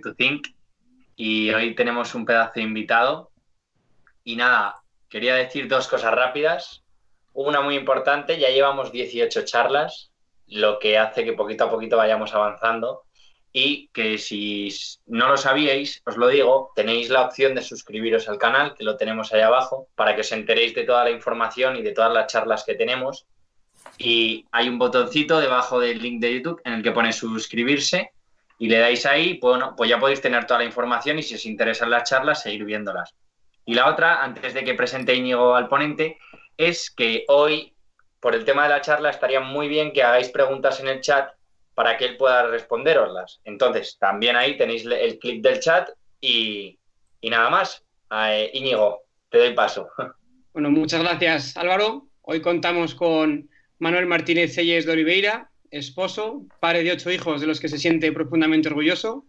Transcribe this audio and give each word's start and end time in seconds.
To 0.00 0.14
Think 0.14 0.48
y 1.16 1.50
hoy 1.50 1.74
tenemos 1.74 2.14
un 2.14 2.24
pedazo 2.24 2.52
de 2.54 2.62
invitado. 2.62 3.30
Y 4.24 4.36
nada, 4.36 4.76
quería 5.10 5.34
decir 5.34 5.68
dos 5.68 5.86
cosas 5.86 6.14
rápidas. 6.14 6.82
Una 7.34 7.60
muy 7.60 7.76
importante, 7.76 8.38
ya 8.38 8.48
llevamos 8.48 8.90
18 8.90 9.44
charlas, 9.44 10.10
lo 10.46 10.78
que 10.78 10.96
hace 10.96 11.24
que 11.24 11.34
poquito 11.34 11.64
a 11.64 11.70
poquito 11.70 11.98
vayamos 11.98 12.34
avanzando 12.34 13.02
y 13.52 13.88
que 13.88 14.16
si 14.16 14.72
no 15.06 15.28
lo 15.28 15.36
sabíais, 15.36 16.02
os 16.06 16.16
lo 16.16 16.28
digo, 16.28 16.72
tenéis 16.74 17.10
la 17.10 17.22
opción 17.22 17.54
de 17.54 17.62
suscribiros 17.62 18.28
al 18.28 18.38
canal, 18.38 18.74
que 18.74 18.84
lo 18.84 18.96
tenemos 18.96 19.32
ahí 19.32 19.40
abajo, 19.40 19.88
para 19.96 20.14
que 20.14 20.20
os 20.22 20.32
enteréis 20.32 20.74
de 20.74 20.84
toda 20.84 21.04
la 21.04 21.10
información 21.10 21.76
y 21.76 21.82
de 21.82 21.92
todas 21.92 22.12
las 22.12 22.32
charlas 22.32 22.64
que 22.64 22.76
tenemos. 22.76 23.26
Y 23.98 24.46
hay 24.52 24.68
un 24.68 24.78
botoncito 24.78 25.40
debajo 25.40 25.80
del 25.80 26.00
link 26.00 26.20
de 26.22 26.34
YouTube 26.34 26.62
en 26.64 26.74
el 26.74 26.82
que 26.82 26.92
pone 26.92 27.12
suscribirse 27.12 28.12
y 28.60 28.68
le 28.68 28.78
dais 28.78 29.06
ahí, 29.06 29.38
bueno, 29.40 29.74
pues 29.74 29.88
ya 29.88 29.98
podéis 29.98 30.20
tener 30.20 30.44
toda 30.44 30.60
la 30.60 30.66
información 30.66 31.18
y 31.18 31.22
si 31.22 31.34
os 31.34 31.46
interesan 31.46 31.88
las 31.88 32.08
charlas, 32.08 32.42
seguir 32.42 32.66
viéndolas. 32.66 33.14
Y 33.64 33.72
la 33.72 33.88
otra, 33.88 34.22
antes 34.22 34.52
de 34.52 34.62
que 34.64 34.74
presente 34.74 35.14
Íñigo 35.14 35.56
al 35.56 35.66
ponente, 35.66 36.18
es 36.58 36.90
que 36.90 37.24
hoy, 37.28 37.74
por 38.20 38.34
el 38.34 38.44
tema 38.44 38.64
de 38.64 38.68
la 38.68 38.82
charla, 38.82 39.08
estaría 39.08 39.40
muy 39.40 39.66
bien 39.66 39.94
que 39.94 40.02
hagáis 40.02 40.28
preguntas 40.28 40.78
en 40.78 40.88
el 40.88 41.00
chat 41.00 41.30
para 41.74 41.96
que 41.96 42.04
él 42.04 42.18
pueda 42.18 42.48
responderoslas. 42.48 43.40
Entonces, 43.44 43.96
también 43.98 44.36
ahí 44.36 44.58
tenéis 44.58 44.84
el 44.84 45.18
clip 45.18 45.42
del 45.42 45.60
chat 45.60 45.88
y, 46.20 46.78
nada 47.22 47.48
más. 47.48 47.82
Eh, 48.10 48.50
Íñigo, 48.52 49.04
te 49.30 49.38
doy 49.38 49.54
paso. 49.54 49.88
Bueno, 50.52 50.68
muchas 50.68 51.00
gracias 51.00 51.56
Álvaro. 51.56 52.08
Hoy 52.22 52.42
contamos 52.42 52.96
con 52.96 53.48
Manuel 53.78 54.06
Martínez 54.06 54.52
Selles 54.52 54.84
de 54.84 54.92
Oliveira, 54.92 55.49
esposo, 55.70 56.46
padre 56.60 56.82
de 56.82 56.92
ocho 56.92 57.10
hijos 57.10 57.40
de 57.40 57.46
los 57.46 57.60
que 57.60 57.68
se 57.68 57.78
siente 57.78 58.12
profundamente 58.12 58.68
orgulloso. 58.68 59.26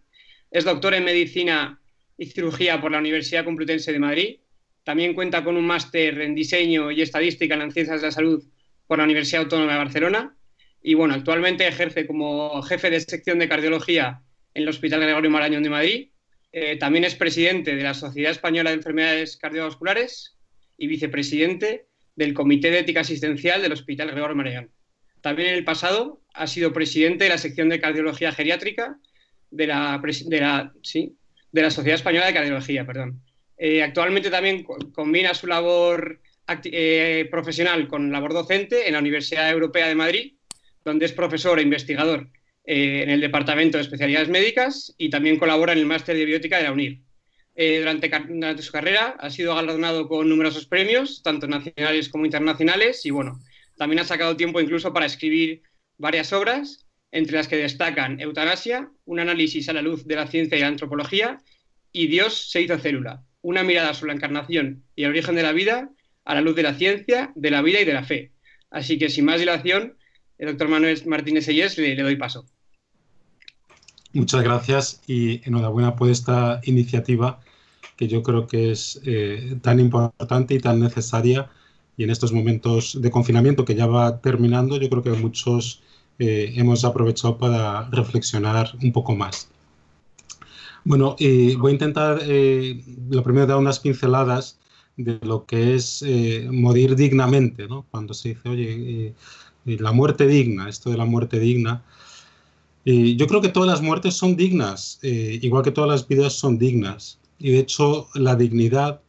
Es 0.50 0.64
doctor 0.64 0.94
en 0.94 1.04
medicina 1.04 1.80
y 2.18 2.26
cirugía 2.26 2.80
por 2.80 2.92
la 2.92 2.98
Universidad 2.98 3.44
Complutense 3.44 3.92
de 3.92 3.98
Madrid. 3.98 4.40
También 4.84 5.14
cuenta 5.14 5.44
con 5.44 5.56
un 5.56 5.66
máster 5.66 6.20
en 6.20 6.34
diseño 6.34 6.90
y 6.90 7.02
estadística 7.02 7.54
en 7.54 7.70
ciencias 7.70 8.00
de 8.00 8.08
la 8.08 8.12
salud 8.12 8.44
por 8.86 8.98
la 8.98 9.04
Universidad 9.04 9.42
Autónoma 9.42 9.72
de 9.72 9.78
Barcelona 9.78 10.36
y 10.82 10.94
bueno, 10.94 11.14
actualmente 11.14 11.66
ejerce 11.66 12.06
como 12.06 12.60
jefe 12.62 12.90
de 12.90 13.00
sección 13.00 13.38
de 13.38 13.48
cardiología 13.48 14.22
en 14.54 14.64
el 14.64 14.68
Hospital 14.68 15.00
Gregorio 15.00 15.30
Marañón 15.30 15.62
de 15.62 15.70
Madrid. 15.70 16.08
Eh, 16.50 16.76
también 16.76 17.04
es 17.04 17.14
presidente 17.14 17.76
de 17.76 17.82
la 17.82 17.94
Sociedad 17.94 18.32
Española 18.32 18.70
de 18.70 18.76
Enfermedades 18.76 19.36
Cardiovasculares 19.36 20.36
y 20.76 20.88
vicepresidente 20.88 21.86
del 22.16 22.34
Comité 22.34 22.70
de 22.70 22.80
Ética 22.80 23.00
Asistencial 23.00 23.62
del 23.62 23.72
Hospital 23.72 24.10
Gregorio 24.10 24.36
Marañón. 24.36 24.70
También 25.22 25.48
en 25.48 25.54
el 25.54 25.64
pasado 25.64 26.20
ha 26.34 26.46
sido 26.46 26.72
presidente 26.72 27.24
de 27.24 27.30
la 27.30 27.38
sección 27.38 27.68
de 27.68 27.80
cardiología 27.80 28.32
geriátrica 28.32 28.98
de 29.50 29.66
la, 29.68 30.02
de 30.26 30.40
la, 30.40 30.72
de 31.52 31.62
la 31.62 31.70
Sociedad 31.70 31.94
Española 31.94 32.26
de 32.26 32.34
Cardiología. 32.34 32.84
Perdón. 32.84 33.22
Eh, 33.56 33.82
actualmente 33.82 34.30
también 34.30 34.64
combina 34.64 35.32
su 35.34 35.46
labor 35.46 36.20
eh, 36.64 37.28
profesional 37.30 37.86
con 37.86 38.10
labor 38.10 38.32
docente 38.32 38.88
en 38.88 38.94
la 38.94 38.98
Universidad 38.98 39.48
Europea 39.50 39.86
de 39.86 39.94
Madrid 39.94 40.32
donde 40.84 41.06
es 41.06 41.12
profesor 41.12 41.60
e 41.60 41.62
investigador 41.62 42.28
eh, 42.64 43.04
en 43.04 43.10
el 43.10 43.20
Departamento 43.20 43.78
de 43.78 43.82
Especialidades 43.82 44.28
Médicas 44.28 44.92
y 44.98 45.10
también 45.10 45.38
colabora 45.38 45.72
en 45.72 45.78
el 45.78 45.86
Máster 45.86 46.16
de 46.16 46.24
Biótica 46.24 46.58
de 46.58 46.64
la 46.64 46.72
UNIR. 46.72 46.98
Durante, 47.54 48.08
durante, 48.08 48.62
su 48.62 48.72
carrera 48.72 49.14
ha 49.20 49.30
sido 49.30 49.54
galardonado 49.54 50.08
con 50.08 50.28
numerosos 50.28 50.66
premios, 50.66 51.22
tanto 51.22 51.46
nacionales 51.46 52.08
como 52.08 52.24
internacionales, 52.24 53.04
y 53.04 53.10
bueno, 53.10 53.38
también 53.82 53.98
ha 53.98 54.04
sacado 54.04 54.36
tiempo 54.36 54.60
incluso 54.60 54.92
para 54.92 55.06
escribir 55.06 55.64
varias 55.98 56.32
obras, 56.32 56.86
entre 57.10 57.36
las 57.36 57.48
que 57.48 57.56
destacan 57.56 58.20
Eutanasia, 58.20 58.92
un 59.06 59.18
análisis 59.18 59.68
a 59.68 59.72
la 59.72 59.82
luz 59.82 60.06
de 60.06 60.14
la 60.14 60.28
ciencia 60.28 60.56
y 60.56 60.60
la 60.60 60.68
antropología, 60.68 61.42
y 61.90 62.06
Dios 62.06 62.48
se 62.48 62.62
hizo 62.62 62.78
célula, 62.78 63.24
una 63.40 63.64
mirada 63.64 63.92
sobre 63.92 64.12
la 64.12 64.18
encarnación 64.18 64.84
y 64.94 65.02
el 65.02 65.10
origen 65.10 65.34
de 65.34 65.42
la 65.42 65.50
vida 65.50 65.90
a 66.24 66.34
la 66.36 66.42
luz 66.42 66.54
de 66.54 66.62
la 66.62 66.74
ciencia, 66.74 67.32
de 67.34 67.50
la 67.50 67.60
vida 67.60 67.80
y 67.80 67.84
de 67.84 67.92
la 67.92 68.04
fe. 68.04 68.30
Así 68.70 69.00
que 69.00 69.10
sin 69.10 69.24
más 69.24 69.40
dilación, 69.40 69.96
el 70.38 70.50
doctor 70.50 70.68
Manuel 70.68 71.02
Martínez 71.06 71.46
Sellés, 71.46 71.76
le, 71.76 71.96
doy 71.96 72.14
paso. 72.14 72.46
Muchas 74.12 74.44
gracias 74.44 75.02
y 75.08 75.40
enhorabuena 75.44 75.96
por 75.96 76.08
esta 76.08 76.60
iniciativa 76.62 77.40
que 77.96 78.06
yo 78.06 78.22
creo 78.22 78.46
que 78.46 78.70
es 78.70 79.00
eh, 79.04 79.58
tan 79.60 79.80
importante 79.80 80.54
y 80.54 80.60
tan 80.60 80.78
necesaria 80.78 81.50
y 81.96 82.04
en 82.04 82.10
estos 82.10 82.32
momentos 82.32 83.00
de 83.00 83.10
confinamiento 83.10 83.64
que 83.64 83.74
ya 83.74 83.86
va 83.86 84.20
terminando, 84.20 84.78
yo 84.78 84.88
creo 84.88 85.02
que 85.02 85.10
muchos 85.12 85.82
eh, 86.18 86.52
hemos 86.56 86.84
aprovechado 86.84 87.38
para 87.38 87.88
reflexionar 87.90 88.72
un 88.82 88.92
poco 88.92 89.14
más. 89.14 89.48
Bueno, 90.84 91.16
eh, 91.18 91.54
voy 91.58 91.70
a 91.70 91.74
intentar, 91.74 92.20
lo 93.10 93.22
primero, 93.22 93.46
dar 93.46 93.58
unas 93.58 93.78
pinceladas 93.78 94.58
de 94.96 95.18
lo 95.22 95.46
que 95.46 95.74
es 95.74 96.04
morir 96.50 96.96
dignamente, 96.96 97.68
¿no? 97.68 97.86
Cuando 97.90 98.14
se 98.14 98.30
dice, 98.30 98.48
oye, 98.48 99.14
la 99.64 99.92
muerte 99.92 100.26
digna, 100.26 100.68
esto 100.68 100.90
de 100.90 100.96
la 100.96 101.04
muerte 101.04 101.38
digna. 101.38 101.82
yo 102.84 103.26
creo 103.26 103.40
que 103.40 103.48
todas 103.48 103.68
las 103.68 103.82
muertes 103.82 104.14
son 104.14 104.36
dignas, 104.36 104.98
eh, 105.02 105.38
igual 105.42 105.62
que 105.62 105.70
todas 105.70 105.90
las 105.90 106.08
vidas 106.08 106.32
son 106.34 106.58
dignas. 106.58 107.18
Y 107.38 107.52
de 107.52 107.58
hecho, 107.60 108.08
la 108.14 108.36
dignidad 108.36 109.01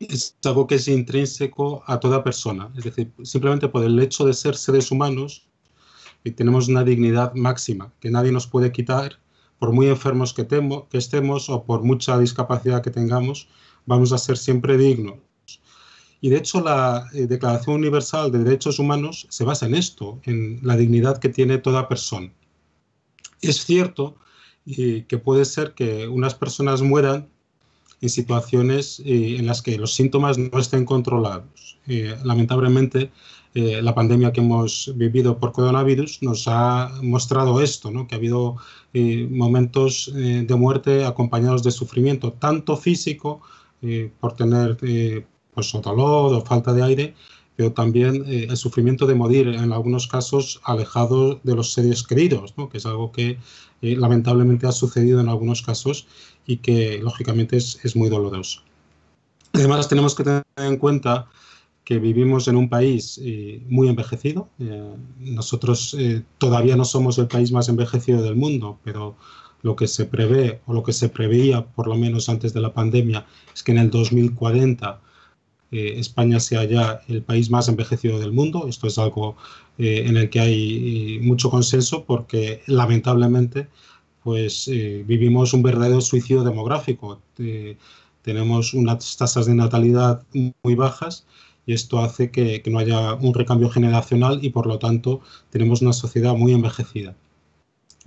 es 0.00 0.36
algo 0.44 0.66
que 0.66 0.76
es 0.76 0.88
intrínseco 0.88 1.82
a 1.86 1.98
toda 1.98 2.22
persona. 2.22 2.70
Es 2.76 2.84
decir, 2.84 3.12
simplemente 3.22 3.68
por 3.68 3.84
el 3.84 3.98
hecho 3.98 4.24
de 4.24 4.34
ser 4.34 4.56
seres 4.56 4.90
humanos, 4.90 5.46
y 6.24 6.32
tenemos 6.32 6.68
una 6.68 6.84
dignidad 6.84 7.34
máxima 7.34 7.92
que 8.00 8.10
nadie 8.10 8.32
nos 8.32 8.46
puede 8.46 8.72
quitar, 8.72 9.18
por 9.58 9.72
muy 9.72 9.88
enfermos 9.88 10.32
que, 10.32 10.44
temo, 10.44 10.88
que 10.88 10.98
estemos 10.98 11.48
o 11.50 11.64
por 11.64 11.82
mucha 11.82 12.18
discapacidad 12.18 12.82
que 12.82 12.90
tengamos, 12.90 13.48
vamos 13.86 14.12
a 14.12 14.18
ser 14.18 14.36
siempre 14.36 14.76
dignos. 14.76 15.18
Y 16.20 16.30
de 16.30 16.36
hecho 16.36 16.60
la 16.60 17.06
eh, 17.12 17.26
Declaración 17.26 17.76
Universal 17.76 18.30
de 18.30 18.42
Derechos 18.42 18.78
Humanos 18.78 19.26
se 19.30 19.44
basa 19.44 19.66
en 19.66 19.74
esto, 19.74 20.20
en 20.24 20.60
la 20.62 20.76
dignidad 20.76 21.18
que 21.18 21.28
tiene 21.28 21.58
toda 21.58 21.88
persona. 21.88 22.32
Es 23.40 23.64
cierto 23.64 24.16
eh, 24.66 25.06
que 25.08 25.18
puede 25.18 25.44
ser 25.44 25.74
que 25.74 26.08
unas 26.08 26.34
personas 26.34 26.82
mueran 26.82 27.28
en 28.00 28.08
situaciones 28.08 29.00
eh, 29.04 29.36
en 29.38 29.46
las 29.46 29.62
que 29.62 29.78
los 29.78 29.94
síntomas 29.94 30.38
no 30.38 30.58
estén 30.58 30.84
controlados. 30.84 31.78
lamentablemente, 32.24 33.10
la 33.54 33.94
pandemia 33.94 34.30
que 34.30 34.42
hemos 34.42 34.92
vivido 34.94 35.38
por 35.38 35.52
coronavirus 35.52 36.22
nos 36.22 36.46
ha 36.46 36.92
mostrado 37.02 37.62
esto, 37.62 37.90
¿no? 37.90 38.06
que 38.06 38.14
ha 38.14 38.18
habido 38.18 38.56
momentos 39.30 40.12
de 40.14 40.54
muerte 40.54 41.06
acompañados 41.06 41.62
de 41.62 41.70
sufrimiento, 41.70 42.34
tanto 42.34 42.76
físico, 42.76 43.40
por 44.20 44.34
tener 44.34 44.76
pues, 45.54 45.72
dolor 45.72 46.34
o 46.34 46.44
falta 46.44 46.74
de 46.74 46.82
aire, 46.82 47.14
pero 47.58 47.72
también 47.72 48.22
eh, 48.28 48.46
el 48.48 48.56
sufrimiento 48.56 49.04
de 49.04 49.16
morir, 49.16 49.48
en 49.48 49.72
algunos 49.72 50.06
casos 50.06 50.60
alejado 50.62 51.40
de 51.42 51.56
los 51.56 51.72
seres 51.72 52.04
queridos, 52.04 52.54
que 52.70 52.78
es 52.78 52.86
algo 52.86 53.10
que 53.10 53.36
eh, 53.82 53.96
lamentablemente 53.96 54.68
ha 54.68 54.70
sucedido 54.70 55.18
en 55.18 55.28
algunos 55.28 55.60
casos 55.62 56.06
y 56.46 56.58
que 56.58 57.00
lógicamente 57.02 57.56
es, 57.56 57.84
es, 57.84 57.96
muy 57.96 58.10
doloroso. 58.10 58.62
Además 59.54 59.88
tenemos 59.88 60.14
que 60.14 60.22
tener 60.22 60.44
en 60.56 60.76
cuenta 60.76 61.26
que 61.82 61.98
vivimos 61.98 62.46
en 62.46 62.54
un 62.54 62.68
país 62.68 63.20
eh, 63.24 63.60
muy 63.68 63.88
envejecido. 63.88 64.48
nosotros 65.18 65.96
todavía 66.38 66.76
no 66.76 66.84
somos 66.84 67.18
el 67.18 67.26
país 67.26 67.50
más 67.50 67.68
envejecido 67.68 68.22
del 68.22 68.36
mundo, 68.36 68.78
pero 68.84 69.16
lo 69.62 69.74
que 69.74 69.88
se 69.88 70.04
prevé 70.04 70.60
o 70.66 70.74
lo 70.74 70.84
que 70.84 70.92
se 70.92 71.08
preveía, 71.08 71.66
por 71.66 71.88
lo 71.88 71.96
menos 71.96 72.28
antes 72.28 72.54
de 72.54 72.60
la 72.60 72.72
pandemia, 72.72 73.26
es 73.52 73.64
que 73.64 73.72
en 73.72 73.78
el 73.78 73.90
2040 73.90 75.00
eh, 75.70 75.94
España 75.98 76.40
sea 76.40 76.64
ya 76.64 77.02
el 77.08 77.22
país 77.22 77.50
más 77.50 77.68
envejecido 77.68 78.18
del 78.18 78.32
mundo. 78.32 78.66
Esto 78.68 78.86
es 78.86 78.98
algo 78.98 79.36
eh, 79.76 80.04
en 80.06 80.16
el 80.16 80.30
que 80.30 80.40
hay 80.40 81.16
eh, 81.16 81.20
mucho 81.22 81.50
consenso 81.50 82.04
porque 82.04 82.62
lamentablemente 82.66 83.68
pues 84.22 84.68
vivimos 85.06 85.54
un 85.54 85.62
verdadero 85.62 86.02
suicidio 86.02 86.44
demográfico. 86.44 87.18
tenemos 88.22 88.74
unas 88.74 89.16
tasas 89.16 89.46
de 89.46 89.54
natalidad 89.54 90.22
muy 90.62 90.74
bajas 90.74 91.24
y 91.64 91.72
esto 91.72 92.00
hace 92.00 92.30
que, 92.30 92.60
que 92.60 92.70
no 92.70 92.78
haya 92.78 93.14
un 93.14 93.32
recambio 93.32 93.70
generacional 93.70 94.40
y 94.42 94.50
por 94.50 94.66
lo 94.66 94.78
tanto 94.78 95.20
tenemos 95.50 95.80
una 95.80 95.94
sociedad 95.94 96.34
muy 96.34 96.52
envejecida. 96.52 97.16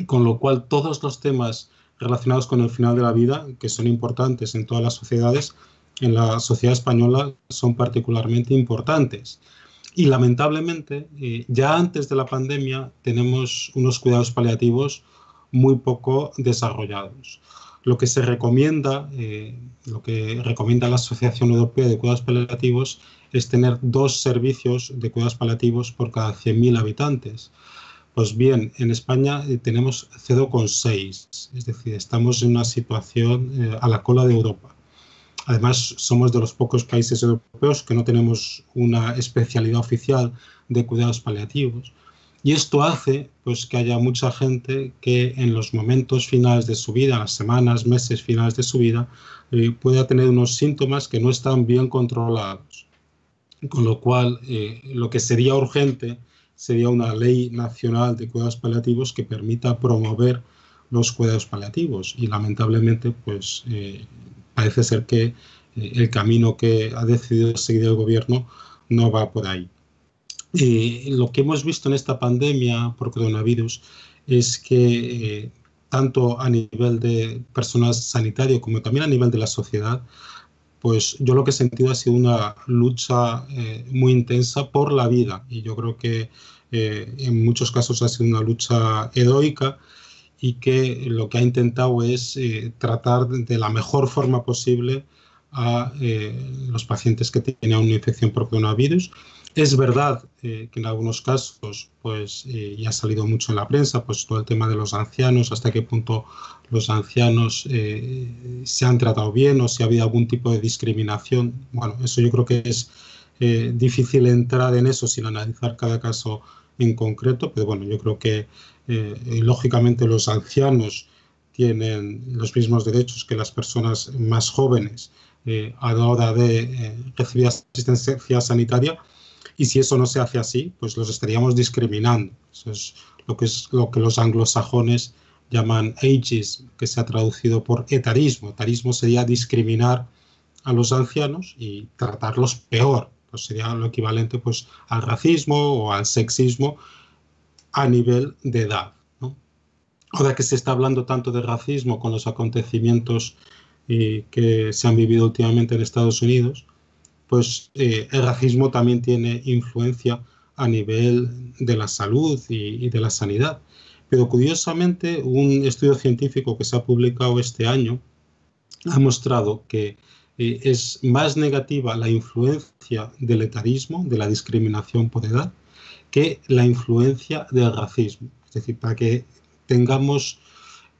Con 0.06 0.24
lo 0.24 0.38
cual 0.38 0.66
todos 0.66 1.02
los 1.02 1.22
temas 1.22 1.72
relacionados 2.00 2.46
con 2.46 2.62
el 2.62 2.69
final 2.69 2.96
de 2.96 3.04
la 3.04 3.13
vida, 3.13 3.48
que 3.60 3.69
son 3.69 3.88
importantes 3.88 4.54
en 4.54 4.68
todas 4.68 4.84
las 4.84 4.96
sociedades, 4.96 5.56
en 6.00 6.14
la 6.14 6.40
sociedad 6.40 6.74
española 6.74 7.34
son 7.50 7.76
particularmente 7.76 8.54
importantes. 8.54 9.40
Y 9.94 10.06
lamentablemente, 10.06 11.10
eh, 11.20 11.46
ya 11.48 11.76
antes 11.76 12.08
de 12.08 12.16
la 12.16 12.26
pandemia 12.26 12.92
tenemos 13.02 13.72
unos 13.76 14.00
cuidados 14.00 14.32
paliativos 14.32 15.04
muy 15.52 15.76
poco 15.78 16.32
desarrollados. 16.38 17.42
Lo 17.84 17.98
que 17.98 18.08
se 18.08 18.22
recomienda, 18.22 19.10
eh, 19.14 19.60
lo 19.86 20.02
que 20.02 20.42
recomienda 20.44 20.88
la 20.88 20.96
Asociación 20.96 21.52
Europea 21.52 21.88
de 21.88 21.98
Cuidados 21.98 22.22
Paliativos 22.22 23.02
es 23.32 23.50
tener 23.50 23.80
dos 23.82 24.22
servicios 24.22 24.94
de 24.96 25.12
cuidados 25.12 25.36
paliativos 25.36 25.92
por 25.92 26.12
cada 26.12 26.34
100.000 26.34 26.78
habitantes. 26.78 27.52
Pues 28.14 28.36
bien, 28.36 28.74
en 28.78 28.92
España 28.92 29.44
eh, 29.48 29.58
tenemos 29.58 30.10
0,6, 30.28 31.50
es 31.54 31.66
decir, 31.66 31.96
estamos 31.96 32.44
en 32.44 32.50
una 32.52 32.66
situación 32.66 33.52
eh, 33.54 33.78
a 33.80 33.88
la 33.88 34.04
cola 34.04 34.26
de 34.26 34.36
Europa. 34.36 34.76
Además, 35.51 35.95
somos 35.98 36.31
de 36.31 36.39
los 36.39 36.53
pocos 36.53 36.86
países 36.86 37.24
europeos 37.24 37.83
que 37.83 37.94
no 37.94 38.06
tenemos 38.06 38.63
una 38.74 39.15
especialidad 39.15 39.81
oficial 39.81 40.31
de 40.69 40.86
cuidados 40.86 41.19
paliativos. 41.19 41.92
Y 42.42 42.53
esto 42.53 42.81
hace 42.83 43.30
pues, 43.44 43.65
que 43.65 43.75
haya 43.75 44.00
mucha 44.00 44.31
gente 44.31 44.94
que 45.01 45.33
en 45.36 45.53
los 45.53 45.74
momentos 45.74 46.25
finales 46.25 46.68
de 46.68 46.75
su 46.75 46.94
vida, 46.94 47.19
las 47.19 47.33
semanas, 47.33 47.86
meses 47.86 48.24
finales 48.24 48.56
de 48.56 48.63
su 48.63 48.77
vida, 48.77 49.09
eh, 49.51 49.71
pueda 49.71 50.07
tener 50.07 50.30
unos 50.30 50.56
síntomas 50.56 51.09
que 51.09 51.19
no 51.19 51.30
están 51.30 51.68
bien 51.68 51.89
controlados. 51.89 52.88
Con 53.68 53.83
lo 53.83 54.00
cual, 54.00 54.39
eh, 54.48 54.80
lo 54.86 55.09
que 55.09 55.19
sería 55.19 55.53
urgente 55.53 56.18
sería 56.56 56.88
una 56.88 57.13
ley 57.13 57.50
nacional 57.50 58.15
de 58.15 58.30
cuidados 58.30 58.56
paliativos 58.56 59.12
que 59.12 59.25
permita 59.25 59.77
promover 59.77 60.42
los 60.92 61.12
cuidados 61.12 61.45
paliativos. 61.45 62.15
Y 62.18 62.27
lamentablemente, 62.27 63.12
pues 63.12 63.65
eh, 63.69 64.06
parece 64.53 64.83
ser 64.83 65.06
que 65.06 65.24
eh, 65.24 65.33
el 65.95 66.09
camino 66.09 66.57
que 66.57 66.94
ha 66.95 67.06
decidido 67.06 67.56
seguir 67.57 67.86
el 67.86 67.95
gobierno 67.95 68.48
no 68.89 69.12
va 69.12 69.31
por 69.31 69.48
ahí. 69.48 69.69
lo 70.53 71.31
que 71.31 71.42
hemos 71.42 71.63
visto 71.63 71.88
en 71.88 71.95
esta 71.95 72.19
pandemia 72.19 72.94
por 72.98 73.12
coronavirus 73.12 73.81
es 74.27 74.57
que 74.57 75.44
eh, 75.45 75.51
tanto 75.89 76.39
a 76.39 76.50
nivel 76.50 77.00
de 77.00 77.42
personal 77.53 77.94
sanitario 77.94 78.59
como 78.62 78.81
también 78.81 79.06
a 79.06 79.07
nivel 79.07 79.31
de 79.31 79.38
la 79.38 79.48
sociedad, 79.48 80.01
pues 80.80 81.15
yo 81.19 81.36
lo 81.36 81.44
que 81.44 81.51
he 81.51 81.53
sentido 81.53 81.92
ha 81.92 81.95
sido 81.95 82.15
una 82.15 82.56
lucha 82.68 83.45
eh, 83.50 83.86
muy 83.92 84.12
intensa 84.12 84.71
por 84.71 84.92
la 84.92 85.07
vida 85.07 85.45
y 85.50 85.62
yo 85.62 85.75
creo 85.75 85.98
que 85.98 86.30
en 86.74 87.44
muchos 87.44 87.69
casos 87.69 88.01
ha 88.01 88.07
sido 88.07 88.30
una 88.30 88.39
lucha 88.39 89.12
heroica 89.13 89.77
y 90.44 90.54
que 90.54 91.04
lo 91.06 91.30
que 91.30 91.38
ha 91.38 91.42
intentado 91.42 92.02
es 92.02 92.36
eh, 92.36 92.74
tratar 92.80 93.28
de 93.28 93.58
la 93.60 93.70
mejor 93.70 94.10
forma 94.10 94.44
posible 94.44 95.06
a 95.52 95.94
eh, 96.02 96.34
los 96.68 96.84
pacientes 96.84 97.30
que 97.30 97.42
tenían 97.42 97.82
una 97.82 97.94
infección 97.94 98.32
por 98.32 98.50
coronavirus. 98.50 99.12
Es 99.54 99.78
verdad 99.78 100.24
eh, 100.42 100.70
que 100.72 100.80
en 100.80 100.88
algunos 100.88 101.22
casos, 101.22 101.90
pues 102.02 102.46
ya 102.46 102.90
ha 102.90 102.92
salido 102.94 103.28
mucho 103.28 103.52
en 103.52 103.58
la 103.58 103.68
prensa, 103.68 104.04
pues 104.04 104.26
todo 104.26 104.40
el 104.40 104.46
tema 104.46 104.68
de 104.68 104.76
los 104.76 104.96
ancianos, 104.96 105.52
hasta 105.52 105.72
qué 105.72 105.84
punto 105.84 106.26
los 106.72 106.90
ancianos 106.90 107.68
se 108.64 108.86
han 108.86 108.98
tratado 108.98 109.32
bien 109.34 109.60
o 109.62 109.68
si 109.68 109.84
ha 109.84 109.88
habido 109.88 110.04
algún 110.06 110.28
tipo 110.28 110.52
de 110.52 110.62
discriminación. 110.62 111.54
Bueno, 111.74 111.98
eso 112.02 112.22
yo 112.22 112.32
creo 112.32 112.46
que 112.46 112.64
es 112.66 112.90
difícil 113.74 114.26
entrar 114.26 114.76
en 114.76 114.88
eso 114.88 115.06
sin 115.06 115.26
analizar 115.26 115.76
cada 115.76 116.00
caso 116.00 116.42
en 116.81 116.95
concreto, 116.95 117.51
pero 117.54 117.66
bueno, 117.68 117.86
yo 117.86 117.98
creo 118.00 118.18
que 118.18 118.48
eh, 118.88 119.16
lógicamente 119.42 120.07
los 120.07 120.28
ancianos 120.28 121.07
tienen 121.51 122.24
los 122.31 122.56
mismos 122.56 122.86
derechos 122.86 123.25
que 123.25 123.36
las 123.36 123.51
personas 123.51 124.13
más 124.18 124.50
jóvenes 124.50 125.12
eh, 125.45 125.74
a 125.80 125.94
la 125.94 126.06
hora 126.07 126.33
de 126.33 126.60
eh, 126.60 126.98
recibir 127.16 127.48
asistencia 127.48 128.42
sanitaria 128.42 128.98
y 129.57 129.66
si 129.66 129.80
eso 129.80 129.98
no 129.98 130.06
se 130.06 130.19
hace 130.19 130.39
así, 130.39 130.74
pues 130.80 130.98
los 130.98 131.10
estaríamos 131.10 131.56
discriminando. 131.56 132.33
Eso 132.51 132.72
es 132.72 132.95
lo 133.27 133.38
que, 133.38 133.45
es 133.45 133.68
lo 133.72 133.92
que 133.92 134.00
los 134.00 134.18
anglosajones 134.18 135.13
llaman 135.51 135.94
ageism, 135.98 136.68
que 136.77 136.88
se 136.88 137.00
ha 137.00 137.06
traducido 137.06 137.63
por 137.63 137.86
etarismo. 137.89 138.50
Etarismo 138.50 138.94
sería 138.94 139.24
discriminar 139.25 140.07
a 140.63 140.74
los 140.74 140.92
ancianos 140.92 141.56
y 141.57 141.88
tratarlos 141.95 142.56
peor. 142.56 143.12
Pues 143.31 143.45
sería 143.45 143.74
lo 143.74 143.88
equivalente 143.88 144.38
pues, 144.38 144.68
al 144.89 145.01
racismo 145.01 145.56
o 145.56 145.94
al 145.94 146.06
sexismo 146.06 146.78
a 147.72 147.88
nivel 147.88 148.36
de 148.44 148.62
edad. 148.62 148.94
Ahora 150.13 150.36
que 150.36 150.44
se 150.44 150.56
está 150.56 150.72
hablando 150.72 151.06
tanto 151.06 151.31
de 151.31 151.42
racismo 151.42 152.00
con 152.00 152.12
los 152.12 152.28
acontecimientos 152.28 153.38
eh, 153.88 154.25
que 154.30 154.74
se 154.74 154.88
han 154.88 154.98
vivido 154.98 155.25
últimamente 155.25 155.75
en 155.75 155.81
Estados 155.81 156.22
Unidos, 156.22 156.66
pues 157.28 157.72
eh, 157.75 158.10
el 158.12 158.24
racismo 158.24 158.72
también 158.72 159.01
tiene 159.01 159.42
influencia 159.45 160.22
a 160.57 160.68
nivel 160.68 161.54
de 161.60 161.77
la 161.77 161.88
salud 161.88 162.39
y, 162.50 162.89
de 162.89 163.00
la 163.00 163.10
sanidad. 163.10 163.62
Pero 164.10 164.27
curiosamente, 164.27 165.22
un 165.24 165.66
estudio 165.66 165.95
científico 165.95 166.57
que 166.57 166.66
se 166.66 166.75
ha 166.75 166.84
publicado 166.84 167.39
este 167.39 167.66
año 167.68 168.00
ha 168.92 169.00
mostrado 169.00 169.63
que 169.69 169.98
eh, 170.44 170.60
es 170.64 171.00
más 171.04 171.38
negativa 171.38 171.96
la 171.96 172.10
influencia 172.10 173.12
del 173.20 173.44
etarismo, 173.44 174.04
de 174.08 174.18
la 174.18 174.28
discriminación 174.28 175.08
por 175.08 175.24
edad, 175.24 175.54
que 176.10 176.40
la 176.48 176.66
influencia 176.66 177.46
del 177.52 177.72
racismo. 177.72 178.28
Es 178.48 178.54
decir, 178.54 178.76
para 178.80 178.96
que 178.96 179.24
tengamos 179.68 180.40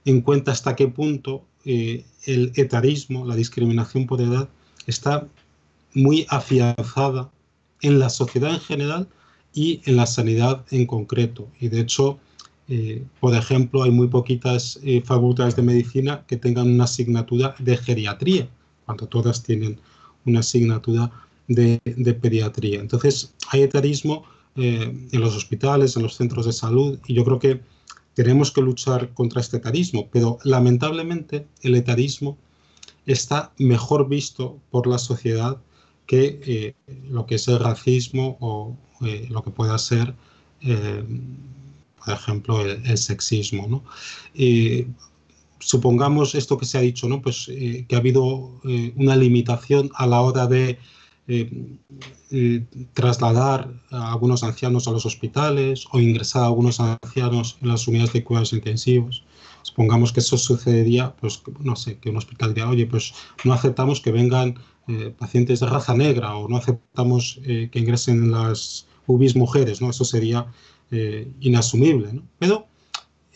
en 0.06 0.22
cuenta 0.22 0.52
hasta 0.52 0.76
qué 0.76 0.88
punto 0.88 1.44
eh, 1.66 2.06
el 2.28 2.52
etarismo, 2.56 3.26
la 3.26 3.36
discriminación 3.36 4.06
por 4.06 4.22
edad, 4.22 4.48
está 4.86 5.28
muy 5.96 6.28
afianzada 6.30 7.32
en 7.82 7.98
la 7.98 8.12
sociedad 8.12 8.54
en 8.54 8.60
general 8.60 9.08
y 9.56 9.82
en 9.86 9.96
la 9.96 10.06
sanidad 10.06 10.64
en 10.70 10.86
concreto. 10.86 11.48
Y 11.60 11.70
de 11.70 11.80
hecho, 11.80 12.20
eh, 12.68 13.04
por 13.20 13.34
ejemplo, 13.34 13.82
hay 13.82 13.90
muy 13.90 14.08
poquitas 14.08 14.80
facultades 15.04 15.56
de 15.56 15.64
medicina 15.64 16.26
que 16.28 16.38
tengan 16.38 16.70
una 16.70 16.84
asignatura 16.84 17.56
de 17.58 17.76
geriatría, 17.76 18.48
cuando 18.92 19.08
todas 19.08 19.42
tienen 19.42 19.80
una 20.26 20.42
asignatura 20.42 21.10
de, 21.48 21.80
pediatría. 22.22 22.82
Entonces, 22.82 23.34
hay 23.50 23.62
etarismo 23.62 24.24
eh, 24.58 25.08
en 25.12 25.22
los 25.22 25.34
hospitales, 25.34 25.96
en 25.96 26.04
los 26.04 26.16
centros 26.16 26.46
de 26.46 26.52
salud, 26.52 27.00
y 27.08 27.14
yo 27.14 27.24
creo 27.24 27.40
que 27.40 27.62
tenemos 28.14 28.52
que 28.52 28.62
luchar 28.62 29.14
contra 29.14 29.40
este 29.40 29.58
etarismo, 29.58 30.10
pero 30.12 30.40
lamentablemente 30.44 31.48
el 31.62 31.76
etarismo 31.76 32.38
está 33.06 33.54
mejor 33.58 34.10
visto 34.10 34.58
por 34.70 34.88
la 34.88 34.98
sociedad 34.98 35.58
que 36.06 36.42
eh, 36.46 36.76
lo 37.10 37.26
que 37.26 37.36
es 37.36 37.48
el 37.48 37.60
racismo 37.60 38.38
o 38.42 38.76
eh, 39.06 39.28
lo 39.30 39.42
que 39.42 39.52
pueda 39.52 39.78
ser, 39.78 40.14
por 40.60 42.14
ejemplo, 42.14 42.62
el, 42.62 42.98
sexismo. 42.98 43.68
¿no? 43.68 43.84
Supongamos 45.62 46.36
esto 46.36 46.58
que 46.58 46.66
se 46.66 46.78
ha 46.78 46.82
dicho, 46.82 47.08
¿no? 47.08 47.22
pues, 47.22 47.46
que 47.46 47.96
ha 47.96 47.98
habido 47.98 48.60
una 48.96 49.16
limitación 49.16 49.90
a 49.96 50.06
la 50.06 50.22
hora 50.22 50.48
de 50.48 50.78
eh, 51.34 51.78
eh, 52.32 52.66
trasladar 52.94 53.72
a 53.92 54.12
algunos 54.12 54.44
ancianos 54.44 54.88
a 54.88 54.92
los 54.92 55.06
hospitales 55.06 55.86
o 55.92 56.00
ingresar 56.00 56.44
a 56.44 56.48
algunos 56.48 56.80
ancianos 56.80 57.58
en 57.62 57.70
las 57.70 57.88
unidades 57.88 58.12
de 58.12 58.24
cuidados 58.24 58.52
intensivos. 58.52 59.24
Supongamos 59.62 60.12
que 60.12 60.20
eso 60.20 60.38
sucedería, 60.38 61.16
pues 61.16 61.42
no 61.60 61.76
sé, 61.76 62.00
que 62.00 62.10
un 62.10 62.18
hospital 62.18 62.54
diría, 62.54 62.70
oye, 62.70 62.86
pues 62.86 63.14
no 63.46 63.54
aceptamos 63.54 64.02
que 64.02 64.12
vengan 64.12 64.60
eh, 64.88 65.14
pacientes 65.18 65.60
de 65.62 65.68
raza 65.68 65.96
negra 65.96 66.36
o 66.36 66.50
no 66.50 66.58
aceptamos 66.58 67.40
que 67.44 67.80
ingresen 67.80 68.24
en 68.24 68.32
las 68.32 68.88
UBIs 69.06 69.36
mujeres, 69.36 69.82
¿no? 69.82 69.92
Eso 69.92 70.04
sería 70.04 70.48
inasumible, 71.40 72.12
¿no? 72.12 72.24
Pero 72.40 72.68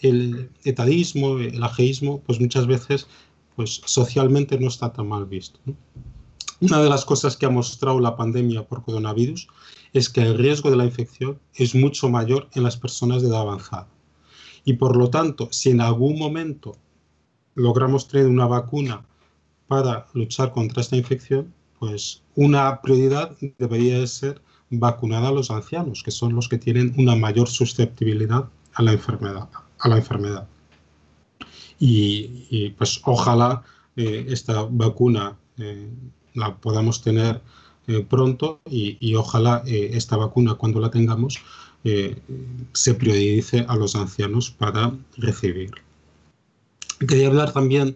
el 0.09 0.49
etadismo, 0.63 1.39
el 1.39 1.63
ageísmo, 1.63 2.21
pues 2.25 2.39
muchas 2.39 2.67
veces, 2.67 3.07
pues 3.55 3.81
socialmente 3.85 4.59
no 4.59 4.67
está 4.67 4.91
tan 4.91 5.07
mal 5.07 5.25
visto, 5.25 5.59
¿no? 5.65 5.75
Una 6.61 6.81
de 6.81 6.89
las 6.89 7.03
cosas 7.03 7.35
que 7.35 7.45
ha 7.45 7.49
mostrado 7.49 7.99
la 7.99 8.15
pandemia 8.15 8.63
por 8.63 8.81
coronavirus 8.81 9.47
es 9.91 10.09
que 10.09 10.21
el 10.21 10.37
riesgo 10.37 10.69
de 10.69 10.77
la 10.77 10.85
infección 10.85 11.37
es 11.53 11.75
mucho 11.75 12.09
mayor 12.09 12.47
en 12.53 12.63
las 12.63 12.77
personas 12.77 13.21
de 13.21 13.27
edad 13.27 13.41
avanzada. 13.41 13.87
Y 14.63 14.73
por 14.73 14.95
lo 14.95 15.09
tanto, 15.09 15.49
si 15.51 15.71
en 15.71 15.81
algún 15.81 16.17
momento 16.17 16.77
logramos 17.55 18.07
tener 18.07 18.27
una 18.27 18.47
vacuna 18.47 19.05
para 19.67 20.07
luchar 20.13 20.53
contra 20.53 20.81
esta 20.81 20.95
infección, 20.95 21.53
pues 21.77 22.23
una 22.35 22.81
prioridad 22.81 23.35
debería 23.57 24.05
ser 24.07 24.41
vacunar 24.69 25.25
a 25.25 25.31
los 25.31 25.51
ancianos, 25.51 26.03
que 26.03 26.11
son 26.11 26.35
los 26.35 26.47
que 26.47 26.57
tienen 26.57 26.93
una 26.97 27.15
mayor 27.15 27.47
susceptibilidad 27.49 28.49
a 28.73 28.81
la 28.81 28.93
enfermedad. 28.93 29.49
A 29.85 29.87
la 29.87 29.97
enfermedad. 29.97 30.47
Y, 31.79 32.69
pues 32.71 33.01
ojalá 33.03 33.61
eh, 33.95 34.25
esta 34.29 34.63
vacuna 34.67 35.37
eh, 35.59 35.89
la 36.33 36.55
podamos 36.55 37.03
tener 37.03 37.39
eh, 37.85 38.03
pronto 38.09 38.61
y, 38.67 39.13
ojalá 39.13 39.61
esta 39.67 40.17
vacuna 40.17 40.55
cuando 40.55 40.79
la 40.79 40.89
tengamos 40.89 41.39
se 42.73 42.95
priorice 42.95 43.63
a 43.67 43.75
los 43.75 43.95
ancianos 43.95 44.49
para 44.49 44.91
recibir. 45.17 45.69
Quería 47.07 47.27
hablar 47.27 47.53
también, 47.53 47.95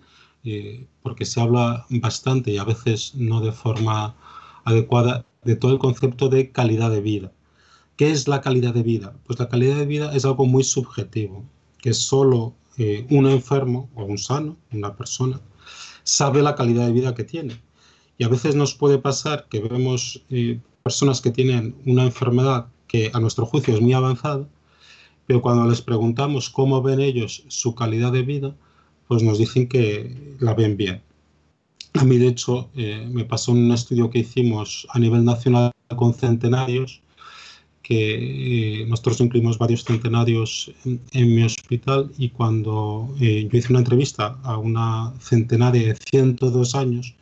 porque 1.02 1.26
se 1.26 1.42
habla 1.42 1.88
bastante 1.90 2.52
y 2.52 2.60
a 2.60 2.66
veces 2.66 3.16
no 3.16 3.42
de 3.42 3.52
forma 3.52 4.14
adecuada, 4.64 5.26
de 5.44 5.56
todo 5.56 5.72
el 5.72 5.80
concepto 5.80 6.30
de 6.30 6.52
calidad 6.52 6.92
de 6.92 7.02
vida. 7.02 7.32
¿Qué 7.96 8.12
es 8.12 8.28
la 8.28 8.42
calidad 8.42 8.76
de 8.76 8.84
vida? 8.84 9.16
Pues 9.26 9.40
la 9.40 9.50
calidad 9.50 9.78
de 9.78 9.88
vida 9.88 10.16
es 10.16 10.24
algo 10.24 10.46
muy 10.46 10.64
subjetivo, 10.64 11.44
que 11.82 11.94
solo 11.94 12.56
un 13.10 13.28
enfermo 13.28 13.90
o 13.94 14.06
un 14.06 14.18
sano, 14.18 14.56
una 14.72 14.96
persona, 14.96 15.42
sabe 16.04 16.42
la 16.42 16.56
calidad 16.56 16.88
de 16.88 16.94
vida 16.94 17.14
que 17.14 17.24
tiene. 17.24 17.62
Y 18.18 18.24
a 18.24 18.28
veces 18.28 18.56
nos 18.56 18.74
puede 18.74 18.98
pasar 18.98 19.48
que 19.50 19.62
vemos 19.62 20.24
eh, 20.30 20.60
personas 20.84 21.22
que 21.22 21.32
tienen 21.32 21.76
una 21.86 22.04
enfermedad 22.04 22.68
que 22.88 23.12
a 23.14 23.20
nuestro 23.20 23.46
juicio 23.46 23.74
es 23.76 23.82
muy 23.82 23.94
avanzada, 23.94 24.48
pero 25.26 25.42
cuando 25.42 25.70
les 25.70 25.82
preguntamos 25.82 26.50
cómo 26.50 26.82
ven 26.82 27.00
ellos 27.00 27.44
su 27.48 27.76
calidad 27.76 28.12
de 28.12 28.24
vida, 28.24 28.56
pues 29.08 29.24
nos 29.24 29.38
dicen 29.38 29.68
que 29.68 30.36
la 30.40 30.54
ven 30.54 30.76
bien. 30.76 31.02
A 31.94 32.04
mí, 32.04 32.18
de 32.18 32.28
hecho, 32.28 32.70
eh, 32.76 33.08
me 33.12 33.26
pasó 33.26 33.52
en 33.52 33.66
un 33.66 33.72
estudio 33.72 34.10
que 34.10 34.20
hicimos 34.20 34.88
a 34.90 35.00
nivel 35.00 35.24
nacional 35.24 35.72
con 35.96 36.14
centenarios, 36.14 37.02
que 37.90 38.82
eh, 38.82 38.86
nosotros 38.86 39.20
incluimos 39.20 39.58
varios 39.58 39.84
centenarios 39.84 40.72
en, 40.86 41.36
mi 41.36 41.42
hospital 41.42 42.12
y 42.20 42.30
cuando 42.30 43.16
eh, 43.20 43.50
yo 43.52 43.58
hice 43.58 43.74
una 43.74 43.80
entrevista 43.80 44.38
a 44.44 44.60
una 44.60 45.12
centenaria 45.20 45.88
de 45.88 45.96
102 45.96 46.76
años, 46.76 47.16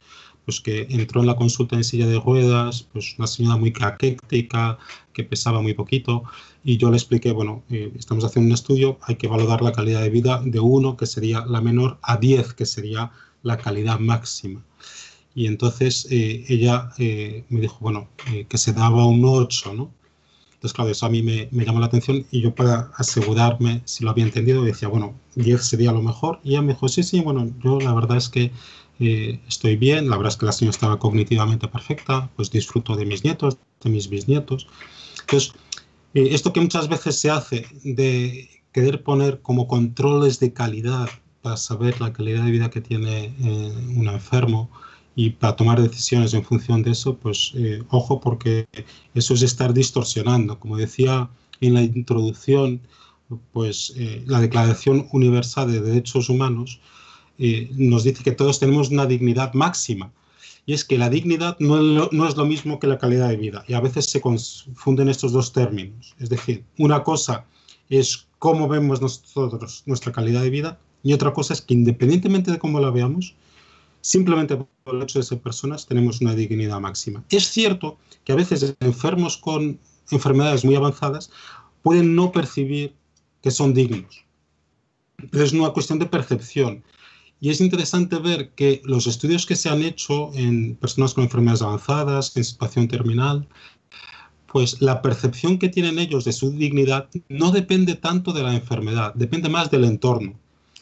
pues 0.43 0.59
que 0.59 0.85
entró 0.89 1.21
en 1.21 1.27
la 1.27 1.37
consulta 1.37 1.77
en 1.77 1.85
silla 1.85 2.05
de 2.05 2.19
ruedas, 2.19 2.85
pues 2.91 3.15
una 3.17 3.27
señora 3.27 3.55
muy 3.55 3.71
caquética, 3.71 4.77
que 5.13 5.23
pesaba 5.23 5.61
muy 5.61 5.73
poquito, 5.73 6.23
y 6.65 6.75
yo 6.75 6.89
le 6.91 6.97
expliqué, 6.97 7.31
bueno, 7.31 7.63
eh, 7.69 7.93
estamos 7.97 8.25
haciendo 8.25 8.47
un 8.49 8.53
estudio, 8.53 8.99
hay 9.03 9.15
que 9.15 9.29
valorar 9.29 9.61
la 9.61 9.71
calidad 9.71 10.01
de 10.01 10.09
vida 10.09 10.41
de 10.43 10.59
1, 10.59 10.97
que 10.97 11.05
sería 11.05 11.45
la 11.45 11.61
menor, 11.61 11.97
a 12.01 12.17
10, 12.17 12.53
que 12.55 12.65
sería 12.65 13.11
la 13.41 13.57
calidad 13.57 13.99
máxima. 13.99 14.65
Y 15.33 15.47
entonces 15.47 16.07
eh, 16.11 16.43
ella 16.49 16.89
eh, 16.97 17.45
me 17.47 17.61
dijo, 17.61 17.77
bueno, 17.79 18.09
que 18.49 18.57
se 18.57 18.73
daba 18.73 19.05
un 19.05 19.23
8, 19.23 19.73
¿no? 19.73 19.96
Entonces, 20.57 20.73
claro, 20.73 20.89
eso 20.89 21.05
a 21.05 21.09
mí 21.09 21.21
me, 21.21 21.47
me, 21.51 21.65
llamó 21.65 21.79
la 21.79 21.85
atención 21.85 22.25
y 22.31 22.41
yo 22.41 22.55
para 22.55 22.91
asegurarme 22.95 23.83
si 23.85 24.03
lo 24.03 24.09
había 24.09 24.25
entendido 24.25 24.63
decía, 24.63 24.87
bueno, 24.87 25.13
10 25.35 25.63
sería 25.63 25.91
lo 25.91 26.01
mejor. 26.01 26.39
Y 26.43 26.49
ella 26.51 26.63
me 26.63 26.73
dijo, 26.73 26.87
sí, 26.89 27.03
sí, 27.03 27.21
bueno, 27.21 27.51
yo 27.63 27.79
la 27.79 27.93
verdad 27.93 28.17
es 28.17 28.27
que 28.27 28.51
eh, 28.99 29.39
estoy 29.47 29.75
bien, 29.75 30.09
la 30.09 30.17
verdad 30.17 30.33
es 30.33 30.37
que 30.37 30.47
la 30.47 30.51
señora 30.51 30.71
estaba 30.71 30.97
cognitivamente 30.97 31.67
perfecta, 31.67 32.31
pues 32.35 32.49
disfruto 32.49 32.95
de 32.95 33.05
mis 33.05 33.23
nietos, 33.23 33.57
de 33.83 33.89
mis 33.91 34.09
bisnietos. 34.09 34.67
Entonces, 35.21 35.53
eh, 36.15 36.29
esto 36.31 36.51
que 36.53 36.61
muchas 36.61 36.89
veces 36.89 37.19
se 37.19 37.29
hace 37.29 37.67
de 37.83 38.49
querer 38.71 39.03
poner 39.03 39.41
como 39.41 39.67
controles 39.67 40.39
de 40.39 40.53
calidad 40.53 41.09
para 41.43 41.57
saber 41.57 42.01
la 42.01 42.13
calidad 42.13 42.43
de 42.43 42.51
vida 42.51 42.71
que 42.71 42.81
tiene 42.81 43.35
eh, 43.39 43.73
un 43.95 44.07
enfermo 44.07 44.71
y 45.17 45.31
para 45.31 45.55
tomar 45.55 45.81
decisiones 45.81 46.35
en 46.35 46.43
función 46.43 46.83
de 46.83 46.91
eso, 46.91 47.17
pues 47.17 47.51
ojo 47.89 48.21
porque 48.21 48.67
eso 49.15 49.33
es 49.33 49.41
estar 49.41 49.73
distorsionando. 49.73 50.59
Como 50.59 50.77
decía 50.77 51.27
en 51.59 51.73
la 51.73 51.81
introducción, 51.81 52.79
pues 53.51 53.95
la 54.27 54.39
Declaración 54.39 55.07
Universal 55.11 55.71
de 55.71 55.81
Derechos 55.81 56.29
Humanos 56.29 56.79
nos 57.39 58.03
dice 58.03 58.23
que 58.23 58.31
todos 58.31 58.59
tenemos 58.59 58.91
una 58.91 59.07
dignidad 59.07 59.55
máxima. 59.55 60.11
Y 60.67 60.73
es 60.73 60.85
que 60.85 60.99
la 60.99 61.09
dignidad 61.09 61.57
no 61.59 61.81
no 62.11 62.27
es, 62.27 62.37
lo, 62.37 62.45
mismo 62.45 62.77
que 62.79 62.85
la 62.85 62.99
calidad 62.99 63.29
de 63.29 63.37
vida. 63.37 63.65
Y 63.67 63.73
a 63.73 63.79
veces 63.79 64.05
se 64.05 64.21
confunden 64.21 65.09
estos 65.09 65.31
dos 65.31 65.51
términos. 65.51 66.13
Es 66.19 66.29
decir, 66.29 66.63
una 66.77 67.01
cosa 67.03 67.45
es 67.89 68.27
cómo 68.37 68.67
vemos 68.67 69.01
nosotros 69.01 69.81
nuestra 69.87 70.11
calidad 70.11 70.43
de 70.43 70.51
vida 70.51 70.79
y 71.01 71.13
otra 71.13 71.33
cosa 71.33 71.53
es 71.53 71.61
que 71.61 71.73
independientemente 71.73 72.51
de 72.51 72.59
cómo 72.59 72.79
la 72.79 72.91
veamos, 72.91 73.33
simplemente 74.01 74.57
por 74.83 74.95
el 74.95 75.03
hecho 75.03 75.19
de 75.19 75.25
ser 75.25 75.39
personas 75.39 75.85
tenemos 75.85 76.21
una 76.21 76.35
dignidad 76.35 76.79
máxima. 76.79 77.23
Es 77.29 77.47
cierto 77.47 77.97
que 78.23 78.31
a 78.31 78.35
veces 78.35 78.75
enfermos 78.79 79.37
con 79.37 79.79
enfermedades 80.11 80.63
muy 80.63 80.75
avanzadas 80.75 81.29
pueden 81.81 82.15
no 82.15 82.31
percibir 82.31 82.93
que 83.41 83.51
son 83.51 83.73
dignos. 83.73 84.25
Pero 85.31 85.43
es 85.43 85.53
una 85.53 85.69
cuestión 85.69 85.99
de 85.99 86.05
percepción. 86.05 86.83
Y 87.39 87.49
es 87.49 87.61
interesante 87.61 88.17
ver 88.17 88.49
que 88.51 88.81
los 88.83 89.05
estudios 89.05 89.45
que 89.45 89.55
se 89.55 89.69
han 89.69 89.83
hecho 89.83 90.33
en 90.33 90.75
personas 90.75 91.13
con 91.13 91.23
enfermedades 91.23 91.61
avanzadas, 91.61 92.35
en 92.35 92.43
situación 92.43 92.87
terminal, 92.87 93.47
pues 94.47 94.81
la 94.81 95.01
percepción 95.01 95.59
que 95.59 95.69
tienen 95.69 95.99
ellos 95.99 96.23
de 96.25 96.33
su 96.33 96.51
dignidad 96.51 97.09
no 97.29 97.51
depende 97.51 97.95
tanto 97.95 98.33
de 98.33 98.43
la 98.43 98.55
enfermedad, 98.55 99.13
depende 99.13 99.49
más 99.49 99.69
del 99.69 99.83
entorno. 99.83 100.33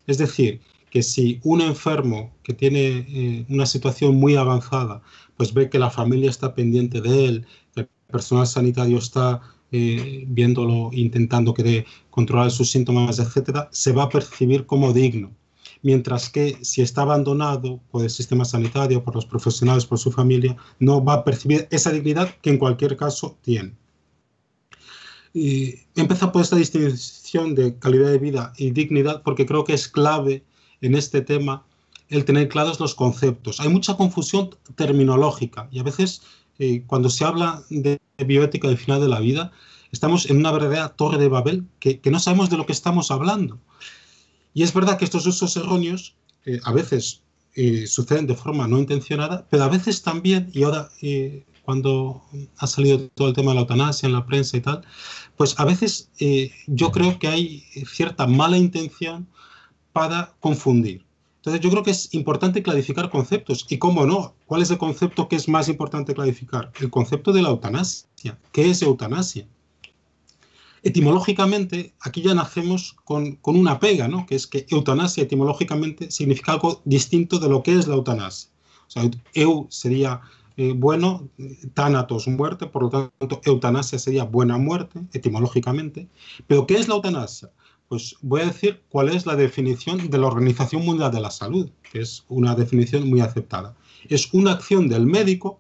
Es 0.07 0.17
decir, 0.17 0.62
que 0.96 1.04
si 1.04 1.42
un 1.44 1.60
enfermo 1.60 2.34
que 2.42 2.54
tiene 2.54 3.06
eh, 3.10 3.46
una 3.50 3.66
situación 3.66 4.16
muy 4.16 4.38
avanzada, 4.38 5.02
pues 5.36 5.54
ve 5.54 5.70
que 5.70 5.78
la 5.78 5.90
familia 5.90 6.30
está 6.30 6.56
pendiente 6.56 7.02
de 7.02 7.25
él, 7.25 7.46
que 7.74 7.82
el 7.82 7.90
personal 8.10 8.48
sanitario 8.48 9.00
está 9.00 9.42
eh, 9.74 10.24
viéndolo, 10.25 10.92
intentando 10.94 11.54
que 11.54 11.86
controlar 12.10 12.50
sus 12.50 12.72
síntomas, 12.72 13.20
etcétera, 13.20 13.68
se 13.74 13.92
va 13.92 14.04
a 14.04 14.10
percibir 14.10 14.66
como 14.66 14.94
digno 14.94 15.36
mientras 15.82 16.30
que 16.30 16.60
si 16.62 16.82
está 16.82 17.02
abandonado 17.02 17.82
por 17.92 18.02
el 18.02 18.10
sistema 18.10 18.46
sanitario, 18.46 19.04
por 19.04 19.16
los 19.16 19.25
profesionales, 19.25 19.86
por 19.86 20.00
su 20.00 20.14
familia, 20.14 20.56
no 20.80 21.04
va 21.04 21.16
a 21.16 21.24
percibir 21.25 21.68
esa 21.72 21.92
dignidad 21.92 22.30
que 22.42 22.52
en 22.52 22.58
cualquier 22.58 22.96
caso 22.96 23.38
tiene. 23.42 23.75
Y 25.34 25.75
empezado 25.98 26.32
por 26.32 26.42
esta 26.42 26.56
distinción 26.56 27.54
de 27.54 27.78
calidad 27.80 28.12
de 28.12 28.18
vida 28.18 28.54
y 28.56 28.72
dignidad 28.72 29.24
porque 29.24 29.46
creo 29.46 29.66
que 29.66 29.74
es 29.74 29.90
clave 29.90 30.46
en 30.82 30.96
este 30.96 31.22
tema 31.22 31.65
el 32.10 32.25
tener 32.25 32.48
claros 32.50 32.79
los 32.79 32.96
conceptos. 32.96 33.60
Hay 33.60 33.70
mucha 33.70 33.96
confusión 33.96 34.50
terminológica 34.75 35.67
y 35.72 35.79
a 35.79 35.84
veces 35.84 36.22
eh, 36.60 36.84
cuando 36.88 37.10
se 37.10 37.25
habla 37.25 37.63
de 37.70 38.00
bioética 38.25 38.67
del 38.67 38.77
final 38.77 39.01
de 39.01 39.10
la 39.10 39.20
vida, 39.20 39.51
estamos 39.91 40.29
en 40.29 40.38
una 40.38 40.51
verdadera 40.51 40.89
torre 40.89 41.17
de 41.17 41.27
Babel 41.27 41.65
que, 41.79 42.00
no 42.05 42.20
sabemos 42.20 42.50
de 42.50 42.58
lo 42.58 42.65
que 42.65 42.74
estamos 42.74 43.12
hablando. 43.12 43.60
Y 44.53 44.63
es 44.63 44.74
verdad 44.74 44.98
que 44.98 45.05
estos 45.05 45.25
usos 45.25 45.55
erróneos 45.58 46.15
eh, 46.46 46.60
a 46.63 46.72
veces 46.72 47.22
eh, 47.55 47.88
suceden 47.88 48.27
de 48.27 48.36
forma 48.36 48.67
no 48.67 48.79
intencionada, 48.79 49.46
pero 49.50 49.63
a 49.63 49.70
veces 49.70 50.01
también, 50.01 50.50
y 50.53 50.63
ahora 50.63 50.89
cuando 51.63 52.24
ha 52.58 52.67
salido 52.67 53.10
todo 53.15 53.29
el 53.29 53.34
tema 53.34 53.51
de 53.51 53.55
la 53.55 53.62
eutanasia 53.62 54.05
en 54.05 54.13
la 54.13 54.25
prensa 54.25 54.55
y 54.55 54.62
tal, 54.62 54.86
pues 55.36 55.60
a 55.60 55.65
veces 55.65 56.10
yo 56.67 56.91
creo 56.91 57.17
que 57.17 57.27
hay 57.27 57.63
cierta 57.88 58.27
mala 58.27 58.58
intención 58.58 59.27
para 59.96 60.34
confundir. 60.42 61.06
Entonces 61.38 61.62
yo 61.62 61.70
creo 61.70 61.84
que 61.84 61.92
es 61.92 62.14
importante 62.14 62.62
clarificar 62.62 63.10
conceptos. 63.10 63.66
Y 63.70 63.78
cómo 63.78 64.06
no, 64.06 64.36
¿cuál 64.46 64.62
es 64.62 64.70
el 64.70 64.78
concepto 64.78 65.30
que 65.30 65.38
es 65.38 65.48
más 65.48 65.70
importante 65.70 66.14
clarificar? 66.14 66.70
El 66.82 66.90
concepto 66.90 67.32
de 67.32 67.42
la 67.42 67.48
eutanasia. 67.48 68.38
¿Qué 68.52 68.70
es 68.70 68.82
eutanasia? 68.82 69.48
Etimológicamente, 70.84 71.94
aquí 72.02 72.22
ya 72.22 72.34
nacemos 72.34 72.98
con, 73.06 73.40
una 73.46 73.80
pega, 73.80 74.10
¿no? 74.10 74.25
que 74.25 74.36
es 74.36 74.48
que 74.48 74.66
eutanasia 74.70 75.24
etimológicamente 75.24 76.12
significa 76.12 76.52
algo 76.52 76.82
distinto 76.84 77.40
de 77.40 77.48
lo 77.48 77.64
que 77.64 77.75
es 77.80 77.88
la 77.88 77.96
eutanasia. 77.96 78.52
O 78.88 78.92
sea, 78.92 79.10
eu 79.34 79.66
sería 79.70 80.20
eh, 80.58 80.74
bueno, 80.75 81.30
tánatos, 81.74 82.28
muerte, 82.28 82.66
por 82.68 82.84
lo 82.84 82.90
tanto, 82.90 83.42
eutanasia 83.46 83.98
sería 83.98 84.25
buena 84.25 84.58
muerte, 84.58 85.00
etimológicamente. 85.14 86.10
Pero, 86.48 86.68
¿qué 86.68 86.75
es 86.75 86.88
la 86.88 86.96
eutanasia? 86.96 87.50
Pues 87.88 88.15
voy 88.22 88.42
a 88.42 88.46
decir 88.46 88.82
cuál 88.89 89.10
es 89.10 89.25
la 89.25 89.36
definición 89.36 90.10
de 90.10 90.18
la 90.18 90.27
Organización 90.27 90.84
Mundial 90.84 91.12
de 91.12 91.22
la 91.22 91.30
Salud, 91.30 91.70
que 91.92 92.01
es 92.01 92.25
una 92.27 92.56
definición 92.56 93.08
muy 93.10 93.22
aceptada. 93.22 93.75
Es 94.10 94.34
una 94.34 94.54
acción 94.54 94.88
del 94.89 95.06
médico, 95.06 95.60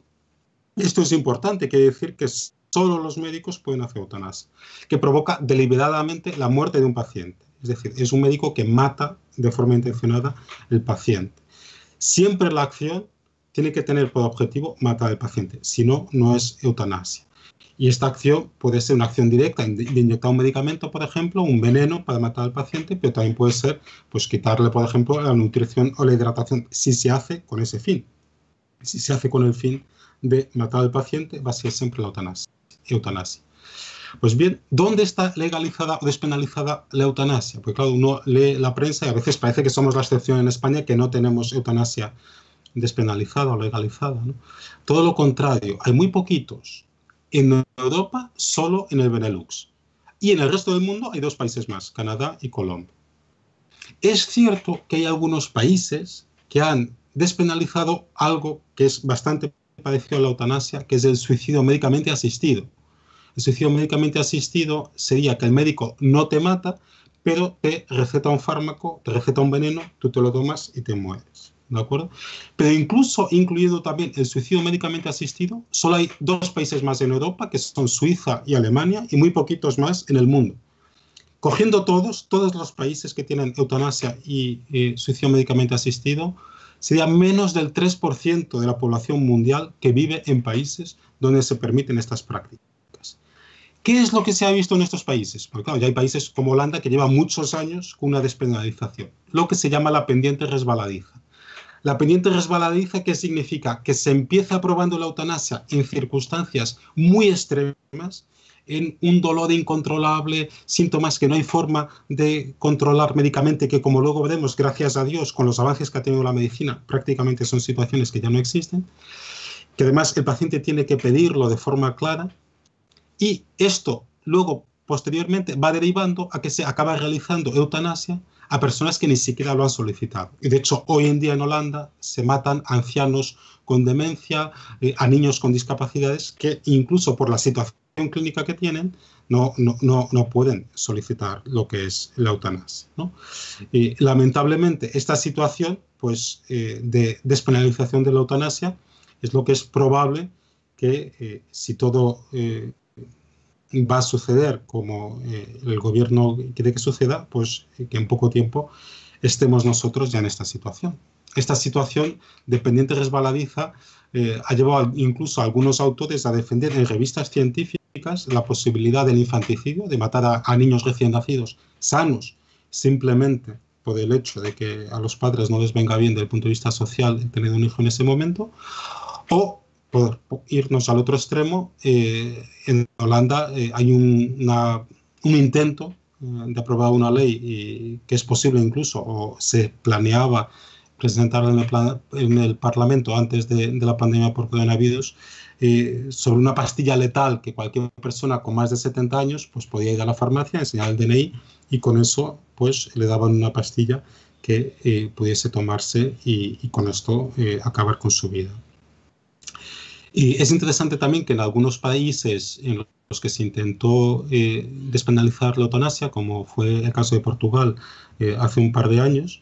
esto 0.75 1.01
es 1.03 1.11
importante, 1.11 1.69
quiere 1.69 1.85
decir 1.85 2.15
que 2.15 2.27
solo 2.27 2.97
los 3.01 3.17
médicos 3.17 3.59
pueden 3.59 3.81
hacer 3.81 3.99
eutanasia, 3.99 4.49
que 4.89 4.97
provoca 4.97 5.39
deliberadamente 5.41 6.35
la 6.35 6.49
muerte 6.49 6.79
de 6.79 6.85
un 6.85 6.93
paciente. 6.93 7.45
Es 7.61 7.69
decir, 7.69 7.93
es 7.97 8.11
un 8.11 8.21
médico 8.21 8.53
que 8.53 8.65
mata 8.65 9.17
de 9.37 9.51
forma 9.51 9.75
intencionada 9.75 10.35
el 10.69 10.81
paciente. 10.81 11.41
Siempre 11.97 12.51
la 12.51 12.63
acción 12.63 13.07
tiene 13.51 13.71
que 13.71 13.83
tener 13.83 14.11
por 14.11 14.23
objetivo 14.23 14.75
matar 14.81 15.09
al 15.09 15.17
paciente, 15.17 15.59
si 15.61 15.85
no, 15.85 16.07
no 16.11 16.35
es 16.35 16.57
eutanasia. 16.61 17.25
Y 17.77 17.89
esta 17.89 18.07
acción 18.07 18.51
puede 18.57 18.79
ser 18.79 18.95
una 18.95 19.05
acción 19.05 19.29
directa 19.29 19.63
de 19.63 19.83
inyectar 19.83 20.31
un 20.31 20.37
medicamento, 20.37 20.91
por 20.91 21.03
ejemplo, 21.03 21.43
un 21.43 21.59
veneno 21.59 22.05
para 22.05 22.19
matar 22.19 22.45
al 22.45 22.53
paciente, 22.53 22.95
pero 22.95 23.13
también 23.13 23.35
puede 23.35 23.51
ser 23.51 23.81
pues, 24.09 24.27
quitarle, 24.27 24.69
por 24.69 24.85
ejemplo, 24.85 25.19
la 25.21 25.33
nutrición 25.33 25.91
o 25.97 26.05
la 26.05 26.13
hidratación, 26.13 26.67
si 26.71 26.93
se 26.93 27.11
hace 27.11 27.43
con 27.43 27.61
ese 27.61 27.79
fin. 27.79 28.05
Si 28.81 28.99
se 28.99 29.13
hace 29.13 29.29
con 29.29 29.45
el 29.45 29.53
fin 29.53 29.83
de 30.21 30.49
matar 30.53 30.81
al 30.81 30.91
paciente, 30.91 31.39
va 31.39 31.51
a 31.51 31.53
ser 31.53 31.71
siempre 31.71 32.01
la 32.01 32.07
eutanasia. 32.87 33.41
Pues 34.19 34.37
bien, 34.37 34.61
¿dónde 34.69 35.03
está 35.03 35.33
legalizada 35.35 35.99
o 36.01 36.05
despenalizada 36.05 36.85
la 36.91 37.03
eutanasia? 37.03 37.61
Pues 37.61 37.75
claro, 37.75 37.91
uno 37.91 38.21
lee 38.25 38.55
la 38.55 38.73
prensa 38.73 39.05
y 39.05 39.09
a 39.09 39.13
veces 39.13 39.37
parece 39.37 39.63
que 39.63 39.69
somos 39.69 39.95
la 39.95 40.01
excepción 40.01 40.39
en 40.39 40.47
España 40.47 40.85
que 40.85 40.95
no 40.95 41.09
tenemos 41.09 41.51
eutanasia 41.51 42.13
despenalizada 42.73 43.53
o 43.53 43.61
legalizada. 43.61 44.21
Todo 44.85 45.03
lo 45.03 45.15
contrario, 45.15 45.77
hay 45.81 45.93
muy 45.93 46.07
poquitos. 46.09 46.85
En 47.31 47.63
Europa, 47.77 48.31
solo 48.35 48.87
en 48.91 48.99
el 48.99 49.09
Benelux. 49.09 49.69
Y 50.19 50.31
en 50.31 50.39
el 50.39 50.51
resto 50.51 50.73
del 50.73 50.81
mundo 50.81 51.11
hay 51.13 51.19
dos 51.19 51.35
países 51.35 51.67
más, 51.67 51.91
Canadá 51.91 52.37
y 52.41 52.49
Colombia. 52.49 52.93
Es 54.01 54.25
cierto 54.25 54.81
que 54.87 54.97
hay 54.97 55.05
algunos 55.05 55.49
países 55.49 56.27
que 56.49 56.61
han 56.61 56.95
despenalizado 57.13 58.07
algo 58.15 58.61
que 58.75 58.85
es 58.85 59.03
bastante 59.03 59.53
parecido 59.81 60.17
a 60.17 60.21
la 60.21 60.29
eutanasia, 60.29 60.85
que 60.85 60.95
es 60.95 61.05
el 61.05 61.17
suicidio 61.17 61.63
médicamente 61.63 62.11
asistido. 62.11 62.67
El 63.35 63.43
suicidio 63.43 63.69
médicamente 63.69 64.19
asistido 64.19 64.91
sería 64.95 65.37
que 65.37 65.45
el 65.45 65.51
médico 65.51 65.95
no 65.99 66.27
te 66.27 66.39
mata, 66.39 66.79
pero 67.23 67.57
te 67.59 67.85
receta 67.89 68.29
un 68.29 68.39
fármaco, 68.39 69.01
te 69.03 69.11
receta 69.11 69.41
un 69.41 69.51
veneno, 69.51 69.81
tú 69.99 70.11
te 70.11 70.21
lo 70.21 70.31
tomas 70.31 70.71
y 70.75 70.81
te 70.81 70.95
mueres. 70.95 71.54
¿De 71.69 71.79
acuerdo? 71.79 72.09
Pero 72.55 72.71
incluso 72.71 73.27
incluido 73.31 73.81
también 73.81 74.11
el 74.15 74.25
suicidio 74.25 74.61
médicamente 74.61 75.09
asistido, 75.09 75.63
solo 75.71 75.95
hay 75.95 76.11
dos 76.19 76.51
países 76.51 76.83
más 76.83 77.01
en 77.01 77.11
Europa, 77.11 77.49
que 77.49 77.57
son 77.57 77.87
Suiza 77.87 78.43
y 78.45 78.53
Alemania, 78.55 79.07
y 79.09 79.17
muy 79.17 79.31
poquitos 79.31 79.79
más 79.79 80.05
en 80.09 80.17
el 80.17 80.27
mundo. 80.27 80.55
cogiendo 81.39 81.85
todos, 81.85 82.27
todos 82.27 82.55
los 82.55 82.71
países 82.71 83.13
que 83.13 83.23
tienen 83.23 83.53
eutanasia 83.55 84.17
y 84.25 84.61
eh, 84.73 84.95
suicidio 84.97 85.29
médicamente 85.29 85.75
asistido, 85.75 86.35
sería 86.79 87.05
menos 87.05 87.53
del 87.53 87.71
3% 87.71 88.59
de 88.59 88.67
la 88.67 88.77
población 88.79 89.25
mundial 89.25 89.73
que 89.79 89.91
vive 89.91 90.23
en 90.25 90.41
países 90.41 90.97
donde 91.19 91.43
se 91.43 91.55
permiten 91.55 91.99
estas 91.99 92.23
prácticas. 92.23 92.65
¿Qué 93.85 94.01
es 94.01 94.13
lo 94.13 94.23
que 94.23 94.33
se 94.33 94.45
ha 94.45 94.51
visto 94.51 94.75
en 94.75 94.81
estos 94.81 95.03
países? 95.03 95.47
Porque 95.47 95.65
claro, 95.65 95.79
ya 95.79 95.85
hay 95.85 95.93
países 95.93 96.31
como 96.31 96.53
Holanda 96.53 96.81
que 96.81 96.89
llevan 96.89 97.15
muchos 97.15 97.53
años 97.53 97.95
con 97.95 98.09
una 98.09 98.19
despenalización, 98.19 99.11
lo 99.31 99.47
que 99.47 99.53
se 99.53 99.69
llama 99.69 99.91
la 99.91 100.07
pendiente 100.07 100.47
resbaladiza. 100.47 101.21
La 101.85 101.99
pendiente 101.99 102.31
resbaladiza, 102.31 103.03
¿qué 103.03 103.13
significa? 103.13 103.83
Que 103.83 103.93
se 103.93 104.09
empieza 104.09 104.55
aprobando 104.55 104.97
la 104.97 105.05
eutanasia 105.05 105.65
en 105.69 105.85
circunstancias 105.85 106.79
muy 106.95 107.27
extremas, 107.27 108.25
en 108.65 108.97
un 109.01 109.21
dolor 109.21 109.51
incontrolable, 109.51 110.49
síntomas 110.65 111.19
que 111.19 111.27
no 111.27 111.35
hay 111.35 111.43
forma 111.43 111.89
de 112.09 112.55
controlar 112.57 113.15
médicamente, 113.15 113.67
que 113.67 113.83
como 113.83 114.01
luego 114.01 114.23
veremos, 114.23 114.55
gracias 114.55 114.97
a 114.97 115.03
Dios, 115.03 115.31
con 115.31 115.45
los 115.45 115.59
avances 115.59 115.91
que 115.91 115.99
ha 115.99 116.01
tenido 116.01 116.23
la 116.23 116.33
medicina, 116.33 116.81
prácticamente 116.87 117.45
son 117.45 117.61
situaciones 117.61 118.11
que 118.11 118.19
ya 118.19 118.31
no 118.31 118.39
existen, 118.39 118.83
que 119.77 119.83
además 119.83 120.17
el 120.17 120.23
paciente 120.23 120.59
tiene 120.59 120.87
que 120.87 120.97
pedirlo 120.97 121.49
de 121.49 121.57
forma 121.57 121.95
clara, 121.95 122.35
y 123.19 123.43
esto 123.59 124.05
luego, 124.23 124.65
posteriormente, 124.87 125.55
va 125.55 125.71
derivando 125.71 126.29
a 126.31 126.41
que 126.41 126.49
se 126.49 126.65
acaba 126.65 126.97
realizando 126.97 127.53
eutanasia 127.53 128.19
a 128.49 128.59
personas 128.59 128.99
que 128.99 129.07
ni 129.07 129.15
siquiera 129.15 129.53
lo 129.53 129.63
han 129.63 129.69
solicitado. 129.69 130.31
Y 130.41 130.49
de 130.49 130.57
hecho, 130.57 130.83
hoy 130.87 131.07
en 131.07 131.19
día 131.19 131.33
en 131.33 131.41
Holanda 131.41 131.91
se 131.99 132.23
matan 132.23 132.63
ancianos 132.65 133.37
con 133.65 133.83
demencia, 133.85 134.51
eh, 134.81 134.93
a 134.97 135.07
niños 135.07 135.39
con 135.39 135.51
discapacidades, 135.51 136.31
que 136.31 136.61
incluso 136.65 137.15
por 137.15 137.29
la 137.29 137.37
situación 137.37 137.75
clínica 138.11 138.43
que 138.43 138.53
tienen 138.53 138.95
no, 139.27 139.53
no, 139.57 139.75
no, 139.81 140.07
no 140.11 140.29
pueden 140.29 140.67
solicitar 140.75 141.41
lo 141.45 141.67
que 141.67 141.85
es 141.85 142.13
la 142.15 142.29
eutanasia. 142.29 142.87
¿no? 142.97 143.11
Y, 143.71 144.01
lamentablemente, 144.03 144.95
esta 144.97 145.15
situación 145.15 145.79
pues, 145.97 146.43
eh, 146.49 146.79
de 146.83 147.19
despenalización 147.23 148.03
de 148.03 148.11
la 148.11 148.19
eutanasia 148.19 148.77
es 149.21 149.33
lo 149.33 149.43
que 149.43 149.53
es 149.53 149.63
probable 149.63 150.29
que 150.77 151.13
eh, 151.19 151.41
si 151.51 151.73
todo 151.73 152.25
va 153.73 153.97
a 153.97 154.01
suceder 154.01 154.61
como 154.65 155.21
eh, 155.25 155.59
el 155.65 155.79
gobierno 155.79 156.37
quiere 156.53 156.73
que 156.73 156.79
suceda, 156.79 157.27
pues 157.29 157.67
eh, 157.77 157.87
que 157.89 157.97
en 157.97 158.07
poco 158.07 158.29
tiempo 158.29 158.69
estemos 159.21 159.65
nosotros 159.65 160.11
ya 160.11 160.19
en 160.19 160.25
esta 160.25 160.45
situación. 160.45 160.97
Esta 161.35 161.55
situación 161.55 162.19
dependiente 162.45 162.95
resbaladiza 162.95 163.73
eh, 164.13 164.39
ha 164.45 164.53
llevado 164.53 164.93
incluso 164.95 165.41
a 165.41 165.43
algunos 165.43 165.81
autores 165.81 166.25
a 166.25 166.31
defender 166.31 166.71
en 166.73 166.85
revistas 166.85 167.29
científicas 167.29 168.27
la 168.27 168.45
posibilidad 168.45 169.05
del 169.05 169.17
infanticidio, 169.17 169.87
de 169.87 169.97
matar 169.97 170.25
a, 170.25 170.43
a 170.45 170.57
niños 170.57 170.83
recién 170.83 171.11
nacidos 171.11 171.57
sanos, 171.79 172.37
simplemente 172.69 173.57
por 173.83 173.99
el 173.99 174.11
hecho 174.13 174.41
de 174.41 174.53
que 174.53 174.87
a 174.91 174.99
los 174.99 175.15
padres 175.15 175.49
no 175.49 175.59
les 175.59 175.73
venga 175.73 175.97
bien 175.97 176.13
desde 176.13 176.23
el 176.23 176.29
punto 176.29 176.45
de 176.45 176.49
vista 176.49 176.71
social 176.71 177.29
tener 177.31 177.51
un 177.51 177.63
hijo 177.63 177.81
en 177.81 177.87
ese 177.87 178.03
momento, 178.03 178.51
o 179.29 179.64
irnos 180.47 180.89
al 180.89 180.99
otro 180.99 181.15
extremo, 181.15 181.73
eh, 181.83 182.43
en 182.67 182.87
Holanda 182.97 183.51
eh, 183.55 183.71
hay 183.73 183.91
un, 183.91 184.87
intento 185.23 185.93
eh, 186.21 186.25
de 186.47 186.59
aprobar 186.59 186.91
una 186.91 187.11
ley 187.11 187.99
que 188.07 188.15
es 188.15 188.23
posible 188.23 188.59
incluso, 188.61 189.03
o 189.05 189.37
se 189.39 189.73
planeaba 189.81 190.49
presentarla 190.97 191.51
en 191.51 191.59
el, 191.59 192.23
en 192.23 192.37
el 192.37 192.55
Parlamento 192.55 193.15
antes 193.15 193.47
de, 193.49 193.73
la 193.73 193.97
pandemia 193.97 194.33
por 194.33 194.49
coronavirus, 194.49 195.15
sobre 196.09 196.39
una 196.39 196.53
pastilla 196.53 196.97
letal 196.97 197.39
que 197.41 197.53
cualquier 197.53 197.89
persona 198.01 198.41
con 198.41 198.55
más 198.55 198.71
de 198.71 198.77
70 198.77 199.17
años 199.17 199.49
pues 199.51 199.65
podía 199.65 199.93
ir 199.93 200.01
a 200.01 200.05
la 200.05 200.13
farmacia, 200.13 200.59
enseñar 200.59 200.89
el 200.89 200.97
DNI 200.97 201.33
y 201.69 201.79
con 201.79 201.97
eso 201.99 202.39
pues 202.55 202.91
le 202.95 203.05
daban 203.05 203.31
una 203.31 203.53
pastilla 203.53 204.03
que 204.41 205.11
pudiese 205.15 205.49
tomarse 205.49 206.15
y, 206.25 206.59
y 206.61 206.69
con 206.69 206.87
esto 206.89 207.31
acabar 207.63 207.99
con 207.99 208.11
su 208.11 208.29
vida. 208.29 208.51
Y 210.17 210.41
es 210.41 210.49
interesante 210.51 210.95
también 210.95 211.25
que 211.25 211.33
en 211.33 211.41
algunos 211.41 211.77
países 211.77 212.61
en 212.63 212.85
los 213.09 213.19
que 213.19 213.27
se 213.27 213.43
intentó 213.43 214.25
eh, 214.31 214.65
despenalizar 214.89 215.57
la 215.57 215.65
eutanasia, 215.65 216.09
como 216.09 216.45
fue 216.45 216.85
el 216.85 216.93
caso 216.93 217.15
de 217.15 217.21
Portugal 217.21 217.75
eh, 218.19 218.37
hace 218.39 218.61
un 218.61 218.71
par 218.71 218.87
de 218.87 219.01
años, 219.01 219.41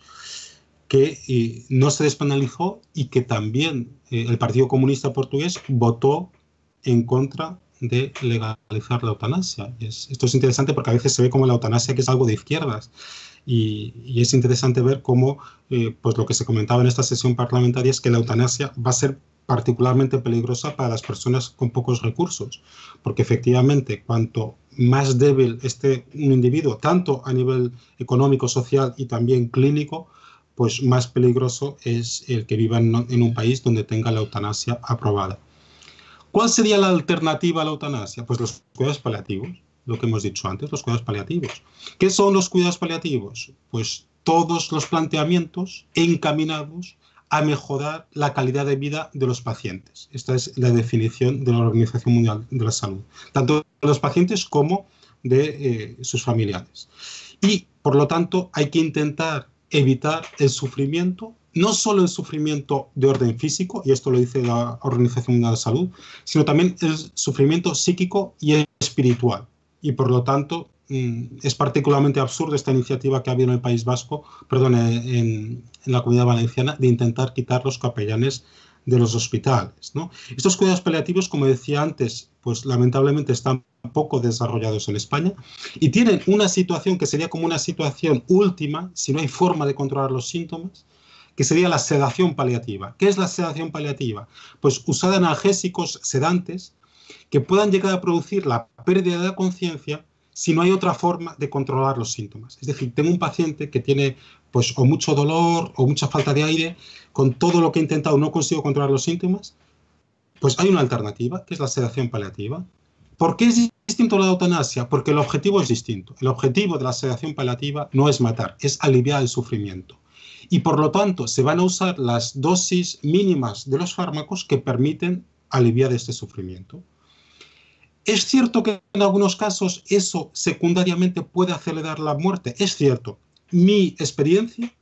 que 0.87 1.19
eh, 1.27 1.63
no 1.69 1.91
se 1.91 2.05
despenalizó 2.05 2.81
y 2.93 3.05
que 3.05 3.21
también 3.21 3.97
eh, 4.09 4.25
el 4.27 4.39
Partido 4.39 4.67
Comunista 4.67 5.13
Portugués 5.13 5.59
votó 5.67 6.31
en 6.83 7.03
contra 7.03 7.59
de 7.79 8.11
legalizar 8.21 9.03
la 9.03 9.09
eutanasia. 9.09 9.75
Es, 9.79 10.07
esto 10.09 10.25
es 10.25 10.33
interesante 10.33 10.73
porque 10.73 10.89
a 10.89 10.93
veces 10.93 11.13
se 11.13 11.21
ve 11.21 11.29
como 11.29 11.45
la 11.45 11.53
eutanasia 11.53 11.93
que 11.93 12.01
es 12.01 12.09
algo 12.09 12.25
de 12.25 12.33
izquierdas. 12.33 12.89
Y, 13.45 14.21
es 14.21 14.33
interesante 14.33 14.81
ver 14.81 15.01
cómo 15.01 15.39
eh, 15.69 15.95
pues 16.01 16.17
lo 16.17 16.25
que 16.25 16.33
se 16.33 16.45
comentaba 16.45 16.81
en 16.81 16.87
esta 16.87 17.03
sesión 17.03 17.35
parlamentaria 17.35 17.91
es 17.91 17.99
que 17.99 18.09
la 18.09 18.19
eutanasia 18.19 18.71
va 18.77 18.91
a 18.91 18.93
ser 18.93 19.19
particularmente 19.45 20.19
peligrosa 20.19 20.75
para 20.75 20.89
las 20.89 21.01
personas 21.01 21.49
con 21.49 21.71
pocos 21.71 22.01
recursos, 22.01 22.61
porque 23.01 23.21
efectivamente 23.21 24.03
cuanto 24.03 24.55
más 24.77 25.17
débil 25.17 25.59
esté 25.61 26.05
un 26.13 26.31
individuo, 26.31 26.77
tanto 26.77 27.21
a 27.25 27.33
nivel 27.33 27.71
económico, 27.99 28.47
social 28.47 28.93
y 28.97 29.05
también 29.05 29.49
clínico, 29.49 30.07
pues 30.55 30.81
más 30.83 31.07
peligroso 31.07 31.77
es 31.83 32.25
el 32.27 32.45
que 32.45 32.57
viva 32.57 32.77
en, 32.77 33.21
un 33.21 33.33
país 33.33 33.63
donde 33.63 33.83
tenga 33.83 34.11
la 34.11 34.19
eutanasia 34.19 34.79
aprobada. 34.83 35.39
¿Cuál 36.31 36.49
sería 36.49 36.77
la 36.77 36.89
alternativa 36.89 37.61
a 37.61 37.65
la 37.65 37.71
eutanasia? 37.71 38.25
Pues 38.25 38.39
los 38.39 38.63
cuidados 38.75 38.99
paliativos, 38.99 39.49
lo 39.85 39.99
que 39.99 40.05
hemos 40.05 40.23
dicho 40.23 40.47
antes, 40.47 40.71
los 40.71 40.81
cuidados 40.81 41.05
paliativos. 41.05 41.61
¿Qué 41.97 42.09
son 42.09 42.33
los 42.33 42.49
cuidados 42.49 42.77
paliativos? 42.77 43.51
Pues 43.69 44.07
todos 44.23 44.71
los 44.71 44.85
planteamientos 44.85 45.85
encaminados 45.93 46.97
a 47.33 47.41
mejorar 47.41 48.07
la 48.13 48.31
calidad 48.35 48.67
de 48.67 48.75
vida 48.75 49.09
de 49.15 49.25
los 49.25 49.41
pacientes. 49.41 50.07
Esta 50.11 50.35
es 50.35 50.55
la 50.55 50.69
definición 50.69 51.43
de 51.43 51.51
la 51.51 51.65
Organización 51.65 52.13
Mundial 52.13 52.45
de 52.51 52.63
la 52.63 52.71
Salud, 52.71 52.99
tanto 53.31 53.65
de 53.81 53.87
los 53.87 53.99
pacientes 53.99 54.45
como 54.45 54.85
de 55.23 55.45
eh, 55.45 55.97
sus 56.01 56.23
familiares. 56.23 56.89
Y, 57.41 57.65
por 57.81 57.95
lo 57.95 58.05
tanto, 58.05 58.51
hay 58.53 58.69
que 58.69 58.77
intentar 58.77 59.47
evitar 59.71 60.21
el 60.37 60.49
sufrimiento, 60.49 61.33
no 61.55 61.73
solo 61.73 62.03
el 62.03 62.07
sufrimiento 62.07 62.91
de 62.93 63.07
orden 63.07 63.39
físico, 63.39 63.81
y 63.83 63.93
esto 63.93 64.11
lo 64.11 64.19
dice 64.19 64.43
la 64.43 64.77
Organización 64.83 65.37
Mundial 65.37 65.53
de 65.53 65.57
la 65.57 65.57
Salud, 65.57 65.89
sino 66.25 66.45
también 66.45 66.75
el 66.81 66.95
sufrimiento 67.15 67.73
psíquico 67.73 68.35
y 68.39 68.63
espiritual. 68.79 69.47
Y, 69.81 69.93
por 69.93 70.11
lo 70.11 70.23
tanto, 70.23 70.69
Mm, 70.89 71.37
es 71.41 71.55
particularmente 71.55 72.19
absurdo 72.19 72.55
esta 72.55 72.71
iniciativa 72.71 73.23
que 73.23 73.29
ha 73.29 73.33
habido 73.33 73.49
en 73.49 73.55
el 73.55 73.61
País 73.61 73.85
Vasco, 73.85 74.23
perdón, 74.49 74.75
en, 74.75 75.63
en, 75.85 75.93
la 75.93 76.01
comunidad 76.01 76.25
valenciana, 76.25 76.75
de 76.79 76.87
intentar 76.87 77.33
quitar 77.33 77.63
los 77.65 77.77
capellanes 77.77 78.45
de 78.85 78.99
los 78.99 79.15
hospitales. 79.15 79.91
¿no? 79.93 80.11
Estos 80.35 80.57
cuidados 80.57 80.81
paliativos, 80.81 81.29
como 81.29 81.45
decía 81.45 81.81
antes, 81.81 82.29
pues 82.41 82.65
lamentablemente 82.65 83.31
están 83.31 83.63
poco 83.93 84.19
desarrollados 84.19 84.89
en 84.89 84.95
España 84.95 85.33
y 85.75 85.89
tienen 85.89 86.21
una 86.27 86.47
situación 86.47 86.97
que 86.97 87.05
sería 87.05 87.29
como 87.29 87.45
una 87.45 87.59
situación 87.59 88.23
última, 88.27 88.91
si 88.93 89.13
no 89.13 89.19
hay 89.19 89.27
forma 89.27 89.65
de 89.65 89.75
controlar 89.75 90.11
los 90.11 90.27
síntomas, 90.27 90.85
que 91.35 91.43
sería 91.43 91.69
la 91.69 91.79
sedación 91.79 92.35
paliativa. 92.35 92.95
¿Qué 92.97 93.07
es 93.07 93.17
la 93.17 93.27
sedación 93.27 93.71
paliativa? 93.71 94.27
Pues 94.59 94.83
usar 94.85 95.13
analgésicos 95.13 95.99
sedantes 96.03 96.75
que 97.29 97.41
puedan 97.41 97.71
llegar 97.71 97.93
a 97.93 98.01
producir 98.01 98.45
la 98.45 98.67
pérdida 98.85 99.17
de 99.17 99.27
la 99.27 99.35
conciencia 99.35 100.05
si 100.33 100.53
no 100.53 100.61
hay 100.61 100.71
otra 100.71 100.93
forma 100.93 101.35
de 101.37 101.49
controlar 101.49 101.97
los 101.97 102.11
síntomas. 102.11 102.57
Es 102.59 102.67
decir, 102.67 102.93
tengo 102.93 103.09
un 103.09 103.19
paciente 103.19 103.69
que 103.69 103.79
tiene 103.79 104.17
pues 104.53 104.71
o 104.77 104.85
mucho 104.85 105.15
dolor 105.15 105.73
o 105.75 105.87
mucha 105.87 106.07
falta 106.07 106.31
de 106.31 106.43
aire, 106.43 106.77
con 107.11 107.33
todo 107.33 107.59
lo 107.59 107.71
que 107.71 107.79
he 107.79 107.81
intentado 107.81 108.19
no 108.19 108.31
consigo 108.31 108.61
controlar 108.61 108.91
los 108.91 109.03
síntomas, 109.03 109.55
pues 110.39 110.59
hay 110.59 110.69
una 110.69 110.79
alternativa, 110.79 111.43
que 111.43 111.55
es 111.55 111.59
la 111.59 111.67
sedación 111.67 112.09
paliativa. 112.09 112.63
¿Por 113.17 113.35
qué 113.35 113.45
es 113.45 113.71
distinto 113.87 114.19
la 114.19 114.27
eutanasia? 114.27 114.89
Porque 114.89 115.09
el 115.09 115.17
objetivo 115.17 115.59
es 115.59 115.69
distinto. 115.69 116.13
El 116.21 116.27
objetivo 116.27 116.77
de 116.77 116.83
la 116.83 116.93
sedación 116.93 117.33
paliativa 117.33 117.89
no 117.93 118.07
es 118.09 118.21
matar, 118.21 118.55
es 118.59 118.77
aliviar 118.81 119.23
el 119.23 119.27
sufrimiento. 119.27 119.97
Y 120.49 120.59
por 120.59 120.79
lo 120.79 120.91
tanto, 120.91 121.27
se 121.27 121.41
van 121.41 121.59
a 121.59 121.63
usar 121.63 121.97
las 121.97 122.39
dosis 122.39 122.99
mínimas 123.01 123.67
de 123.67 123.79
los 123.79 123.95
fármacos 123.95 124.45
que 124.45 124.59
permiten 124.59 125.25
aliviar 125.49 125.91
este 125.93 126.13
sufrimiento. 126.13 126.83
Es 128.05 128.25
cierto 128.25 128.61
que 128.61 128.83
en 128.93 129.01
algunos 129.01 129.35
casos 129.35 129.83
eso 129.87 130.29
secundariamente 130.33 131.23
puede 131.23 131.53
acelerar 131.53 131.97
la 131.97 132.13
muerte, 132.13 132.53
es 132.59 132.75
cierto. 132.75 133.17
Mi 133.53 133.95
experiencia, 133.99 134.73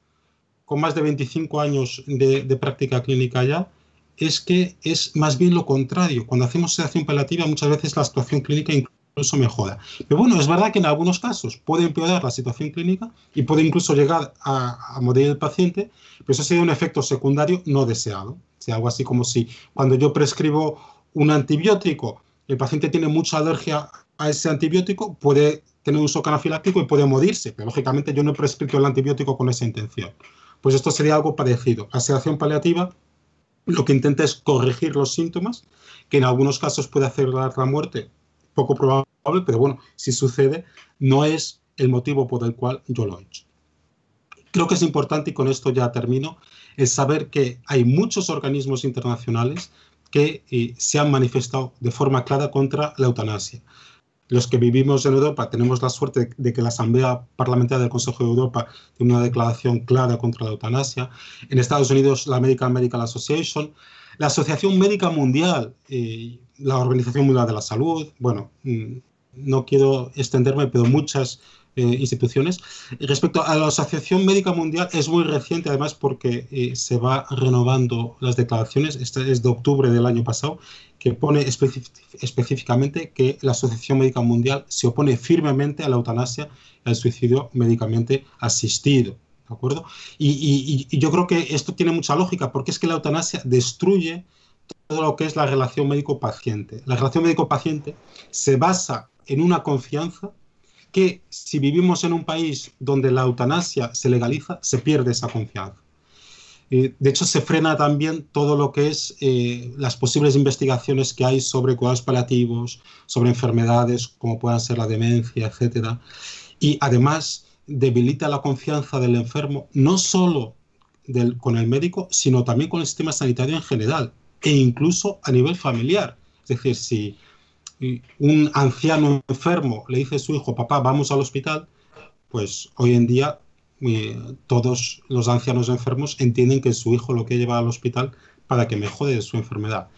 con 0.63 0.79
más 0.79 0.95
de 0.95 1.01
25 1.01 1.60
años 1.60 2.01
de, 2.07 2.55
práctica 2.55 3.03
clínica 3.03 3.43
ya, 3.43 3.67
es 4.15 4.39
que 4.39 4.77
es 4.81 5.13
más 5.13 5.38
bien 5.38 5.53
lo 5.53 5.65
contrario. 5.65 6.25
Cuando 6.25 6.45
hacemos 6.45 6.73
sedación 6.73 7.05
paliativa 7.05 7.45
muchas 7.45 7.67
veces 7.67 7.97
la 7.97 8.05
situación 8.05 8.39
clínica 8.39 8.71
incluso 8.71 9.36
mejora. 9.36 9.77
Pero 10.07 10.21
bueno, 10.21 10.39
es 10.39 10.47
verdad 10.47 10.71
que 10.71 10.79
en 10.79 10.86
algunos 10.86 11.19
casos 11.19 11.57
puede 11.57 11.84
empeorar 11.84 12.23
la 12.23 12.31
situación 12.31 12.69
clínica 12.69 13.12
y 13.36 13.41
puede 13.41 13.62
incluso 13.62 13.93
llegar 13.93 14.34
a, 14.39 14.95
a 14.95 15.01
morir 15.01 15.27
el 15.27 15.38
paciente, 15.38 15.91
pero 16.19 16.31
eso 16.31 16.43
sería 16.43 16.63
un 16.63 16.69
efecto 16.69 17.01
secundario 17.01 17.62
no 17.65 17.86
deseado. 17.86 18.31
O 18.31 18.62
sea, 18.62 18.75
algo 18.75 18.88
así 18.88 19.03
como 19.03 19.25
si 19.25 19.49
cuando 19.73 19.95
yo 19.95 20.13
prescribo 20.13 20.79
un 21.13 21.29
antibiótico, 21.29 22.21
el 22.47 22.55
paciente 22.55 22.88
tiene 22.88 23.10
mucha 23.10 23.38
alergia 23.38 23.89
a 24.21 24.29
ese 24.29 24.49
antibiótico 24.49 25.15
puede 25.15 25.63
tener 25.84 25.99
un 25.99 26.07
shock 26.07 26.27
anafiláctico 26.27 26.79
y 26.79 26.86
puede 26.86 27.05
morirse, 27.05 27.51
pero 27.51 27.65
lógicamente 27.65 28.13
yo 28.13 28.23
no 28.23 28.31
he 28.31 28.36
prescrito 28.36 28.77
el 28.77 28.86
antibiótico 28.86 29.36
con 29.36 29.49
esa 29.49 29.65
intención. 29.65 30.12
Pues 30.62 30.75
esto 30.75 30.91
sería 30.91 31.15
algo 31.15 31.36
parecido. 31.36 31.89
La 31.91 32.38
paliativa 32.38 32.95
lo 33.65 33.86
que 33.86 33.93
intenta 33.93 34.23
es 34.23 34.36
corregir 34.36 34.95
los 34.95 35.13
síntomas, 35.13 35.63
que 36.10 36.17
en 36.17 36.23
algunos 36.23 36.60
casos 36.60 36.88
puede 36.88 37.07
acelerar 37.07 37.53
la 37.57 37.65
muerte, 37.65 38.10
poco 38.53 38.75
probable, 38.75 39.07
pero 39.45 39.57
bueno, 39.57 39.79
si 39.95 40.12
sucede, 40.12 40.65
no 40.99 41.25
es 41.25 41.62
el 41.77 41.89
motivo 41.89 42.27
por 42.27 42.43
el 42.43 42.55
cual 42.55 42.81
yo 42.88 43.05
lo 43.05 43.19
he 43.19 43.23
hecho. 43.23 43.45
Creo 44.51 44.67
que 44.67 44.75
es 44.75 44.81
importante, 44.81 45.31
y 45.31 45.34
con 45.34 45.47
esto 45.47 45.69
ya 45.71 45.91
termino, 45.91 46.38
es 46.75 46.91
saber 46.91 47.29
que 47.29 47.60
hay 47.67 47.86
muchos 47.86 48.29
organismos 48.29 48.84
internacionales 48.84 49.71
que 50.10 50.43
eh, 50.51 50.73
se 50.77 50.99
han 50.99 51.10
manifestado 51.10 51.73
de 51.79 51.91
forma 51.91 52.25
clara 52.25 52.51
contra 52.51 52.93
la 52.97 53.07
eutanasia. 53.07 53.62
Los 54.32 54.48
que 54.48 54.58
vivimos 54.58 55.06
en 55.06 55.13
Europa 55.13 55.50
tenemos 55.50 55.82
la 55.82 55.89
suerte 55.89 56.30
de 56.38 56.54
que 56.54 56.62
la 56.62 56.70
Asamblea 56.70 57.28
Parlamentaria 57.36 57.82
del 57.82 57.89
Consejo 57.89 58.24
de 58.24 58.30
Europa 58.30 58.65
tiene 58.96 59.13
una 59.13 59.22
declaración 59.22 59.82
clara 59.82 60.17
contra 60.17 60.46
la 60.46 60.52
eutanasia. 60.52 61.10
En 61.50 61.60
Estados 61.60 61.91
Unidos, 61.91 62.28
la 62.28 62.38
American 62.38 62.72
Medical 62.72 63.02
Association, 63.02 63.74
la 64.20 64.28
Asociación 64.28 64.80
Médica 64.80 65.10
Mundial, 65.10 65.76
eh, 65.89 66.39
la 66.60 66.78
Organización 66.78 67.26
Mundial 67.26 67.46
de 67.46 67.52
la 67.52 67.62
Salud, 67.62 68.08
bueno, 68.20 68.52
mm, 68.63 69.00
no 69.34 69.65
quiero 69.65 70.12
extenderme, 70.15 70.67
pero 70.67 70.86
muchas 70.86 71.41
eh, 71.75 71.84
instituciones. 71.84 72.60
Respecto 72.99 73.43
a 73.43 73.55
la 73.55 73.67
Asociación 73.67 74.25
Médica 74.25 74.51
Mundial, 74.51 74.89
es 74.91 75.07
muy 75.07 75.23
reciente 75.23 75.69
además 75.69 75.93
porque 75.93 76.47
eh, 76.51 76.75
se 76.75 76.97
va 76.97 77.25
renovando 77.29 78.17
las 78.19 78.36
declaraciones, 78.36 78.97
esta 78.97 79.21
es 79.21 79.41
de 79.41 79.49
octubre 79.49 79.89
del 79.89 80.05
año 80.05 80.23
pasado, 80.23 80.60
que 80.99 81.13
pone 81.13 81.39
específicamente 81.41 83.12
que 83.12 83.38
la 83.41 83.51
Asociación 83.51 83.99
Médica 83.99 84.19
Mundial 84.19 84.65
se 84.67 84.88
opone 84.88 85.15
firmemente 85.15 85.84
a 85.84 85.89
la 85.89 85.95
eutanasia 85.95 86.49
y 86.86 86.89
al 86.89 86.95
suicidio 86.95 87.49
médicamente 87.53 88.25
asistido. 88.39 89.15
¿De 89.47 89.55
acuerdo? 89.55 89.86
Y, 90.17 90.88
y 90.89 90.97
yo 90.99 91.10
creo 91.10 91.25
que 91.25 91.55
esto 91.55 91.73
tiene 91.73 91.93
mucha 91.93 92.15
lógica 92.15 92.51
porque 92.51 92.71
es 92.71 92.79
que 92.79 92.88
la 92.88 92.95
eutanasia 92.95 93.41
destruye 93.45 94.25
todo 94.88 95.01
lo 95.01 95.15
que 95.15 95.25
es 95.25 95.38
la 95.38 95.45
relación 95.45 95.88
médico-paciente. 95.88 96.81
La 96.86 96.95
relación 96.95 97.23
médico-paciente 97.23 97.95
se 98.29 98.57
basa 98.57 99.10
en 99.25 99.41
una 99.41 99.63
confianza 99.63 100.31
que 100.91 101.21
si 101.30 101.60
vivimos 101.60 102.04
en 102.04 102.13
un 102.13 102.23
país 102.23 102.71
donde 102.80 103.12
la 103.12 103.21
eutanasia 103.21 103.93
se 103.95 104.10
legaliza, 104.10 104.60
se 104.62 104.77
pierde 104.77 105.12
esa 105.12 105.27
confianza. 105.27 105.75
de 106.69 107.10
hecho, 107.10 107.25
se 107.25 107.41
frena 107.41 107.75
también 107.75 108.25
todo 108.32 108.56
lo 108.56 108.71
que 108.71 108.88
es 108.88 109.15
eh, 109.19 109.73
las 109.77 109.97
posibles 109.97 110.38
investigaciones 110.38 111.13
que 111.13 111.25
hay 111.25 111.41
sobre 111.41 111.75
cuidados 111.75 112.01
paliativos, 112.01 112.82
sobre 113.08 113.30
enfermedades 113.30 114.08
como 114.08 114.39
puedan 114.39 114.62
ser 114.62 114.77
la 114.77 114.88
demencia, 114.88 115.47
etc. 115.47 115.97
Y 116.60 116.77
además 116.80 117.45
debilita 117.67 118.30
la 118.30 118.41
confianza 118.41 118.99
del 118.99 119.15
enfermo, 119.15 119.67
no 119.73 119.97
solo 119.97 120.56
con 121.39 121.58
el 121.58 121.67
médico, 121.67 122.08
sino 122.12 122.43
también 122.43 122.69
con 122.69 122.80
el 122.80 122.88
sistema 122.88 123.12
sanitario 123.12 123.56
en 123.56 123.63
general 123.63 124.13
e 124.41 124.51
incluso 124.51 125.19
a 125.23 125.32
nivel 125.32 125.56
familiar. 125.56 126.17
Es 126.43 126.49
decir, 126.49 126.75
si 126.75 127.17
un 128.20 128.52
anciano 128.54 129.22
enfermo 129.28 129.86
le 129.88 130.00
dice 130.00 130.15
a 130.15 130.20
su 130.20 130.34
hijo, 130.36 130.56
papá, 130.56 130.80
vamos 130.80 131.12
al 131.12 131.20
hospital, 131.20 131.67
pues 132.30 132.70
hoy 132.76 132.94
en 132.94 133.08
día 133.08 133.39
eh, 133.82 134.17
todos 134.48 135.02
los 135.08 135.28
ancianos 135.28 135.70
enfermos 135.70 136.15
entienden 136.20 136.62
que 136.62 136.74
su 136.74 136.94
hijo 136.94 137.13
lo 137.13 137.26
que 137.26 137.38
lleva 137.38 137.58
al 137.58 137.67
hospital 137.67 138.12
para 138.48 138.67
que 138.67 138.78
mejore 138.78 139.22
su 139.22 139.38
enfermedad. 139.38 139.89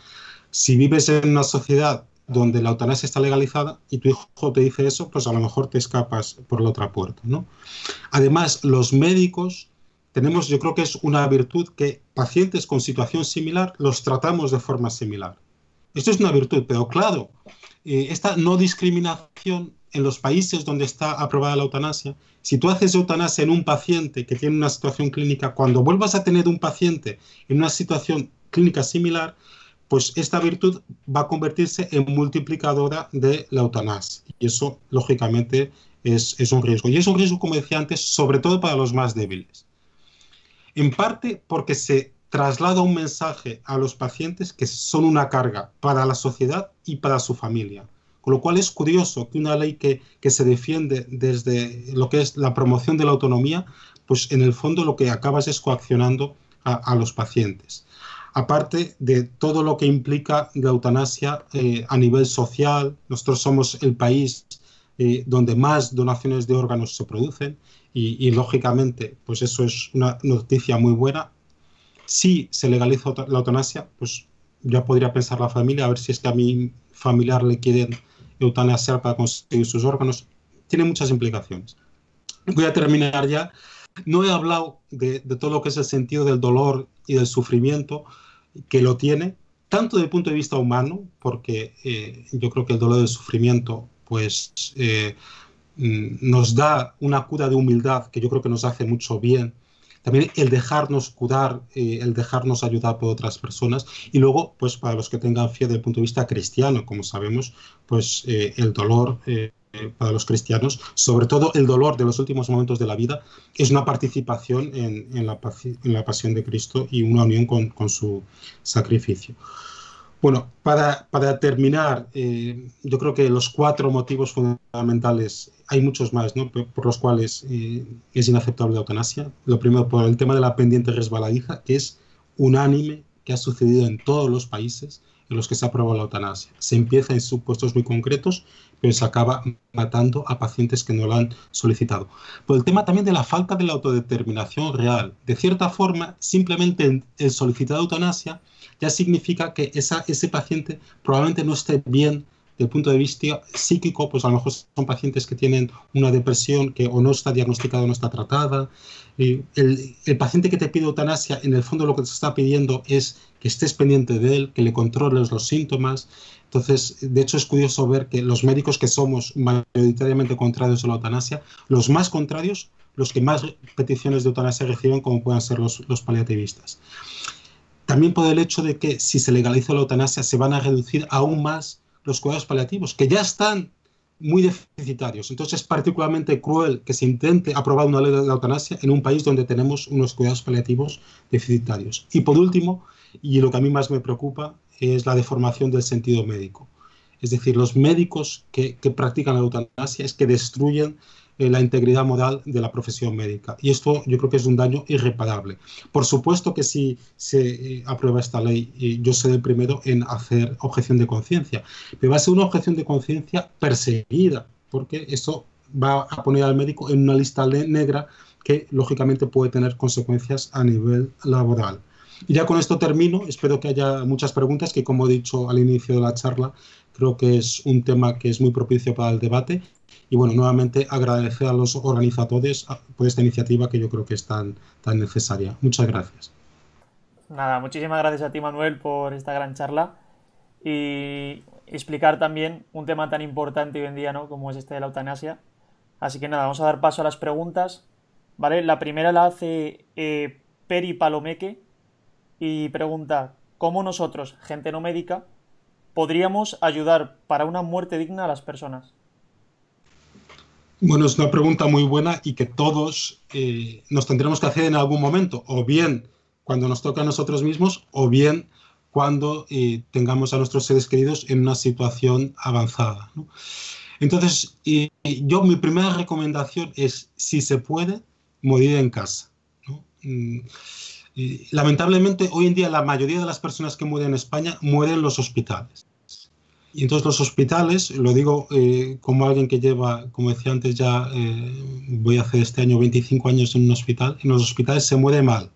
Si 0.52 0.76
vives 0.78 1.10
en 1.10 1.30
una 1.30 1.44
sociedad 1.44 2.06
donde 2.28 2.62
la 2.62 2.70
eutanasia 2.70 3.06
está 3.06 3.20
legalizada 3.20 3.80
y 3.90 3.98
tu 3.98 4.10
hijo 4.10 4.54
te 4.54 4.62
dice 4.62 4.88
eso, 4.88 5.10
pues 5.10 5.28
a 5.28 5.34
lo 5.34 5.40
mejor 5.40 5.68
te 5.68 5.78
escapas 5.78 6.36
por 6.48 6.62
la 6.62 6.70
otra 6.70 6.92
puerta. 6.92 7.22
Además, 8.12 8.64
los 8.64 8.94
médicos 8.94 9.70
tenemos, 10.14 10.48
yo 10.48 10.60
creo 10.60 10.76
que 10.76 10.84
es 10.84 10.96
una 11.02 11.28
virtud 11.28 11.70
que 11.76 12.02
pacientes 12.14 12.68
con 12.68 12.80
situación 12.80 13.26
similar 13.26 13.74
los 13.78 14.04
tratamos 14.04 14.52
de 14.52 14.60
forma 14.60 14.90
similar. 14.90 15.38
Esto 15.94 16.12
es 16.12 16.20
una 16.20 16.32
virtud, 16.32 16.66
pero 16.68 16.88
claro, 16.88 17.30
eh, 17.86 18.08
esta 18.10 18.36
no 18.36 18.58
discriminación 18.58 19.74
en 19.92 20.04
los 20.04 20.20
países 20.20 20.66
donde 20.66 20.86
está 20.86 21.12
aprobada 21.12 21.56
la 21.56 21.64
eutanasia, 21.64 22.16
si 22.42 22.58
tú 22.58 22.70
haces 22.70 22.96
eutanasia 22.96 23.44
en 23.44 23.52
un 23.52 23.64
paciente 23.64 24.26
que 24.26 24.36
tiene 24.36 24.58
una 24.58 24.70
situación 24.70 25.10
clínica, 25.12 25.54
cuando 25.54 25.84
vuelvas 25.84 26.16
a 26.16 26.24
tener 26.24 26.48
un 26.48 26.60
paciente 26.60 27.20
en 27.48 27.58
una 27.58 27.70
situación 27.70 28.32
clínica 28.50 28.84
similar, 28.84 29.36
pues 29.88 30.14
esta 30.16 30.40
virtud 30.40 30.82
va 31.08 31.22
a 31.22 31.28
convertirse 31.28 31.88
en 31.92 32.06
multiplicadora 32.06 33.08
de 33.12 33.46
la 33.52 33.62
eutanasia. 33.62 34.24
Y 34.40 34.48
eso, 34.48 34.80
lógicamente, 34.90 35.72
es, 36.04 36.36
es 36.40 36.52
un 36.52 36.64
riesgo. 36.64 36.90
Y 36.90 36.98
es 36.98 37.06
un 37.06 37.18
riesgo, 37.18 37.38
como 37.38 37.56
decía 37.56 37.78
antes, 37.78 38.02
sobre 38.02 38.40
todo 38.40 38.60
para 38.60 38.76
los 38.76 38.94
más 38.94 39.14
débiles. 39.14 39.66
En 40.76 40.90
parte 40.90 41.42
porque 41.48 41.76
se 41.76 42.12
traslada 42.34 42.82
un 42.82 42.96
mensaje 42.96 43.62
a 43.64 43.78
los 43.78 43.94
pacientes 43.94 44.54
que 44.54 44.66
son 44.66 45.06
una 45.06 45.30
carga 45.30 45.70
para 45.80 46.04
la 46.04 46.16
sociedad 46.16 46.72
y 46.84 46.96
para 46.96 47.20
su 47.20 47.36
familia. 47.36 47.88
Con 48.22 48.34
lo 48.34 48.42
cual 48.42 48.58
es 48.58 48.72
curioso 48.72 49.30
que 49.30 49.38
una 49.38 49.56
ley 49.56 49.76
que, 49.76 50.02
se 50.32 50.44
defiende 50.44 51.06
desde 51.10 51.94
lo 51.94 52.10
que 52.10 52.22
es 52.22 52.36
la 52.36 52.56
promoción 52.56 52.98
de 52.98 53.06
la 53.06 53.12
autonomía, 53.12 53.68
pues 54.08 54.32
en 54.32 54.42
el 54.42 54.52
fondo 54.52 54.84
lo 54.84 54.96
que 54.96 55.12
acabas 55.12 55.48
es 55.48 55.62
coaccionando 55.62 56.36
a, 56.64 56.96
los 56.96 57.14
pacientes. 57.14 57.86
Aparte 58.34 58.96
de 58.98 59.26
todo 59.26 59.62
lo 59.62 59.78
que 59.78 59.86
implica 59.86 60.50
la 60.56 60.72
eutanasia 60.72 61.46
eh, 61.54 61.86
a 61.88 61.98
nivel 61.98 62.26
social, 62.26 62.98
nosotros 63.10 63.44
somos 63.44 63.78
el 63.84 63.96
país 63.96 64.48
eh, 64.98 65.24
donde 65.28 65.56
más 65.56 65.94
donaciones 65.94 66.48
de 66.48 66.56
órganos 66.56 66.96
se 66.96 67.06
producen 67.06 67.60
y, 67.94 68.18
y, 68.28 68.32
lógicamente 68.32 69.16
pues 69.24 69.44
eso 69.44 69.64
es 69.66 69.92
una 69.94 70.18
noticia 70.24 70.80
muy 70.80 70.94
buena 70.94 71.30
si 72.14 72.48
se 72.52 72.70
legaliza 72.70 73.12
la 73.28 73.40
eutanasia, 73.40 73.90
pues 73.98 74.28
ya 74.62 74.86
podría 74.86 75.12
pensar 75.12 75.40
la 75.40 75.50
familia 75.50 75.86
a 75.86 75.88
ver 75.88 75.98
si 75.98 76.12
es 76.12 76.20
que 76.20 76.28
a 76.28 76.34
mi 76.34 76.72
familiar 76.92 77.42
le 77.42 77.60
quieren 77.60 77.90
eutanasiar 78.40 79.02
para 79.02 79.18
conseguir 79.18 79.66
sus 79.66 79.84
órganos. 79.84 80.28
Tiene 80.68 80.86
muchas 80.86 81.10
implicaciones. 81.10 81.76
Voy 82.46 82.66
a 82.66 82.74
terminar 82.74 83.28
ya. 83.28 83.52
No 84.06 84.24
he 84.24 84.32
hablado 84.32 84.80
de, 84.92 85.22
todo 85.22 85.50
lo 85.50 85.64
que 85.64 85.70
es 85.70 85.78
el 85.78 85.86
sentido 85.86 86.24
del 86.24 86.40
dolor 86.40 86.88
y 87.08 87.16
del 87.16 87.26
sufrimiento 87.26 88.04
que 88.70 88.84
lo 88.84 88.96
tiene, 88.96 89.36
tanto 89.68 89.98
desde 89.98 90.06
el 90.06 90.12
punto 90.12 90.30
de 90.30 90.36
vista 90.36 90.58
humano, 90.58 91.08
porque 91.20 91.74
eh, 91.84 92.28
yo 92.32 92.52
creo 92.52 92.66
que 92.66 92.74
el 92.74 92.80
dolor 92.80 93.00
y 93.00 93.02
el 93.02 93.08
sufrimiento 93.08 93.90
pues, 94.04 94.54
eh, 94.76 95.16
mm, 95.78 96.18
nos 96.22 96.54
da 96.54 96.96
una 97.00 97.26
cura 97.26 97.50
de 97.50 97.56
humildad 97.56 98.06
que 98.12 98.22
yo 98.22 98.30
creo 98.30 98.44
que 98.44 98.50
nos 98.50 98.66
hace 98.66 98.86
mucho 98.86 99.20
bien 99.20 99.56
también 100.04 100.30
el 100.36 100.50
dejarnos 100.50 101.10
curar, 101.10 101.62
eh, 101.74 102.00
el 102.02 102.14
dejarnos 102.14 102.64
ayudar 102.64 103.00
por 103.00 103.10
otras 103.10 103.40
personas 103.40 103.86
y 104.12 104.20
luego, 104.20 104.54
pues 104.60 104.78
para 104.78 104.96
los 104.96 105.10
que 105.10 105.18
tengan 105.18 105.50
fe 105.50 105.66
desde 105.66 105.76
el 105.76 105.82
punto 105.82 106.00
de 106.00 106.04
vista 106.04 106.28
cristiano, 106.28 106.86
como 106.86 107.04
sabemos, 107.04 107.54
pues 107.88 108.24
eh, 108.28 108.54
el 108.58 108.74
dolor 108.74 109.20
eh, 109.26 109.52
para 109.98 110.12
los 110.12 110.26
cristianos, 110.26 110.80
sobre 110.94 111.26
todo 111.26 111.52
el 111.56 111.66
dolor 111.66 111.98
de 111.98 112.04
los 112.04 112.20
últimos 112.20 112.50
momentos 112.50 112.78
de 112.78 112.86
la 112.86 112.96
vida, 112.96 113.24
es 113.56 113.72
una 113.72 113.86
participación 113.86 114.70
en, 114.76 115.26
la, 115.26 115.40
pasión 115.40 116.34
de 116.36 116.44
Cristo 116.44 116.88
y 116.92 117.02
una 117.02 117.24
unión 117.24 117.48
con, 117.48 117.70
con 117.70 117.90
su 117.90 118.22
sacrificio. 118.62 119.34
Bueno, 120.22 120.52
para, 120.62 121.08
para 121.10 121.40
terminar, 121.40 122.08
yo 122.14 122.98
creo 123.00 123.14
que 123.16 123.28
los 123.30 123.50
cuatro 123.50 123.90
motivos 123.90 124.32
fundamentales 124.32 125.52
hay 125.68 125.82
muchos 125.82 126.14
más 126.14 126.36
¿no? 126.36 126.52
por, 126.52 126.86
los 126.86 126.98
cuales 126.98 127.46
eh, 127.50 127.86
es 128.14 128.28
inaceptable 128.28 128.74
la 128.74 128.82
eutanasia. 128.82 129.32
Lo 129.46 129.60
primero, 129.60 129.88
por 129.88 130.06
el 130.06 130.18
tema 130.18 130.36
de 130.36 130.42
la 130.42 130.56
pendiente 130.56 130.92
resbaladiza, 130.92 131.64
que 131.64 131.76
es 131.76 132.00
unánime, 132.38 133.04
que 133.24 133.34
ha 133.34 133.38
sucedido 133.38 133.88
en 133.88 133.98
todos 133.98 134.30
los 134.30 134.46
países 134.46 135.02
en 135.30 135.38
los 135.38 135.48
que 135.48 135.56
se 135.56 135.66
ha 135.66 135.70
aprobado 135.70 135.98
la 135.98 136.04
eutanasia. 136.04 136.52
Se 136.60 136.76
empieza 136.76 137.14
en 137.14 137.22
supuestos 137.22 137.74
muy 137.74 137.84
concretos, 137.84 138.46
pero 138.82 138.94
se 138.94 139.06
acaba 139.06 139.42
matando 139.72 140.26
a 140.28 140.38
pacientes 140.38 140.84
que 140.84 140.94
no 140.94 141.08
lo 141.08 141.14
han 141.14 141.34
solicitado. 141.52 142.10
Por 142.46 142.58
el 142.58 142.66
tema 142.66 142.84
también 142.84 143.06
de 143.06 143.14
la 143.14 143.24
falta 143.24 143.56
de 143.56 143.64
la 143.64 143.74
autodeterminación 143.74 144.78
real. 144.78 145.14
De 145.26 145.36
cierta 145.36 145.70
forma, 145.70 146.16
simplemente 146.20 147.04
el 147.18 147.32
solicitar 147.32 147.78
eutanasia 147.78 148.42
ya 148.82 148.90
significa 148.90 149.54
que 149.54 149.72
esa, 149.74 150.04
ese 150.08 150.28
paciente 150.28 150.80
probablemente 151.04 151.46
no 151.46 151.54
esté 151.54 151.82
bien 151.86 152.26
del 152.58 152.70
punto 152.70 152.90
de 152.92 152.98
vista 152.98 153.42
psíquico, 153.54 154.10
pues 154.10 154.26
a 154.26 154.30
lo 154.30 154.36
mejor 154.36 154.52
son 154.54 154.86
pacientes 154.86 155.26
que 155.26 155.36
tienen 155.36 155.72
una 155.94 156.12
depresión 156.12 156.72
que 156.72 156.88
o 156.88 157.02
no 157.02 157.12
está 157.12 157.32
diagnosticada 157.32 157.84
o 157.84 157.88
no 157.88 157.94
está 157.94 158.10
tratada. 158.10 158.70
el, 159.18 159.46
el, 159.56 160.18
paciente 160.18 160.50
que 160.50 160.58
te 160.58 160.70
pide 160.70 160.86
eutanasia, 160.86 161.40
en 161.44 161.54
el 161.54 161.64
fondo 161.64 161.86
lo 161.86 161.96
que 161.96 162.04
te 162.04 162.10
está 162.10 162.34
pidiendo 162.34 162.84
es 162.88 163.18
que 163.40 163.48
estés 163.48 163.74
pendiente 163.74 164.20
de 164.20 164.36
él, 164.36 164.52
que 164.54 164.62
le 164.62 164.74
controles 164.74 165.32
los 165.32 165.48
síntomas. 165.48 166.08
Entonces, 166.46 166.98
de 167.02 167.22
hecho 167.22 167.38
es 167.38 167.46
curioso 167.46 167.88
ver 167.88 168.08
que 168.08 168.22
los 168.22 168.44
médicos 168.44 168.78
que 168.78 168.88
somos 168.88 169.34
mayoritariamente 169.36 170.38
contrarios 170.38 170.84
a 170.84 170.88
la 170.88 170.94
eutanasia, 170.96 171.42
los 171.68 171.90
más 171.90 172.10
contrarios, 172.10 172.70
los 172.96 173.12
que 173.12 173.22
más 173.22 173.44
peticiones 173.76 174.24
de 174.24 174.30
eutanasia 174.30 174.68
reciben, 174.68 175.02
como 175.02 175.24
puedan 175.24 175.42
ser 175.42 175.60
los, 175.60 175.82
los 175.90 176.02
paliativistas. 176.02 176.80
También 177.86 178.14
por 178.14 178.28
el 178.28 178.40
hecho 178.40 178.62
de 178.62 178.78
que 178.78 179.00
si 179.00 179.20
se 179.20 179.32
legaliza 179.32 179.74
la 179.74 179.82
eutanasia 179.82 180.24
se 180.24 180.38
van 180.38 180.54
a 180.54 180.60
reducir 180.60 181.06
aún 181.10 181.44
más 181.44 181.83
los 182.04 182.20
cuidados 182.20 182.46
paliativos, 182.46 182.94
que 182.94 183.08
ya 183.08 183.22
están 183.22 183.72
muy 184.20 184.42
deficitarios. 184.42 185.32
Entonces 185.32 185.62
es 185.62 185.68
particularmente 185.68 186.40
cruel 186.40 186.82
que 186.82 186.94
se 186.94 187.06
intente 187.06 187.54
aprobar 187.56 187.88
una 187.88 188.02
ley 188.02 188.12
de 188.12 188.24
la 188.24 188.34
eutanasia 188.34 188.80
en 188.82 188.90
un 188.90 189.02
país 189.02 189.24
donde 189.24 189.44
tenemos 189.44 189.88
unos 189.88 190.14
cuidados 190.14 190.42
paliativos 190.42 191.02
deficitarios. 191.30 192.08
Y 192.14 192.22
por 192.22 192.38
último, 192.38 192.86
y 193.22 193.42
lo 193.42 193.52
que 193.52 193.58
a 193.58 193.62
mí 193.62 193.70
más 193.70 193.92
me 193.92 194.00
preocupa, 194.00 194.56
es 194.80 195.06
la 195.06 195.16
deformación 195.16 195.72
del 195.72 195.84
sentido 195.84 196.26
médico. 196.26 196.68
Es 197.22 197.30
decir, 197.30 197.56
los 197.56 197.76
médicos 197.76 198.46
que, 198.52 198.76
que 198.76 198.92
practican 198.92 199.36
la 199.36 199.42
eutanasia 199.42 200.06
es 200.06 200.14
que 200.14 200.28
destruyen 200.28 200.98
eh, 201.40 201.50
la 201.50 201.60
integridad 201.60 202.06
moral 202.06 202.42
de 202.46 202.62
la 202.62 202.72
profesión 202.72 203.16
médica. 203.16 203.58
Y 203.60 203.72
esto 203.72 204.04
yo 204.06 204.18
creo 204.18 204.30
que 204.30 204.38
es 204.38 204.46
un 204.46 204.56
daño 204.56 204.84
irreparable. 204.88 205.58
Por 205.92 206.06
supuesto 206.06 206.54
que 206.54 206.64
si 206.64 206.98
se 207.16 207.42
eh, 207.78 207.84
aprueba 207.88 208.20
esta 208.20 208.40
ley, 208.40 208.72
yo 209.02 209.14
seré 209.14 209.36
el 209.36 209.42
primero 209.42 209.82
en 209.86 210.04
hacer 210.04 210.56
objeción 210.60 210.98
de 210.98 211.08
conciencia, 211.08 211.64
pero 212.00 212.12
va 212.12 212.18
a 212.18 212.20
ser 212.20 212.34
una 212.34 212.46
objeción 212.46 212.76
de 212.76 212.86
conciencia 212.86 213.50
perseguida, 213.60 214.48
porque 214.70 215.06
eso 215.10 215.46
va 215.82 216.08
a 216.10 216.24
poner 216.24 216.44
al 216.44 216.56
médico 216.56 216.90
en 216.90 217.04
una 217.04 217.16
lista 217.16 217.48
negra 217.48 218.08
que 218.44 218.68
lógicamente 218.72 219.26
puede 219.26 219.52
tener 219.52 219.78
consecuencias 219.78 220.50
a 220.54 220.64
nivel 220.64 221.12
laboral. 221.24 221.80
Y 222.28 222.34
ya 222.34 222.46
con 222.46 222.60
esto 222.60 222.78
termino. 222.78 223.24
Espero 223.28 223.60
que 223.60 223.70
haya 223.70 224.06
muchas 224.06 224.32
preguntas, 224.32 224.72
que 224.72 224.84
como 224.84 225.08
he 225.08 225.14
dicho 225.14 225.50
al 225.50 225.60
inicio 225.60 225.96
de 225.96 226.02
la 226.02 226.14
charla, 226.14 226.54
creo 226.94 227.18
que 227.18 227.38
es 227.38 227.66
un 227.66 227.84
tema 227.84 228.18
que 228.18 228.30
es 228.30 228.40
muy 228.40 228.52
propicio 228.52 228.94
para 228.94 229.12
el 229.12 229.20
debate 229.20 229.62
y 230.14 230.16
bueno, 230.16 230.36
nuevamente 230.36 230.86
agradecer 230.92 231.48
a 231.48 231.54
los 231.54 231.76
organizadores 231.76 232.68
por 232.96 233.08
esta 233.08 233.22
iniciativa 233.22 233.68
que 233.68 233.80
yo 233.80 233.90
creo 233.90 234.06
que 234.06 234.14
es 234.14 234.28
tan, 234.28 234.56
tan 234.84 235.00
necesaria. 235.00 235.56
Muchas 235.60 235.88
gracias. 235.88 236.32
Nada, 237.30 237.60
muchísimas 237.60 237.98
gracias 237.98 238.22
a 238.22 238.32
ti 238.32 238.40
Manuel 238.40 238.78
por 238.78 239.16
esta 239.16 239.34
gran 239.34 239.56
charla 239.56 239.96
y 240.64 241.42
explicar 241.66 242.20
también 242.20 242.64
un 242.74 242.86
tema 242.86 243.10
tan 243.10 243.24
importante 243.24 243.82
hoy 243.82 243.88
en 243.88 243.96
día, 243.96 244.14
¿no? 244.14 244.30
Como 244.30 244.52
es 244.52 244.58
este 244.58 244.76
de 244.76 244.82
la 244.82 244.86
eutanasia. 244.86 245.40
Así 246.00 246.20
que 246.20 246.28
nada, 246.28 246.44
vamos 246.44 246.62
a 246.62 246.66
dar 246.66 246.80
paso 246.80 247.02
a 247.02 247.06
las 247.06 247.18
preguntas. 247.18 247.84
¿Vale? 248.38 248.62
La 248.62 248.78
primera 248.78 249.12
la 249.12 249.26
hace 249.26 249.84
eh, 249.96 250.44
Peri 250.68 250.94
Palomeque 250.94 251.60
y 252.38 252.70
pregunta, 252.70 253.34
¿cómo 253.58 253.82
nosotros, 253.82 254.38
gente 254.44 254.72
no 254.72 254.80
médica, 254.80 255.24
podríamos 255.96 256.60
ayudar 256.62 257.16
para 257.26 257.46
una 257.46 257.64
muerte 257.64 257.98
digna 257.98 258.26
a 258.26 258.28
las 258.28 258.44
personas? 258.44 258.94
Bueno, 260.86 261.06
es 261.06 261.18
una 261.18 261.32
pregunta 261.32 261.66
muy 261.66 261.84
buena 261.84 262.20
y 262.26 262.34
que 262.34 262.46
todos 262.46 263.22
eh, 263.32 263.86
nos 263.90 264.06
tendremos 264.06 264.42
que 264.42 264.48
hacer 264.48 264.66
en 264.66 264.76
algún 264.76 265.00
momento, 265.00 265.46
o 265.48 265.64
bien 265.64 266.10
cuando 266.44 266.68
nos 266.68 266.82
toca 266.82 267.00
a 267.00 267.06
nosotros 267.06 267.42
mismos, 267.42 267.88
o 267.92 268.10
bien 268.10 268.50
cuando 268.92 269.46
eh, 269.50 269.84
tengamos 269.92 270.34
a 270.34 270.38
nuestros 270.38 270.66
seres 270.66 270.90
queridos 270.90 271.26
en 271.30 271.40
una 271.40 271.56
situación 271.56 272.36
avanzada. 272.38 273.14
Entonces, 274.02 274.58
yo 275.06 275.44
mi 275.44 275.56
primera 275.56 275.94
recomendación 275.94 276.74
es, 276.76 277.10
si 277.16 277.40
se 277.40 277.60
puede, 277.60 278.02
morir 278.42 278.76
en 278.76 278.90
casa. 278.90 279.32
Mm, 280.02 280.40
lamentablemente, 281.52 282.28
hoy 282.34 282.48
en 282.48 282.56
día 282.56 282.70
la 282.70 282.82
mayoría 282.82 283.22
de 283.22 283.26
las 283.26 283.40
personas 283.40 283.78
que 283.78 283.86
mueren 283.86 284.10
en 284.10 284.16
España 284.16 284.58
mueren 284.60 284.96
en 284.96 285.02
los 285.02 285.18
hospitales. 285.18 285.86
Y 286.74 286.82
entonces 286.82 287.06
los 287.06 287.22
hospitales, 287.22 287.92
lo 287.92 288.14
digo 288.14 288.48
eh, 288.50 288.98
como 289.00 289.28
alguien 289.28 289.48
que 289.48 289.60
lleva, 289.60 290.10
como 290.12 290.34
decía 290.34 290.52
antes, 290.52 290.74
ya 290.74 291.08
eh, 291.14 291.54
voy 291.88 292.18
a 292.18 292.22
hacer 292.22 292.42
este 292.42 292.62
año 292.62 292.80
25 292.80 293.30
años 293.30 293.56
en 293.56 293.66
un 293.66 293.72
hospital, 293.72 294.18
en 294.24 294.32
los 294.32 294.42
hospitales 294.42 294.86
se 294.86 294.96
muere 294.96 295.22
mal. 295.22 295.52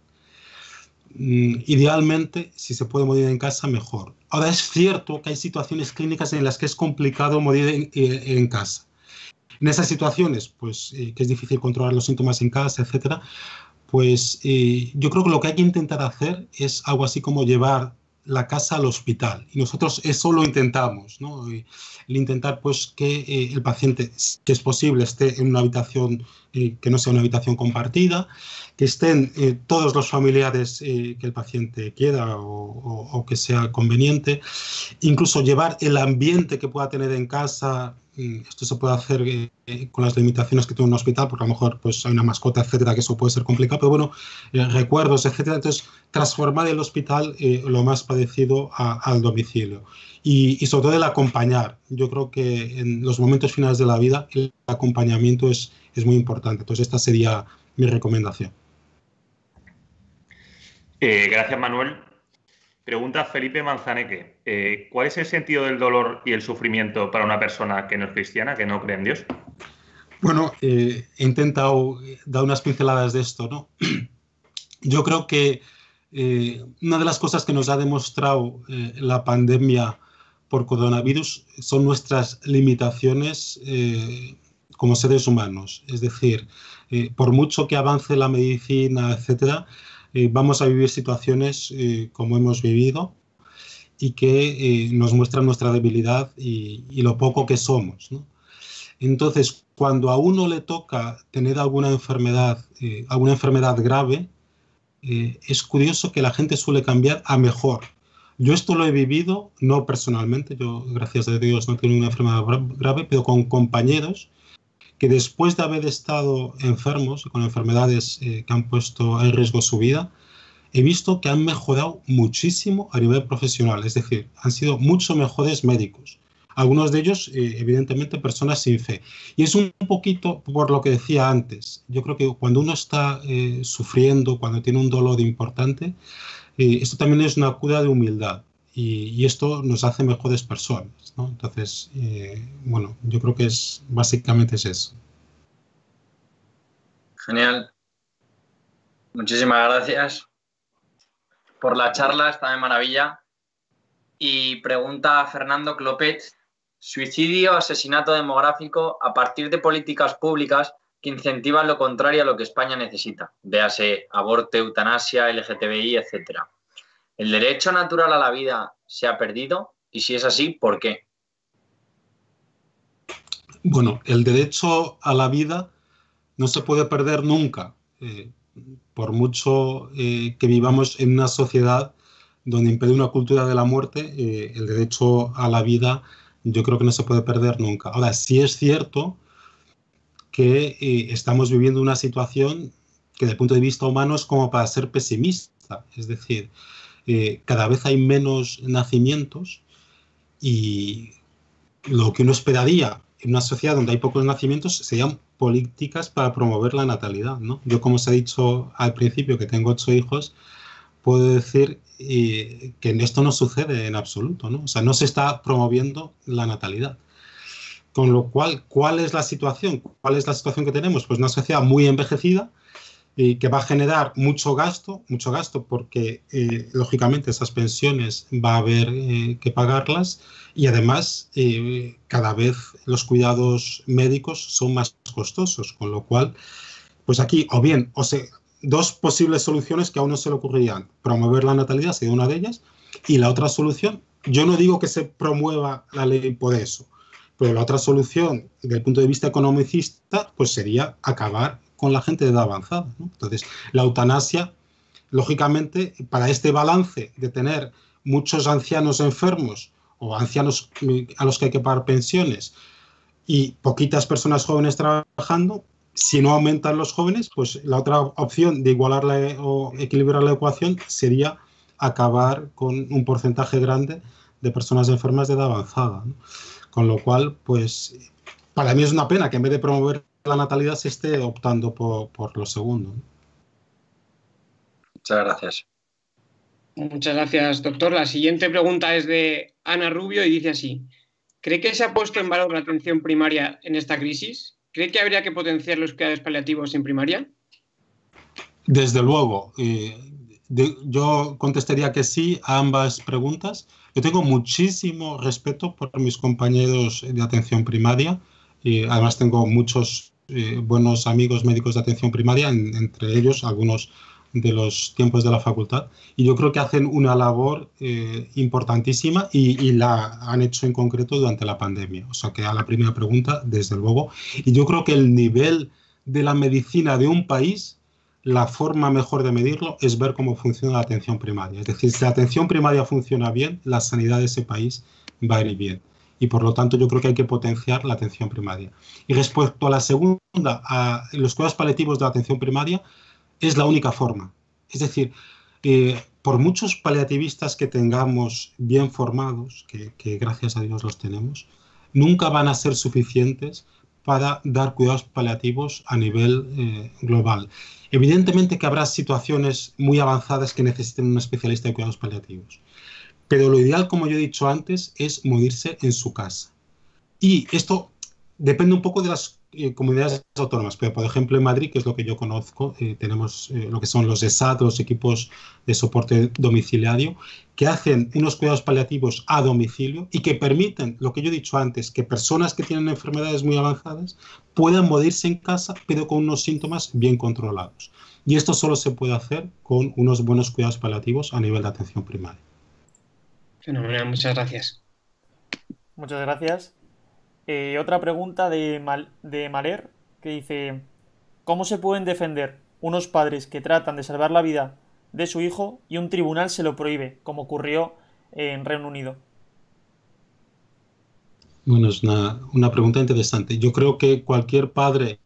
Mm, 1.15 1.55
idealmente, 1.65 2.51
si 2.55 2.75
se 2.75 2.85
puede 2.85 3.05
morir 3.07 3.25
en 3.25 3.39
casa, 3.39 3.67
mejor. 3.67 4.13
Ahora 4.29 4.49
es 4.49 4.69
cierto 4.69 5.19
que 5.23 5.31
hay 5.31 5.35
situaciones 5.35 5.91
clínicas 5.91 6.33
en 6.33 6.43
las 6.43 6.59
que 6.59 6.67
es 6.67 6.75
complicado 6.75 7.41
morir 7.41 7.67
en, 7.67 7.89
eh, 7.95 8.49
casa. 8.49 8.85
En 9.59 9.69
esas 9.69 9.87
situaciones, 9.87 10.47
pues 10.47 10.93
que 11.15 11.23
es 11.23 11.27
difícil 11.27 11.59
controlar 11.59 11.93
los 11.93 12.05
síntomas 12.05 12.43
en 12.43 12.51
casa, 12.51 12.83
etcétera, 12.83 13.21
pues 13.87 14.39
yo 14.43 15.09
creo 15.09 15.23
que 15.23 15.29
lo 15.31 15.39
que 15.39 15.47
hay 15.47 15.55
que 15.55 15.63
intentar 15.63 15.99
hacer 16.03 16.47
es 16.53 16.83
algo 16.85 17.05
así 17.05 17.21
como 17.21 17.43
llevar 17.43 17.95
la 18.27 18.47
casa 18.47 18.75
al 18.75 18.85
hospital. 18.85 19.47
Y 19.51 19.59
nosotros 19.59 20.01
eso 20.03 20.31
lo 20.31 20.43
intentamos, 20.43 21.19
¿no? 21.19 21.47
El 21.47 21.65
intentar 22.07 22.61
pues 22.61 22.93
que 22.95 23.19
eh, 23.21 23.49
el 23.53 23.61
paciente, 23.61 24.11
que 24.43 24.53
es 24.53 24.59
posible, 24.59 25.03
esté 25.03 25.41
en 25.41 25.47
una 25.47 25.59
habitación 25.59 26.23
eh, 26.53 26.75
que 26.79 26.89
no 26.89 26.97
sea 26.97 27.11
una 27.11 27.21
habitación 27.21 27.55
compartida, 27.55 28.27
que 28.75 28.85
estén 28.85 29.31
eh, 29.35 29.57
todos 29.67 29.95
los 29.95 30.09
familiares 30.09 30.79
que 30.79 31.17
el 31.19 31.33
paciente 31.33 31.93
quiera 31.93 32.35
o, 32.37 33.25
que 33.27 33.35
sea 33.35 33.71
conveniente, 33.71 34.41
incluso 35.01 35.41
llevar 35.41 35.77
el 35.81 35.97
ambiente 35.97 36.59
que 36.59 36.67
pueda 36.67 36.89
tener 36.89 37.11
en 37.11 37.27
casa 37.27 37.95
esto 38.17 38.65
se 38.65 38.75
puede 38.75 38.95
hacer 38.95 39.21
eh, 39.23 39.89
con 39.91 40.03
las 40.03 40.17
limitaciones 40.17 40.65
que 40.65 40.73
tiene 40.73 40.89
un 40.89 40.95
hospital, 40.95 41.27
porque 41.27 41.43
a 41.43 41.47
lo 41.47 41.53
mejor 41.53 41.79
pues, 41.79 42.05
hay 42.05 42.11
una 42.11 42.23
mascota, 42.23 42.61
etcétera, 42.61 42.93
que 42.93 43.01
eso 43.01 43.15
puede 43.15 43.31
ser 43.31 43.43
complicado, 43.43 43.79
pero 43.79 43.89
bueno, 43.89 44.11
eh, 44.53 44.65
recuerdos, 44.65 45.25
etcétera. 45.25 45.57
Entonces, 45.57 45.87
transformar 46.11 46.67
el 46.67 46.79
hospital 46.79 47.35
eh, 47.39 47.63
lo 47.65 47.83
más 47.83 48.03
parecido 48.03 48.71
al 48.73 49.21
domicilio. 49.21 49.83
Y, 50.23 50.65
sobre 50.65 50.83
todo 50.83 50.93
el 50.93 51.03
acompañar. 51.03 51.77
Yo 51.89 52.09
creo 52.09 52.31
que 52.31 52.79
en 52.79 53.01
los 53.01 53.19
momentos 53.19 53.53
finales 53.53 53.77
de 53.77 53.85
la 53.85 53.97
vida 53.97 54.27
el 54.33 54.51
acompañamiento 54.65 55.49
es, 55.49 55.71
es 55.95 56.05
muy 56.05 56.15
importante. 56.15 56.63
Entonces, 56.63 56.87
esta 56.87 56.99
sería 56.99 57.45
mi 57.77 57.85
recomendación. 57.85 58.51
gracias, 60.99 61.59
Manuel. 61.59 61.95
Pregunta 62.83 63.25
Felipe 63.25 63.61
Manzaneque. 63.61 64.36
Eh, 64.49 64.87
¿Cuál 64.93 65.07
es 65.07 65.17
el 65.17 65.25
sentido 65.25 65.65
del 65.65 65.77
dolor 65.77 66.21
y 66.23 66.31
el 66.31 66.41
sufrimiento 66.41 67.11
para 67.11 67.25
una 67.25 67.37
persona 67.37 67.85
que 67.85 67.97
no 67.97 68.05
es 68.05 68.11
cristiana, 68.11 68.55
que 68.55 68.65
no 68.65 68.81
cree 68.81 68.95
en 68.95 69.03
Dios? 69.03 69.25
Bueno, 70.21 70.53
eh, 70.61 71.05
he 71.17 71.23
intentado 71.25 71.99
dar 72.25 72.45
unas 72.45 72.61
pinceladas 72.61 73.11
de 73.11 73.19
esto, 73.19 73.49
¿no? 73.49 73.69
Yo 74.81 75.03
creo 75.03 75.27
que 75.27 75.61
eh, 76.13 76.63
una 76.81 76.97
de 76.97 77.03
las 77.03 77.19
cosas 77.19 77.43
que 77.43 77.51
nos 77.51 77.67
ha 77.67 77.75
demostrado 77.75 78.61
la 78.67 79.25
pandemia 79.25 79.99
por 80.47 80.65
coronavirus 80.65 81.45
son 81.59 81.83
nuestras 81.83 82.39
limitaciones 82.45 83.59
como 84.77 84.95
seres 84.95 85.27
humanos. 85.27 85.83
Es 85.89 85.99
decir, 85.99 86.47
por 87.17 87.33
mucho 87.33 87.67
que 87.67 87.75
avance 87.75 88.15
la 88.15 88.29
medicina, 88.29 89.11
etcétera, 89.11 89.67
eh, 90.13 90.29
vamos 90.31 90.61
a 90.61 90.65
vivir 90.65 90.89
situaciones 90.89 91.71
eh, 91.75 92.09
como 92.13 92.37
hemos 92.37 92.61
vivido 92.61 93.13
y 93.99 94.11
que 94.11 94.85
eh, 94.85 94.89
nos 94.93 95.13
muestran 95.13 95.45
nuestra 95.45 95.71
debilidad 95.71 96.31
y, 96.37 97.01
lo 97.01 97.17
poco 97.17 97.45
que 97.45 97.57
somos. 97.57 98.09
Entonces, 98.99 99.65
cuando 99.75 100.09
a 100.09 100.17
uno 100.17 100.47
le 100.47 100.61
toca 100.61 101.17
tener 101.31 101.59
alguna 101.59 101.89
enfermedad, 101.89 102.65
alguna 103.09 103.33
enfermedad 103.33 103.77
grave, 103.81 104.27
es 105.01 105.61
curioso 105.61 106.11
que 106.11 106.23
la 106.23 106.33
gente 106.33 106.57
suele 106.57 106.81
cambiar 106.81 107.21
a 107.25 107.37
mejor. 107.37 107.81
Yo 108.39 108.53
esto 108.53 108.75
lo 108.75 108.85
he 108.85 108.91
vivido, 108.91 109.51
no 109.59 109.85
personalmente, 109.85 110.55
yo 110.55 110.83
gracias 110.89 111.27
a 111.27 111.39
Dios 111.39 111.67
no 111.67 111.75
tengo 111.75 111.95
una 111.95 112.07
enfermedad 112.07 112.43
grave, 112.77 113.05
pero 113.09 113.23
con 113.23 113.43
compañeros 113.45 114.29
que 114.99 115.09
después 115.09 115.57
de 115.57 115.63
haber 115.63 115.85
estado 115.85 116.53
enfermos, 116.59 117.23
con 117.31 117.43
enfermedades 117.43 118.19
eh, 118.21 118.43
que 118.45 118.53
han 118.53 118.69
puesto 118.69 119.21
en 119.21 119.31
riesgo 119.31 119.61
su 119.61 119.77
vida, 119.77 120.11
he 120.73 120.81
visto 120.81 121.21
que 121.21 121.29
han 121.29 121.43
mejorado 121.45 122.01
muchísimo 122.07 122.89
a 122.91 122.99
nivel 122.99 123.23
profesional, 123.23 123.85
es 123.85 123.93
decir, 123.93 124.29
han 124.37 124.51
sido 124.51 124.77
mucho 124.77 125.15
mejores 125.15 125.63
médicos. 125.63 126.19
Algunos 126.55 126.91
de 126.91 126.99
ellos, 126.99 127.29
eh, 127.35 127.57
evidentemente, 127.59 128.17
personas 128.17 128.61
sin 128.63 128.79
fe. 128.79 129.03
Y 129.35 129.43
es 129.43 129.53
un 129.53 129.71
poquito 129.87 130.41
por 130.41 130.71
lo 130.71 130.81
que 130.81 130.89
decía 130.89 131.29
antes. 131.29 131.83
Yo 131.87 132.01
creo 132.01 132.17
que 132.17 132.35
cuando 132.39 132.61
uno 132.61 132.73
está 132.73 133.21
eh, 133.25 133.59
sufriendo, 133.63 134.39
cuando 134.39 134.63
tiene 134.63 134.79
un 134.79 134.89
dolor 134.89 135.19
importante, 135.19 135.93
esto 136.57 136.97
también 136.97 137.21
es 137.21 137.37
una 137.37 137.53
cura 137.53 137.83
de 137.83 137.87
humildad 137.87 138.41
y, 138.77 139.25
esto 139.25 139.63
nos 139.63 139.83
hace 139.83 140.03
mejores 140.03 140.43
personas. 140.43 141.13
Entonces, 141.17 141.89
eh, 141.95 142.47
bueno, 142.63 142.95
yo 143.01 143.19
creo 143.19 143.33
que 143.33 143.45
es 143.45 143.83
básicamente 143.89 144.55
es 144.55 144.65
eso. 144.65 144.93
Genial. 147.25 147.71
Muchísimas 149.13 149.67
gracias 149.67 150.27
por 151.59 151.75
la 151.75 151.91
charla, 151.91 152.29
está 152.29 152.51
de 152.51 152.57
maravilla. 152.57 153.21
Y 154.19 154.57
pregunta 154.57 155.21
a 155.21 155.27
Fernando 155.27 155.75
Clopet, 155.75 156.21
suicidio, 156.79 157.53
asesinato 157.53 158.13
demográfico 158.13 158.97
a 159.01 159.13
partir 159.13 159.49
de 159.49 159.57
políticas 159.57 160.15
públicas 160.15 160.73
que 161.01 161.09
incentivan 161.09 161.67
lo 161.67 161.77
contrario 161.77 162.23
a 162.23 162.25
lo 162.25 162.35
que 162.35 162.43
España 162.43 162.75
necesita, 162.75 163.33
véase 163.43 164.07
aborto, 164.11 164.57
eutanasia, 164.57 165.31
LGTBI, 165.31 165.97
etcétera. 165.97 166.49
¿El 167.15 167.31
derecho 167.31 167.71
natural 167.71 168.13
a 168.13 168.17
la 168.17 168.31
vida 168.31 168.73
se 168.85 169.07
ha 169.07 169.17
perdido? 169.17 169.73
Y 169.91 170.01
si 170.01 170.15
es 170.15 170.23
así, 170.23 170.51
¿por 170.51 170.79
qué? 170.79 171.07
Bueno, 173.63 173.99
el 174.05 174.23
derecho 174.23 174.97
a 175.01 175.13
la 175.13 175.27
vida 175.27 175.69
no 176.37 176.47
se 176.47 176.61
puede 176.61 176.85
perder 176.85 177.23
nunca, 177.23 177.75
eh, 177.99 178.31
por 178.97 179.13
mucho 179.13 179.91
eh, 179.95 180.37
que 180.39 180.47
vivamos 180.47 180.99
en 180.99 181.11
una 181.13 181.27
sociedad 181.27 181.93
donde 182.45 182.71
impede 182.71 182.93
una 182.93 183.09
cultura 183.09 183.45
de 183.45 183.53
la 183.53 183.63
muerte, 183.63 184.11
eh, 184.17 184.53
el 184.55 184.65
derecho 184.65 185.35
a 185.35 185.47
la 185.49 185.61
vida 185.61 186.01
yo 186.43 186.63
creo 186.63 186.79
que 186.79 186.83
no 186.83 186.91
se 186.91 187.03
puede 187.03 187.21
perder 187.21 187.59
nunca. 187.59 187.89
Ahora, 187.89 188.11
sí 188.13 188.39
es 188.39 188.57
cierto 188.57 189.15
que 190.31 190.77
eh, 190.81 191.09
estamos 191.11 191.51
viviendo 191.51 191.79
una 191.79 191.95
situación 191.95 192.71
que 193.13 193.25
desde 193.25 193.33
el 193.33 193.37
punto 193.37 193.53
de 193.53 193.59
vista 193.59 193.85
humano 193.85 194.15
es 194.15 194.25
como 194.25 194.49
para 194.49 194.65
ser 194.65 194.89
pesimista. 194.89 195.85
Es 195.95 196.07
decir, 196.07 196.49
cada 197.45 197.67
vez 197.67 197.85
hay 197.85 197.97
menos 197.97 198.61
nacimientos 198.63 199.61
y 200.41 201.11
lo 201.83 202.13
que 202.13 202.23
uno 202.23 202.31
esperaría 202.31 202.99
en 203.19 203.31
una 203.31 203.41
sociedad 203.41 203.75
donde 203.75 203.93
hay 203.93 203.97
pocos 203.97 204.23
nacimientos 204.23 204.77
serían 204.77 205.19
políticas 205.37 206.09
para 206.09 206.33
promover 206.33 206.73
la 206.73 206.85
natalidad. 206.85 207.39
¿no? 207.39 207.61
Yo, 207.65 207.81
como 207.81 207.95
os 207.95 208.07
he 208.07 208.11
dicho 208.11 208.71
al 208.75 208.93
principio, 208.93 209.37
que 209.37 209.45
tengo 209.45 209.71
ocho 209.71 209.91
hijos, 209.91 210.33
puedo 211.01 211.33
decir 211.33 211.79
eh, 211.99 212.73
que 212.79 212.91
esto 212.91 213.23
no 213.23 213.31
sucede 213.31 213.87
en 213.87 213.95
absoluto. 213.95 214.49
¿no? 214.49 214.63
O 214.63 214.67
sea, 214.67 214.81
no 214.81 214.93
se 214.93 215.05
está 215.05 215.41
promoviendo 215.41 216.13
la 216.25 216.45
natalidad. 216.45 216.97
Con 217.93 218.13
lo 218.13 218.25
cual, 218.27 218.63
¿cuál 218.67 218.99
es 218.99 219.13
la 219.13 219.23
situación? 219.23 219.81
¿Cuál 220.01 220.17
es 220.17 220.27
la 220.27 220.35
situación 220.35 220.65
que 220.65 220.71
tenemos? 220.71 221.07
Pues 221.07 221.17
una 221.17 221.29
sociedad 221.29 221.63
muy 221.63 221.87
envejecida 221.87 222.51
y 223.19 223.37
que 223.37 223.47
va 223.47 223.57
a 223.57 223.63
generar 223.63 224.13
mucho 224.15 224.53
gasto, 224.53 225.01
mucho 225.09 225.31
gasto 225.31 225.63
porque 225.63 226.21
eh, 226.31 226.69
lógicamente 226.71 227.31
esas 227.31 227.49
pensiones 227.49 228.27
va 228.31 228.53
a 228.53 228.57
haber 228.57 228.89
eh, 228.89 229.39
que 229.41 229.49
pagarlas 229.49 230.21
y 230.53 230.67
además 230.67 231.31
eh, 231.33 231.97
cada 232.07 232.35
vez 232.35 232.55
los 232.85 233.03
cuidados 233.03 233.83
médicos 233.87 234.43
son 234.55 234.75
más 234.75 234.95
costosos, 235.15 235.73
con 235.73 235.89
lo 235.89 236.03
cual, 236.03 236.35
pues 237.05 237.19
aquí 237.19 237.47
o 237.49 237.59
bien, 237.59 237.89
o 237.95 238.03
sea, 238.03 238.21
dos 238.61 238.91
posibles 238.91 239.41
soluciones 239.41 239.89
que 239.89 239.97
a 239.97 240.03
uno 240.03 240.15
se 240.15 240.29
le 240.29 240.35
ocurrirían, 240.35 240.87
promover 241.01 241.43
la 241.43 241.55
natalidad 241.55 241.93
sería 241.93 242.13
una 242.13 242.27
de 242.27 242.35
ellas 242.35 242.61
y 243.07 243.17
la 243.17 243.31
otra 243.31 243.49
solución, 243.49 243.99
yo 244.25 244.45
no 244.45 244.57
digo 244.57 244.77
que 244.77 244.87
se 244.87 245.05
promueva 245.05 245.87
la 245.91 246.05
ley 246.05 246.35
por 246.35 246.53
eso, 246.53 246.85
pero 247.39 247.53
la 247.53 247.63
otra 247.63 247.79
solución, 247.79 248.47
desde 248.61 248.77
el 248.77 248.83
punto 248.83 249.01
de 249.01 249.07
vista 249.07 249.27
economicista, 249.27 250.31
pues 250.37 250.51
sería 250.51 250.97
acabar 251.01 251.59
con 251.77 251.93
la 251.93 252.01
gente 252.01 252.25
de 252.25 252.31
edad 252.31 252.43
avanzada. 252.43 252.87
Entonces, 252.99 253.45
la 253.71 253.83
eutanasia, 253.83 254.51
lógicamente, 255.11 255.93
para 256.09 256.29
este 256.29 256.51
balance 256.51 257.11
de 257.15 257.29
tener 257.29 257.71
muchos 258.03 258.47
ancianos 258.47 258.99
enfermos 258.99 259.71
o 259.99 260.15
ancianos 260.15 260.69
a 261.17 261.25
los 261.25 261.39
que 261.39 261.45
hay 261.45 261.51
que 261.51 261.59
pagar 261.59 261.85
pensiones 261.85 262.53
y 263.25 263.51
poquitas 263.61 264.05
personas 264.05 264.45
jóvenes 264.45 264.75
trabajando, 264.75 265.63
si 265.93 266.21
no 266.21 266.31
aumentan 266.31 266.77
los 266.77 266.93
jóvenes, 266.93 267.29
pues 267.33 267.59
la 267.63 267.77
otra 267.77 267.99
opción 267.99 268.63
de 268.63 268.71
igualar 268.71 269.03
o 269.39 269.73
equilibrar 269.77 270.23
la 270.23 270.33
ecuación 270.33 270.77
sería 270.87 271.37
acabar 271.79 272.49
con 272.55 272.87
un 272.91 273.03
porcentaje 273.03 273.59
grande 273.59 274.01
de 274.41 274.51
personas 274.51 274.89
enfermas 274.89 275.27
de 275.27 275.33
edad 275.33 275.45
avanzada. 275.45 276.03
Con 276.69 276.87
lo 276.87 276.99
cual, 276.99 277.35
pues 277.43 277.95
para 278.53 278.73
mí 278.75 278.83
es 278.83 278.91
una 278.91 279.07
pena 279.07 279.29
que 279.29 279.37
en 279.37 279.43
vez 279.43 279.51
de 279.51 279.59
promover 279.59 280.03
la 280.27 280.35
natalidad 280.35 280.75
se 280.75 280.87
esté 280.87 281.19
optando 281.19 281.73
por, 281.73 282.37
lo 282.37 282.45
segundo. 282.45 282.93
Muchas 284.95 285.17
gracias. 285.25 285.65
Muchas 286.75 287.15
gracias, 287.15 287.63
doctor. 287.63 287.91
La 287.91 288.05
siguiente 288.05 288.49
pregunta 288.49 288.95
es 288.95 289.07
de 289.07 289.55
Ana 289.63 289.89
Rubio 289.89 290.25
y 290.25 290.29
dice 290.29 290.49
así. 290.49 290.85
¿Cree 291.41 291.61
que 291.61 291.73
se 291.73 291.83
ha 291.83 291.93
puesto 291.93 292.19
en 292.19 292.29
valor 292.29 292.51
la 292.51 292.59
atención 292.59 293.01
primaria 293.01 293.59
en 293.63 293.75
esta 293.75 293.97
crisis? 293.97 294.57
¿Cree 294.73 294.91
que 294.91 294.99
habría 294.99 295.23
que 295.23 295.31
potenciar 295.31 295.77
los 295.77 295.93
cuidados 295.93 296.19
paliativos 296.19 296.75
en 296.75 296.83
primaria? 296.83 297.29
Desde 298.65 299.01
luego. 299.01 299.53
Eh, 299.57 299.95
yo 300.49 301.35
contestaría 301.37 301.91
que 301.91 302.03
sí 302.03 302.39
a 302.43 302.59
ambas 302.59 303.01
preguntas. 303.01 303.67
Yo 303.95 304.01
tengo 304.01 304.21
muchísimo 304.21 305.17
respeto 305.17 305.75
por 305.75 305.97
mis 305.99 306.17
compañeros 306.17 307.05
de 307.07 307.21
atención 307.21 307.63
primaria 307.63 308.19
y 308.63 308.83
además 308.83 309.17
tengo 309.17 309.45
muchos 309.45 310.13
eh, 310.29 310.59
buenos 310.61 311.07
amigos 311.07 311.45
médicos 311.45 311.75
de 311.75 311.81
atención 311.81 312.11
primaria, 312.11 312.49
entre 312.49 313.13
ellos 313.17 313.45
algunos 313.45 313.89
de 314.33 314.51
los 314.51 314.93
tiempos 314.95 315.23
de 315.23 315.31
la 315.31 315.39
facultad. 315.39 315.87
Y 316.17 316.25
yo 316.25 316.35
creo 316.35 316.51
que 316.51 316.59
hacen 316.59 316.85
una 316.85 317.15
labor 317.15 317.69
eh, 317.79 318.29
importantísima 318.35 319.29
y, 319.31 319.57
y, 319.65 319.71
la 319.71 320.19
han 320.21 320.41
hecho 320.41 320.65
en 320.65 320.73
concreto 320.73 321.17
durante 321.17 321.45
la 321.45 321.57
pandemia. 321.57 322.05
O 322.09 322.13
sea 322.13 322.33
que 322.33 322.43
a 322.43 322.53
la 322.53 322.65
primera 322.65 322.93
pregunta, 322.93 323.41
desde 323.45 323.77
luego. 323.77 324.09
Y 324.35 324.51
yo 324.51 324.65
creo 324.65 324.83
que 324.83 324.93
el 324.93 325.15
nivel 325.15 325.71
de 326.05 326.23
la 326.23 326.33
medicina 326.33 326.97
de 326.97 327.07
un 327.07 327.25
país, 327.25 327.77
la 328.23 328.47
forma 328.47 328.91
mejor 328.91 329.23
de 329.23 329.31
medirlo 329.31 329.77
es 329.79 329.97
ver 329.97 330.13
cómo 330.13 330.35
funciona 330.35 330.73
la 330.73 330.81
atención 330.81 331.19
primaria. 331.19 331.61
Es 331.61 331.67
decir, 331.67 331.91
si 331.91 332.03
la 332.03 332.11
atención 332.11 332.49
primaria 332.49 332.83
funciona 332.83 333.31
bien, 333.31 333.61
la 333.63 333.79
sanidad 333.79 334.19
de 334.19 334.25
ese 334.25 334.41
país 334.41 334.83
va 335.23 335.37
a 335.37 335.41
ir 335.45 335.55
bien. 335.55 335.81
Y 336.19 336.27
por 336.27 336.43
lo 336.43 336.53
tanto 336.53 336.77
yo 336.77 336.87
creo 336.87 337.01
que 337.01 337.09
hay 337.09 337.13
que 337.13 337.23
potenciar 337.23 337.85
la 337.85 337.93
atención 337.93 338.29
primaria. 338.29 338.71
Y 339.07 339.13
respecto 339.13 339.67
a 339.67 339.69
la 339.69 339.79
segunda, 339.79 340.19
a 340.65 341.03
los 341.13 341.35
cuidados 341.35 341.55
paliativos 341.55 341.99
de 341.99 342.05
la 342.05 342.09
atención 342.09 342.39
primaria, 342.39 342.81
es 343.39 343.57
la 343.57 343.65
única 343.65 343.91
forma. 343.91 344.33
Es 344.69 344.79
decir, 344.79 345.13
eh, 345.63 346.01
por 346.21 346.39
muchos 346.39 346.75
paliativistas 346.75 347.55
que 347.55 347.67
tengamos 347.67 348.53
bien 348.57 348.91
formados, 348.91 349.65
que, 349.67 350.17
gracias 350.17 350.57
a 350.57 350.61
Dios 350.61 350.83
los 350.83 350.97
tenemos, 350.97 351.47
nunca 351.93 352.29
van 352.29 352.47
a 352.47 352.53
ser 352.53 352.75
suficientes 352.75 353.65
para 354.03 354.41
dar 354.43 354.73
cuidados 354.73 355.03
paliativos 355.03 355.83
a 355.87 355.97
nivel 355.97 356.47
eh, 356.57 356.91
global. 357.01 357.49
Evidentemente 357.91 358.57
que 358.57 358.65
habrá 358.65 358.85
situaciones 358.85 359.73
muy 359.77 359.99
avanzadas 359.99 360.53
que 360.53 360.63
necesiten 360.63 361.05
un 361.05 361.17
especialista 361.17 361.69
de 361.69 361.73
cuidados 361.73 361.97
paliativos, 361.97 362.59
pero 363.27 363.49
lo 363.49 363.59
ideal, 363.59 363.87
como 363.87 364.07
yo 364.07 364.17
he 364.17 364.19
dicho 364.19 364.47
antes, 364.47 364.93
es 364.97 365.25
morirse 365.25 365.77
en 365.81 365.91
su 365.91 366.13
casa. 366.13 366.51
Y 367.19 367.47
esto 367.51 367.91
depende 368.37 368.75
un 368.75 368.81
poco 368.81 369.01
de 369.01 369.09
las 369.09 369.39
eh, 369.53 369.73
comunidades 369.73 370.23
autónomas, 370.35 370.77
pero 370.77 370.93
por 370.93 371.05
ejemplo 371.05 371.37
en 371.37 371.43
Madrid, 371.43 371.71
que 371.71 371.79
es 371.79 371.85
lo 371.85 371.95
que 371.95 372.03
yo 372.03 372.15
conozco, 372.15 372.75
eh, 372.79 372.95
tenemos 372.99 373.49
eh, 373.51 373.67
lo 373.71 373.79
que 373.79 373.87
son 373.87 374.05
los 374.05 374.21
ESAD, 374.21 374.61
los 374.61 374.79
equipos 374.79 375.31
de 375.65 375.73
soporte 375.73 376.31
domiciliario, 376.37 377.15
que 377.55 377.65
hacen 377.65 378.11
unos 378.13 378.35
cuidados 378.35 378.61
paliativos 378.61 379.23
a 379.27 379.41
domicilio 379.41 380.07
y 380.11 380.19
que 380.19 380.35
permiten, 380.35 380.97
lo 380.99 381.11
que 381.11 381.21
yo 381.21 381.29
he 381.29 381.31
dicho 381.31 381.57
antes, 381.57 381.89
que 381.89 382.03
personas 382.03 382.53
que 382.53 382.63
tienen 382.63 382.89
enfermedades 382.89 383.43
muy 383.43 383.57
avanzadas 383.57 384.17
puedan 384.53 384.87
morirse 384.87 385.27
en 385.27 385.37
casa, 385.37 385.73
pero 385.87 386.07
con 386.07 386.19
unos 386.19 386.43
síntomas 386.43 386.91
bien 386.93 387.17
controlados. 387.17 387.91
Y 388.25 388.35
esto 388.35 388.53
solo 388.53 388.75
se 388.75 388.91
puede 388.91 389.13
hacer 389.15 389.49
con 389.63 389.93
unos 389.95 390.23
buenos 390.23 390.51
cuidados 390.51 390.77
paliativos 390.77 391.33
a 391.33 391.39
nivel 391.39 391.63
de 391.63 391.69
atención 391.69 392.03
primaria. 392.03 392.46
Fenomenal, 393.67 394.05
muchas 394.05 394.33
gracias. 394.33 394.81
Muchas 395.97 396.21
gracias. 396.21 396.73
Eh, 397.47 397.77
otra 397.81 397.99
pregunta 397.99 398.49
de, 398.49 398.81
de 399.23 399.49
Maler 399.49 399.89
que 400.21 400.29
dice, 400.29 400.83
¿cómo 401.43 401.65
se 401.65 401.77
pueden 401.77 402.05
defender 402.05 402.59
unos 402.79 403.09
padres 403.09 403.45
que 403.45 403.59
tratan 403.59 403.97
de 403.97 404.03
salvar 404.03 404.31
la 404.31 404.41
vida 404.41 404.77
de 405.11 405.27
su 405.27 405.41
hijo 405.41 405.81
y 405.89 405.97
un 405.97 406.09
tribunal 406.09 406.49
se 406.49 406.63
lo 406.63 406.77
prohíbe, 406.77 407.19
como 407.23 407.41
ocurrió 407.41 407.95
en 408.31 408.63
Reino 408.63 408.87
Unido? 408.87 409.17
Bueno, 411.65 411.89
es 411.89 412.03
una, 412.03 412.71
pregunta 412.71 413.01
interesante. 413.01 413.57
Yo 413.57 413.73
creo 413.73 413.97
que 413.97 414.23
cualquier 414.23 414.71
padre 414.71 415.19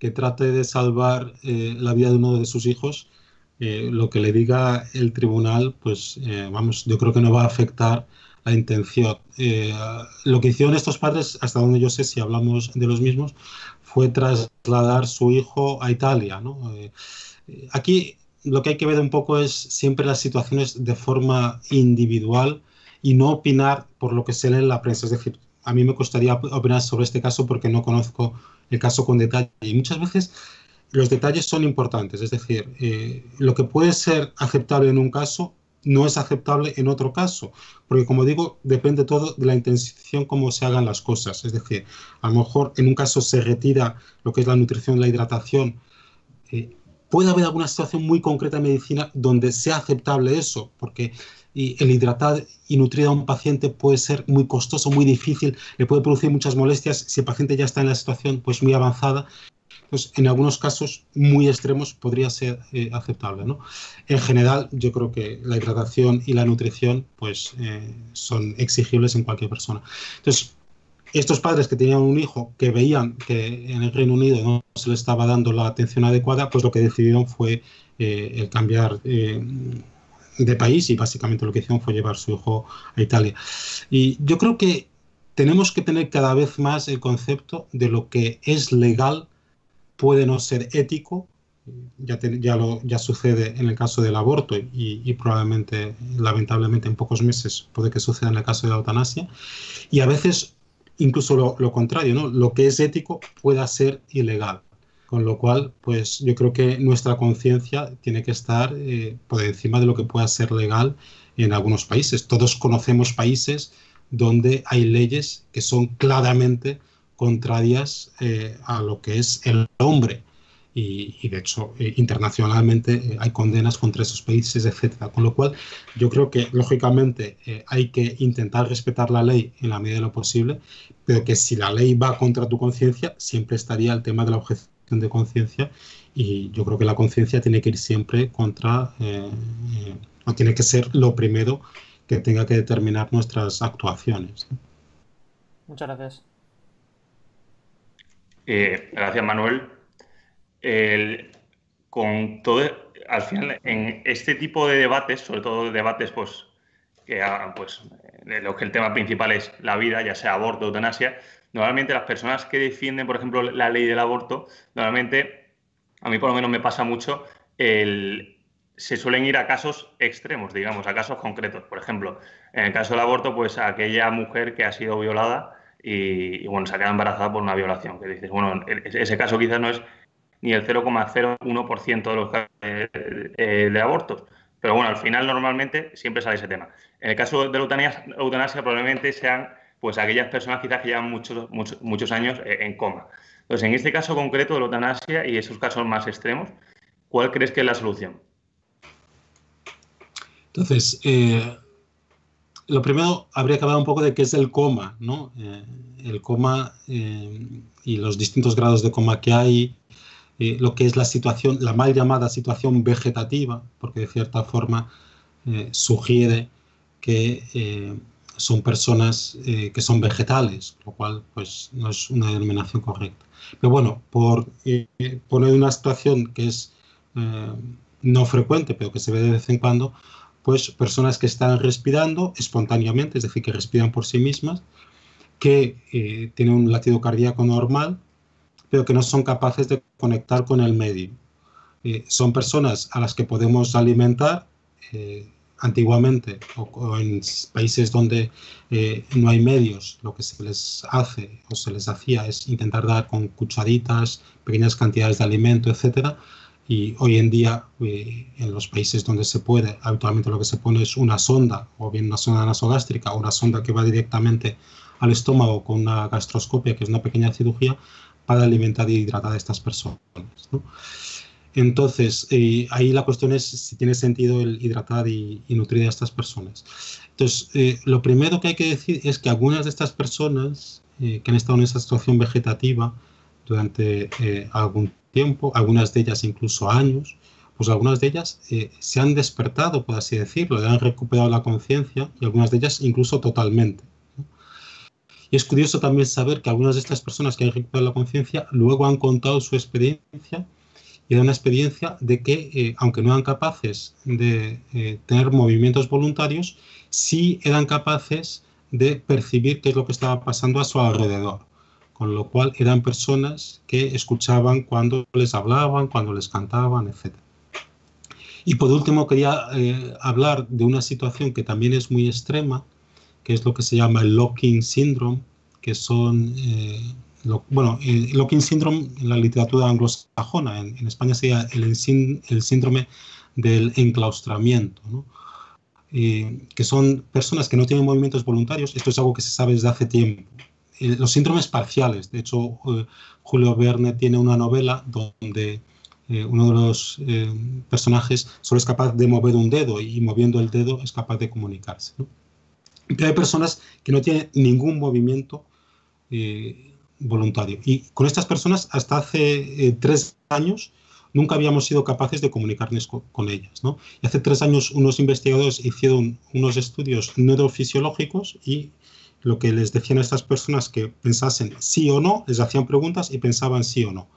que 0.00 0.10
trate 0.10 0.50
de 0.50 0.64
salvar 0.64 1.32
eh, 1.44 1.76
la 1.78 1.94
vida 1.94 2.10
de 2.10 2.16
uno 2.16 2.40
de 2.40 2.44
sus 2.44 2.66
hijos, 2.66 3.08
eh, 3.60 3.88
lo 3.90 4.10
que 4.10 4.20
le 4.20 4.32
diga 4.32 4.88
el 4.94 5.12
tribunal, 5.12 5.74
pues 5.80 6.20
vamos, 6.50 6.84
yo 6.84 6.98
creo 6.98 7.12
que 7.12 7.20
no 7.20 7.32
va 7.32 7.42
a 7.42 7.46
afectar 7.46 8.06
la 8.48 8.52
intención. 8.52 9.18
Eh, 9.36 9.72
lo 10.24 10.40
que 10.40 10.48
hicieron 10.48 10.74
estos 10.74 10.98
padres, 10.98 11.38
hasta 11.40 11.60
donde 11.60 11.80
yo 11.80 11.90
sé, 11.90 12.04
si 12.04 12.20
hablamos 12.20 12.72
de 12.74 12.86
los 12.86 13.00
mismos, 13.00 13.34
fue 13.82 14.08
trasladar 14.08 15.06
su 15.06 15.30
hijo 15.30 15.82
a 15.82 15.90
Italia. 15.90 16.40
Eh, 16.74 16.90
aquí 17.72 18.16
lo 18.44 18.62
que 18.62 18.70
hay 18.70 18.76
que 18.76 18.86
ver 18.86 19.00
un 19.00 19.10
poco 19.10 19.38
es 19.38 19.52
siempre 19.52 20.06
las 20.06 20.20
situaciones 20.20 20.84
de 20.84 20.94
forma 20.94 21.60
individual 21.70 22.62
y 23.02 23.14
no 23.14 23.30
opinar 23.30 23.86
por 23.98 24.12
lo 24.12 24.24
que 24.24 24.32
se 24.32 24.50
lee 24.50 24.58
en 24.58 24.68
la 24.68 24.82
prensa. 24.82 25.06
Es 25.06 25.12
decir, 25.12 25.38
a 25.64 25.74
mí 25.74 25.84
me 25.84 25.94
costaría 25.94 26.34
opinar 26.34 26.80
sobre 26.82 27.04
este 27.04 27.20
caso 27.20 27.46
porque 27.46 27.68
no 27.68 27.82
conozco 27.82 28.34
el 28.70 28.78
caso 28.78 29.04
con 29.04 29.18
detalle. 29.18 29.50
Y 29.60 29.74
muchas 29.74 30.00
veces 30.00 30.32
los 30.90 31.10
detalles 31.10 31.46
son 31.46 31.64
importantes. 31.64 32.22
Es 32.22 32.30
decir, 32.30 32.74
eh, 32.80 33.24
lo 33.38 33.54
que 33.54 33.64
puede 33.64 33.92
ser 33.92 34.32
aceptable 34.36 34.90
en 34.90 34.98
un 34.98 35.10
caso 35.10 35.54
no 35.84 36.06
es 36.06 36.16
aceptable 36.18 36.74
en 36.76 36.88
otro 36.88 37.12
caso, 37.12 37.52
porque 37.86 38.04
como 38.04 38.24
digo, 38.24 38.58
depende 38.62 39.04
todo 39.04 39.34
de 39.34 39.46
la 39.46 39.54
intención 39.54 40.24
como 40.24 40.50
se 40.50 40.66
hagan 40.66 40.84
las 40.84 41.00
cosas. 41.00 41.44
Es 41.44 41.52
decir, 41.52 41.84
a 42.20 42.28
lo 42.28 42.40
mejor 42.40 42.72
en 42.76 42.88
un 42.88 42.94
caso 42.94 43.20
se 43.20 43.40
retira 43.40 43.96
lo 44.24 44.32
que 44.32 44.40
es 44.40 44.46
la 44.46 44.56
nutrición, 44.56 45.00
la 45.00 45.08
hidratación. 45.08 45.76
Eh, 46.50 46.76
puede 47.10 47.30
haber 47.30 47.44
alguna 47.44 47.68
situación 47.68 48.02
muy 48.02 48.20
concreta 48.20 48.56
en 48.56 48.64
medicina 48.64 49.10
donde 49.14 49.52
sea 49.52 49.76
aceptable 49.76 50.36
eso, 50.36 50.70
porque 50.78 51.12
el 51.54 51.90
hidratar 51.90 52.46
y 52.68 52.76
nutrir 52.76 53.06
a 53.06 53.10
un 53.10 53.26
paciente 53.26 53.70
puede 53.70 53.98
ser 53.98 54.24
muy 54.28 54.46
costoso, 54.46 54.90
muy 54.90 55.04
difícil, 55.04 55.56
le 55.76 55.86
puede 55.86 56.02
producir 56.02 56.30
muchas 56.30 56.54
molestias 56.54 57.04
si 57.08 57.20
el 57.20 57.24
paciente 57.24 57.56
ya 57.56 57.64
está 57.64 57.80
en 57.80 57.88
la 57.88 57.94
situación 57.94 58.40
pues 58.40 58.62
muy 58.62 58.74
avanzada 58.74 59.26
pues 59.90 60.12
en 60.16 60.26
algunos 60.26 60.58
casos 60.58 61.04
muy 61.14 61.48
extremos 61.48 61.94
podría 61.94 62.30
ser 62.30 62.60
eh, 62.72 62.90
aceptable. 62.92 63.44
¿no? 63.44 63.58
En 64.06 64.18
general, 64.18 64.68
yo 64.72 64.92
creo 64.92 65.12
que 65.12 65.40
la 65.42 65.56
hidratación 65.56 66.22
y 66.26 66.32
la 66.34 66.44
nutrición 66.44 67.06
pues, 67.16 67.54
eh, 67.58 67.94
son 68.12 68.54
exigibles 68.58 69.14
en 69.14 69.24
cualquier 69.24 69.50
persona. 69.50 69.82
Entonces, 70.18 70.54
estos 71.12 71.40
padres 71.40 71.68
que 71.68 71.76
tenían 71.76 72.00
un 72.00 72.18
hijo 72.18 72.52
que 72.58 72.70
veían 72.70 73.14
que 73.14 73.72
en 73.72 73.82
el 73.82 73.92
Reino 73.92 74.12
Unido 74.12 74.42
no 74.42 74.64
se 74.74 74.90
le 74.90 74.94
estaba 74.94 75.26
dando 75.26 75.52
la 75.52 75.66
atención 75.66 76.04
adecuada, 76.04 76.50
pues 76.50 76.62
lo 76.62 76.70
que 76.70 76.80
decidieron 76.80 77.26
fue 77.26 77.62
eh, 77.98 78.32
el 78.36 78.50
cambiar 78.50 79.00
de 79.02 80.56
país 80.56 80.90
y 80.90 80.96
básicamente 80.96 81.46
lo 81.46 81.52
que 81.52 81.60
hicieron 81.60 81.80
fue 81.80 81.94
llevar 81.94 82.16
su 82.16 82.32
hijo 82.32 82.66
a 82.94 83.00
Italia. 83.00 83.34
Y 83.90 84.18
yo 84.22 84.36
creo 84.36 84.58
que 84.58 84.86
tenemos 85.38 85.70
que 85.70 85.82
tener 85.82 86.10
cada 86.10 86.34
vez 86.34 86.58
más 86.58 86.88
el 86.88 86.98
concepto 86.98 87.68
de 87.72 87.88
lo 87.88 88.08
que 88.08 88.40
es 88.42 88.72
legal 88.72 89.27
puede 89.98 90.24
no 90.26 90.38
ser 90.38 90.68
ético, 90.72 91.26
ya, 91.98 92.18
ya, 92.22 92.56
ya 92.82 92.98
sucede 92.98 93.54
en 93.58 93.68
el 93.68 93.74
caso 93.74 94.00
del 94.00 94.16
aborto 94.16 94.56
y, 94.56 95.12
probablemente, 95.14 95.94
lamentablemente, 96.16 96.88
en 96.88 96.96
pocos 96.96 97.20
meses 97.20 97.68
puede 97.74 97.90
que 97.90 98.00
suceda 98.00 98.30
en 98.30 98.36
el 98.38 98.44
caso 98.44 98.66
de 98.66 98.70
la 98.70 98.78
eutanasia, 98.78 99.28
y 99.90 100.00
a 100.00 100.06
veces 100.06 100.54
incluso 100.96 101.36
lo, 101.58 101.72
contrario, 101.72 102.14
¿no? 102.14 102.28
lo 102.28 102.54
que 102.54 102.68
es 102.68 102.80
ético 102.80 103.20
pueda 103.42 103.66
ser 103.66 104.00
ilegal. 104.10 104.62
Con 105.06 105.24
lo 105.24 105.38
cual, 105.38 105.72
pues 105.80 106.18
yo 106.18 106.34
creo 106.34 106.52
que 106.52 106.78
nuestra 106.78 107.16
conciencia 107.16 107.94
tiene 108.02 108.22
que 108.22 108.30
estar 108.30 108.74
eh, 108.76 109.16
por 109.26 109.42
encima 109.42 109.80
de 109.80 109.86
lo 109.86 109.94
que 109.94 110.04
pueda 110.04 110.28
ser 110.28 110.52
legal 110.52 110.96
en 111.38 111.54
algunos 111.54 111.86
países. 111.86 112.26
Todos 112.26 112.56
conocemos 112.56 113.14
países 113.14 113.72
donde 114.10 114.62
hay 114.66 114.84
leyes 114.84 115.46
que 115.50 115.62
son 115.62 115.86
claramente 115.96 116.78
contrarias 117.18 118.12
eh, 118.20 118.56
a 118.64 118.80
lo 118.80 119.00
que 119.02 119.18
es 119.18 119.44
el 119.44 119.66
hombre. 119.78 120.22
Y, 120.72 121.28
de 121.28 121.38
hecho, 121.38 121.74
eh, 121.80 121.94
internacionalmente 121.96 122.94
eh, 122.94 123.16
hay 123.18 123.32
condenas 123.32 123.76
contra 123.76 124.02
esos 124.02 124.22
países, 124.22 124.64
etcétera. 124.64 125.08
Con 125.08 125.24
lo 125.24 125.34
cual, 125.34 125.54
yo 125.96 126.08
creo 126.08 126.30
que 126.30 126.48
lógicamente 126.52 127.36
hay 127.66 127.88
que 127.88 128.14
intentar 128.20 128.68
respetar 128.68 129.10
la 129.10 129.24
ley 129.24 129.52
en 129.60 129.70
la 129.70 129.80
medida 129.80 129.96
de 129.96 130.02
lo 130.02 130.12
posible, 130.12 130.60
pero 131.04 131.24
que 131.24 131.34
si 131.34 131.56
la 131.56 131.72
ley 131.72 131.94
va 131.94 132.16
contra 132.16 132.48
tu 132.48 132.56
conciencia, 132.56 133.16
siempre 133.18 133.56
estaría 133.56 133.92
el 133.92 134.02
tema 134.04 134.24
de 134.24 134.30
la 134.30 134.36
objeción 134.36 135.00
de 135.00 135.08
conciencia. 135.08 135.72
Y 136.14 136.52
yo 136.52 136.64
creo 136.64 136.78
que 136.78 136.84
la 136.84 136.94
conciencia 136.94 137.40
tiene 137.40 137.60
que 137.60 137.70
ir 137.70 137.78
siempre 137.78 138.30
contra, 138.30 138.94
o 140.24 140.34
tiene 140.34 140.54
que 140.54 140.62
ser 140.62 140.94
lo 140.94 141.16
primero 141.16 141.60
que 142.06 142.20
tenga 142.20 142.46
que 142.46 142.54
determinar 142.54 143.08
nuestras 143.10 143.60
actuaciones. 143.62 144.46
Muchas 145.66 145.88
gracias. 145.88 146.27
Eh, 148.50 148.88
gracias, 148.92 149.22
Manuel. 149.22 149.68
con 151.90 152.42
todo, 152.42 152.62
al 153.08 153.22
final, 153.22 153.60
en 153.64 154.02
este 154.06 154.34
tipo 154.34 154.66
de 154.66 154.78
debates, 154.78 155.20
sobre 155.20 155.42
todo 155.42 155.70
debates, 155.70 156.10
pues, 156.12 156.46
que 157.06 157.22
pues, 157.54 157.82
los 158.24 158.56
que 158.56 158.64
el 158.64 158.72
tema 158.72 158.94
principal 158.94 159.32
es 159.32 159.52
la 159.60 159.76
vida, 159.76 160.00
ya 160.02 160.14
sea 160.14 160.32
aborto, 160.34 160.64
o 160.64 160.68
eutanasia, 160.68 161.18
normalmente 161.52 161.92
las 161.92 162.04
personas 162.04 162.46
que 162.46 162.58
defienden, 162.58 163.06
por 163.06 163.16
ejemplo, 163.16 163.42
la 163.42 163.68
ley 163.68 163.84
del 163.86 163.98
aborto, 163.98 164.48
normalmente, 164.74 165.52
a 166.00 166.08
mí 166.08 166.18
por 166.18 166.30
lo 166.30 166.34
menos 166.34 166.50
me 166.50 166.60
pasa 166.60 166.84
mucho, 166.84 167.26
se 167.58 168.96
suelen 168.96 169.26
ir 169.26 169.36
a 169.36 169.46
casos 169.46 169.94
extremos, 169.98 170.54
digamos, 170.54 170.86
a 170.86 170.94
casos 170.94 171.18
concretos. 171.18 171.64
Por 171.64 171.78
ejemplo, 171.78 172.18
en 172.54 172.64
el 172.64 172.72
caso 172.72 172.94
del 172.94 173.00
aborto, 173.00 173.34
pues 173.34 173.58
aquella 173.58 174.10
mujer 174.10 174.54
que 174.54 174.64
ha 174.64 174.72
sido 174.72 174.98
violada 174.98 175.57
y, 175.82 176.46
bueno, 176.46 176.66
se 176.66 176.74
ha 176.74 176.78
quedado 176.78 176.92
embarazada 176.92 177.32
por 177.32 177.42
una 177.42 177.54
violación. 177.54 178.00
Que 178.00 178.08
dices, 178.08 178.30
bueno, 178.30 178.64
ese 178.66 179.16
caso 179.16 179.38
quizás 179.38 179.60
no 179.60 179.70
es 179.70 179.80
ni 180.40 180.52
el 180.52 180.66
0,01% 180.66 182.02
de 182.02 182.16
los 182.16 182.30
casos 182.30 182.50
de, 182.60 183.80
abortos. 183.80 184.24
Pero 184.60 184.74
bueno, 184.74 184.88
al 184.88 184.96
final 184.96 185.26
normalmente 185.26 185.90
siempre 185.94 186.22
sale 186.22 186.36
ese 186.36 186.48
tema. 186.48 186.68
En 187.00 187.10
el 187.10 187.16
caso 187.16 187.48
de 187.48 187.58
la 187.58 187.64
eutanasia, 188.18 188.62
probablemente 188.62 189.12
sean 189.12 189.48
pues 189.80 189.98
aquellas 189.98 190.28
personas 190.28 190.60
quizás 190.60 190.80
que 190.80 190.88
llevan 190.88 191.10
muchos, 191.10 191.48
muchos, 191.50 191.80
muchos 191.80 192.10
años 192.10 192.40
eh, 192.44 192.58
en 192.60 192.76
coma. 192.76 193.06
Entonces, 193.42 193.68
en 193.68 193.74
este 193.74 193.92
caso 193.92 194.16
concreto 194.16 194.54
de 194.54 194.60
la 194.60 194.66
eutanasia 194.66 195.24
y 195.26 195.38
esos 195.38 195.58
casos 195.58 195.86
más 195.86 196.08
extremos, 196.08 196.50
¿cuál 197.08 197.30
crees 197.30 197.52
que 197.52 197.60
es 197.60 197.66
la 197.66 197.74
solución? 197.74 198.20
Entonces, 200.48 201.00
eh, 201.04 201.56
lo 202.68 202.82
primero, 202.82 203.28
habría 203.32 203.58
que 203.58 203.64
hablar 203.64 203.78
un 203.78 203.84
poco 203.84 204.02
de 204.02 204.14
qué 204.14 204.22
es 204.22 204.34
el 204.34 204.50
coma, 204.50 204.96
¿no? 205.00 205.32
Eh, 205.38 205.64
el 206.04 206.20
coma 206.20 206.74
eh, 206.86 207.62
y 207.82 207.96
los 207.96 208.18
distintos 208.18 208.54
grados 208.54 208.82
de 208.82 208.90
coma 208.90 209.20
que 209.22 209.32
hay, 209.32 209.74
eh, 210.38 210.58
lo 210.60 210.74
que 210.74 210.84
es 210.84 210.94
la 210.94 211.06
situación, 211.06 211.58
la 211.60 211.72
mal 211.72 211.94
llamada 211.94 212.28
situación 212.28 212.84
vegetativa, 212.84 213.62
porque 213.78 214.00
de 214.00 214.06
cierta 214.06 214.44
forma 214.44 214.90
sugiere 215.70 216.50
que 217.00 217.98
son 218.36 218.60
personas 218.60 219.38
que 219.72 219.80
son 219.80 219.98
vegetales, 220.02 220.76
lo 220.84 220.92
cual 220.92 221.22
pues 221.32 221.70
no 221.72 221.88
es 221.88 222.10
una 222.10 222.30
denominación 222.30 222.82
correcta. 222.82 223.24
Pero 223.58 223.70
bueno, 223.70 224.02
por 224.10 224.46
poner 225.28 225.54
una 225.54 225.72
situación 225.72 226.34
que 226.34 226.48
es 226.48 226.74
no 227.14 228.26
frecuente, 228.26 228.74
pero 228.74 228.92
que 228.92 229.00
se 229.00 229.10
ve 229.10 229.22
de 229.22 229.30
vez 229.30 229.48
en 229.48 229.58
cuando, 229.58 229.94
pues 230.48 230.70
personas 230.70 231.18
que 231.18 231.26
están 231.26 231.58
respirando 231.58 232.32
espontáneamente, 232.38 233.18
es 233.18 233.24
decir, 233.24 233.42
que 233.42 233.52
respiran 233.52 233.92
por 233.92 234.06
sí 234.06 234.16
mismas, 234.18 234.62
que 235.38 235.76
eh, 235.92 236.32
tienen 236.34 236.54
un 236.54 236.72
latido 236.72 237.02
cardíaco 237.02 237.44
normal, 237.44 237.98
pero 238.70 238.86
que 238.86 238.94
no 238.94 239.02
son 239.02 239.24
capaces 239.24 239.68
de 239.68 239.82
conectar 239.98 240.46
con 240.46 240.62
el 240.62 240.72
medio. 240.72 241.10
Eh, 241.84 242.02
son 242.08 242.32
personas 242.32 242.88
a 242.92 243.00
las 243.00 243.12
que 243.12 243.24
podemos 243.24 243.76
alimentar 243.76 244.46
eh, 244.92 245.28
antiguamente 245.58 246.40
o, 246.56 246.96
en 246.96 247.20
países 247.52 247.92
donde 247.92 248.30
no 249.16 249.28
hay 249.28 249.40
medios, 249.40 249.98
lo 250.00 250.14
que 250.14 250.22
se 250.22 250.42
les 250.42 250.82
hace 250.88 251.42
o 251.50 251.56
se 251.56 251.72
les 251.72 251.88
hacía 251.88 252.26
es 252.26 252.48
intentar 252.48 252.86
dar 252.86 253.06
con 253.06 253.28
cucharitas, 253.28 254.22
pequeñas 254.44 254.76
cantidades 254.76 255.18
de 255.18 255.24
alimento, 255.24 255.68
etcétera, 255.68 256.16
y 256.68 256.94
hoy 256.98 257.16
en 257.16 257.30
día, 257.30 257.64
eh, 257.80 258.30
en 258.36 258.52
los 258.52 258.68
países 258.68 259.02
donde 259.02 259.24
se 259.24 259.40
puede, 259.40 259.78
habitualmente 259.80 260.28
lo 260.28 260.38
que 260.38 260.44
se 260.44 260.58
pone 260.58 260.82
es 260.82 260.98
una 260.98 261.18
sonda, 261.18 261.66
o 261.78 261.90
bien 261.90 262.04
una 262.06 262.18
sonda 262.18 262.44
nasogástrica, 262.44 263.10
o 263.12 263.18
una 263.18 263.30
sonda 263.30 263.62
que 263.62 263.72
va 263.72 263.82
directamente 263.82 264.58
al 265.00 265.10
estómago 265.10 265.64
con 265.64 265.80
una 265.80 266.08
gastroscopia, 266.08 266.76
que 266.76 266.84
es 266.84 266.90
una 266.90 267.02
pequeña 267.02 267.32
cirugía, 267.32 267.78
para 268.26 268.42
alimentar 268.42 268.90
y 268.90 268.96
hidratar 268.96 269.32
a 269.32 269.36
estas 269.36 269.60
personas. 269.60 269.98
Entonces, 271.54 272.26
eh, 272.30 272.68
ahí 272.70 272.92
la 272.92 273.06
cuestión 273.06 273.32
es 273.32 273.46
si 273.46 273.76
tiene 273.76 273.94
sentido 273.94 274.42
el 274.42 274.62
hidratar 274.62 275.08
y, 275.08 275.42
nutrir 275.48 275.86
a 275.86 275.88
estas 275.88 276.10
personas. 276.10 276.66
Entonces, 277.12 277.48
eh, 277.54 277.80
lo 277.86 278.02
primero 278.02 278.40
que 278.40 278.48
hay 278.48 278.54
que 278.54 278.68
decir 278.68 279.00
es 279.04 279.18
que 279.18 279.30
algunas 279.30 279.64
de 279.64 279.70
estas 279.70 279.92
personas 279.92 280.82
que 280.98 281.22
han 281.28 281.36
estado 281.36 281.56
en 281.56 281.62
esa 281.62 281.78
situación 281.78 282.18
vegetativa 282.18 282.92
durante 283.48 284.10
algún 284.52 284.92
tiempo, 285.12 285.52
algunas 285.54 285.92
de 285.92 286.00
ellas 286.00 286.24
incluso 286.24 286.70
años, 286.70 287.16
pues 287.58 287.68
algunas 287.68 287.98
de 287.98 288.06
ellas 288.06 288.40
eh, 288.50 288.70
se 288.78 289.00
han 289.00 289.14
despertado, 289.14 289.84
por 289.84 289.96
así 289.96 290.16
decirlo, 290.16 290.58
han 290.58 290.78
recuperado 290.78 291.28
la 291.28 291.42
conciencia 291.42 292.08
y 292.20 292.24
algunas 292.24 292.50
de 292.50 292.58
ellas 292.58 292.80
incluso 292.80 293.20
totalmente. 293.20 293.82
Y 295.30 295.36
es 295.36 295.44
curioso 295.44 295.80
también 295.80 296.06
saber 296.06 296.40
que 296.40 296.50
algunas 296.50 296.76
de 296.76 296.80
estas 296.80 297.00
personas 297.00 297.36
que 297.36 297.44
han 297.44 297.52
recuperado 297.52 297.88
la 297.88 297.94
conciencia 297.94 298.46
luego 298.52 298.86
han 298.86 298.96
contado 298.96 299.40
su 299.40 299.56
experiencia 299.56 300.46
y 301.08 301.14
era 301.14 301.22
una 301.22 301.32
experiencia 301.32 301.96
de 302.00 302.22
que, 302.22 302.50
eh, 302.54 302.74
aunque 302.78 303.02
no 303.02 303.08
eran 303.08 303.22
capaces 303.22 303.96
de 304.04 304.60
eh, 304.72 305.00
tener 305.06 305.32
movimientos 305.32 305.88
voluntarios, 305.88 306.58
sí 306.90 307.40
eran 307.42 307.66
capaces 307.66 308.44
de 308.70 308.96
percibir 308.96 309.60
qué 309.60 309.70
es 309.70 309.74
lo 309.74 309.84
que 309.84 309.92
estaba 309.92 310.20
pasando 310.22 310.60
a 310.60 310.64
su 310.64 310.78
alrededor 310.78 311.47
con 311.98 312.14
lo 312.14 312.28
cual 312.28 312.52
eran 312.56 312.82
personas 312.82 313.60
que 313.66 313.88
escuchaban 313.88 314.62
cuando 314.62 315.04
les 315.12 315.34
hablaban, 315.34 315.88
cuando 315.88 316.12
les 316.12 316.28
cantaban, 316.28 316.86
etc. 316.86 317.12
Y 318.44 318.54
por 318.54 318.70
último 318.70 319.08
quería 319.08 319.48
eh, 319.54 319.94
hablar 320.00 320.46
de 320.48 320.64
una 320.64 320.80
situación 320.80 321.34
que 321.34 321.42
también 321.42 321.72
es 321.72 321.90
muy 321.90 322.06
extrema, 322.06 322.64
que 323.24 323.34
es 323.34 323.44
lo 323.44 323.52
que 323.52 323.62
se 323.62 323.74
llama 323.76 324.02
el 324.02 324.14
locking 324.14 324.62
syndrome, 324.62 325.20
que 325.60 325.74
son, 325.74 326.34
eh, 326.38 326.80
bueno, 327.50 327.80
el 327.82 328.16
locking 328.16 328.42
syndrome 328.42 328.88
en 329.00 329.08
la 329.08 329.16
literatura 329.16 329.68
anglosajona, 329.68 330.60
en, 330.60 330.86
España 330.86 331.14
sería 331.14 331.48
el, 331.52 331.64
el, 331.64 332.42
síndrome 332.42 332.86
del 333.34 333.72
enclaustramiento, 333.74 335.04
eh, 335.90 336.46
que 336.54 336.62
son 336.62 337.04
personas 337.10 337.48
que 337.48 337.56
no 337.56 337.66
tienen 337.66 337.84
movimientos 337.84 338.24
voluntarios, 338.24 338.76
esto 338.76 338.90
es 338.90 338.98
algo 338.98 339.14
que 339.14 339.22
se 339.22 339.30
sabe 339.30 339.54
desde 339.54 339.68
hace 339.68 339.86
tiempo, 339.86 340.22
eh, 340.80 340.96
los 340.98 341.12
síndromes 341.12 341.48
parciales. 341.48 342.10
De 342.10 342.20
hecho, 342.20 342.58
eh, 342.66 342.86
Julio 343.22 343.54
Verne 343.56 343.92
tiene 343.94 344.18
una 344.18 344.36
novela 344.36 344.84
donde 344.86 345.60
eh, 346.08 346.24
uno 346.24 346.48
de 346.48 346.54
los 346.54 347.00
personajes 347.68 348.28
solo 348.40 348.58
es 348.58 348.64
capaz 348.64 348.92
de 348.92 349.06
mover 349.06 349.34
un 349.36 349.50
dedo 349.50 349.80
y 349.80 350.00
moviendo 350.00 350.40
el 350.40 350.50
dedo 350.50 350.80
es 350.82 350.92
capaz 350.92 351.18
de 351.18 351.28
comunicarse. 351.28 351.92
Pero 352.86 353.06
hay 353.06 353.12
personas 353.12 353.60
que 353.82 353.92
no 353.92 354.00
tienen 354.00 354.30
ningún 354.32 354.78
movimiento 354.78 355.44
voluntario. 357.00 357.60
Y 357.64 357.80
con 357.92 358.06
estas 358.06 358.24
personas, 358.24 358.68
hasta 358.72 358.96
hace 358.96 359.76
tres 359.78 360.16
años, 360.30 360.72
nunca 361.12 361.34
habíamos 361.34 361.66
sido 361.66 361.84
capaces 361.84 362.22
de 362.22 362.30
comunicarnos 362.30 362.86
con, 362.86 363.28
ellas. 363.28 363.62
¿no? 363.62 363.76
Y 364.00 364.06
hace 364.06 364.20
tres 364.20 364.40
años 364.40 364.70
unos 364.70 364.98
investigadores 365.00 365.62
hicieron 365.62 366.18
unos 366.32 366.56
estudios 366.56 367.12
neurofisiológicos 367.16 368.38
y 368.44 368.70
lo 369.22 369.38
que 369.38 369.52
les 369.52 369.72
decían 369.72 369.98
a 369.98 370.02
estas 370.02 370.22
personas 370.22 370.68
que 370.68 370.88
pensasen 370.88 371.54
sí 371.58 371.90
o 371.90 372.00
no, 372.00 372.24
les 372.26 372.40
hacían 372.40 372.66
preguntas 372.66 373.10
y 373.10 373.18
pensaban 373.18 373.64
sí 373.64 373.84
o 373.84 373.92
no. 373.92 374.08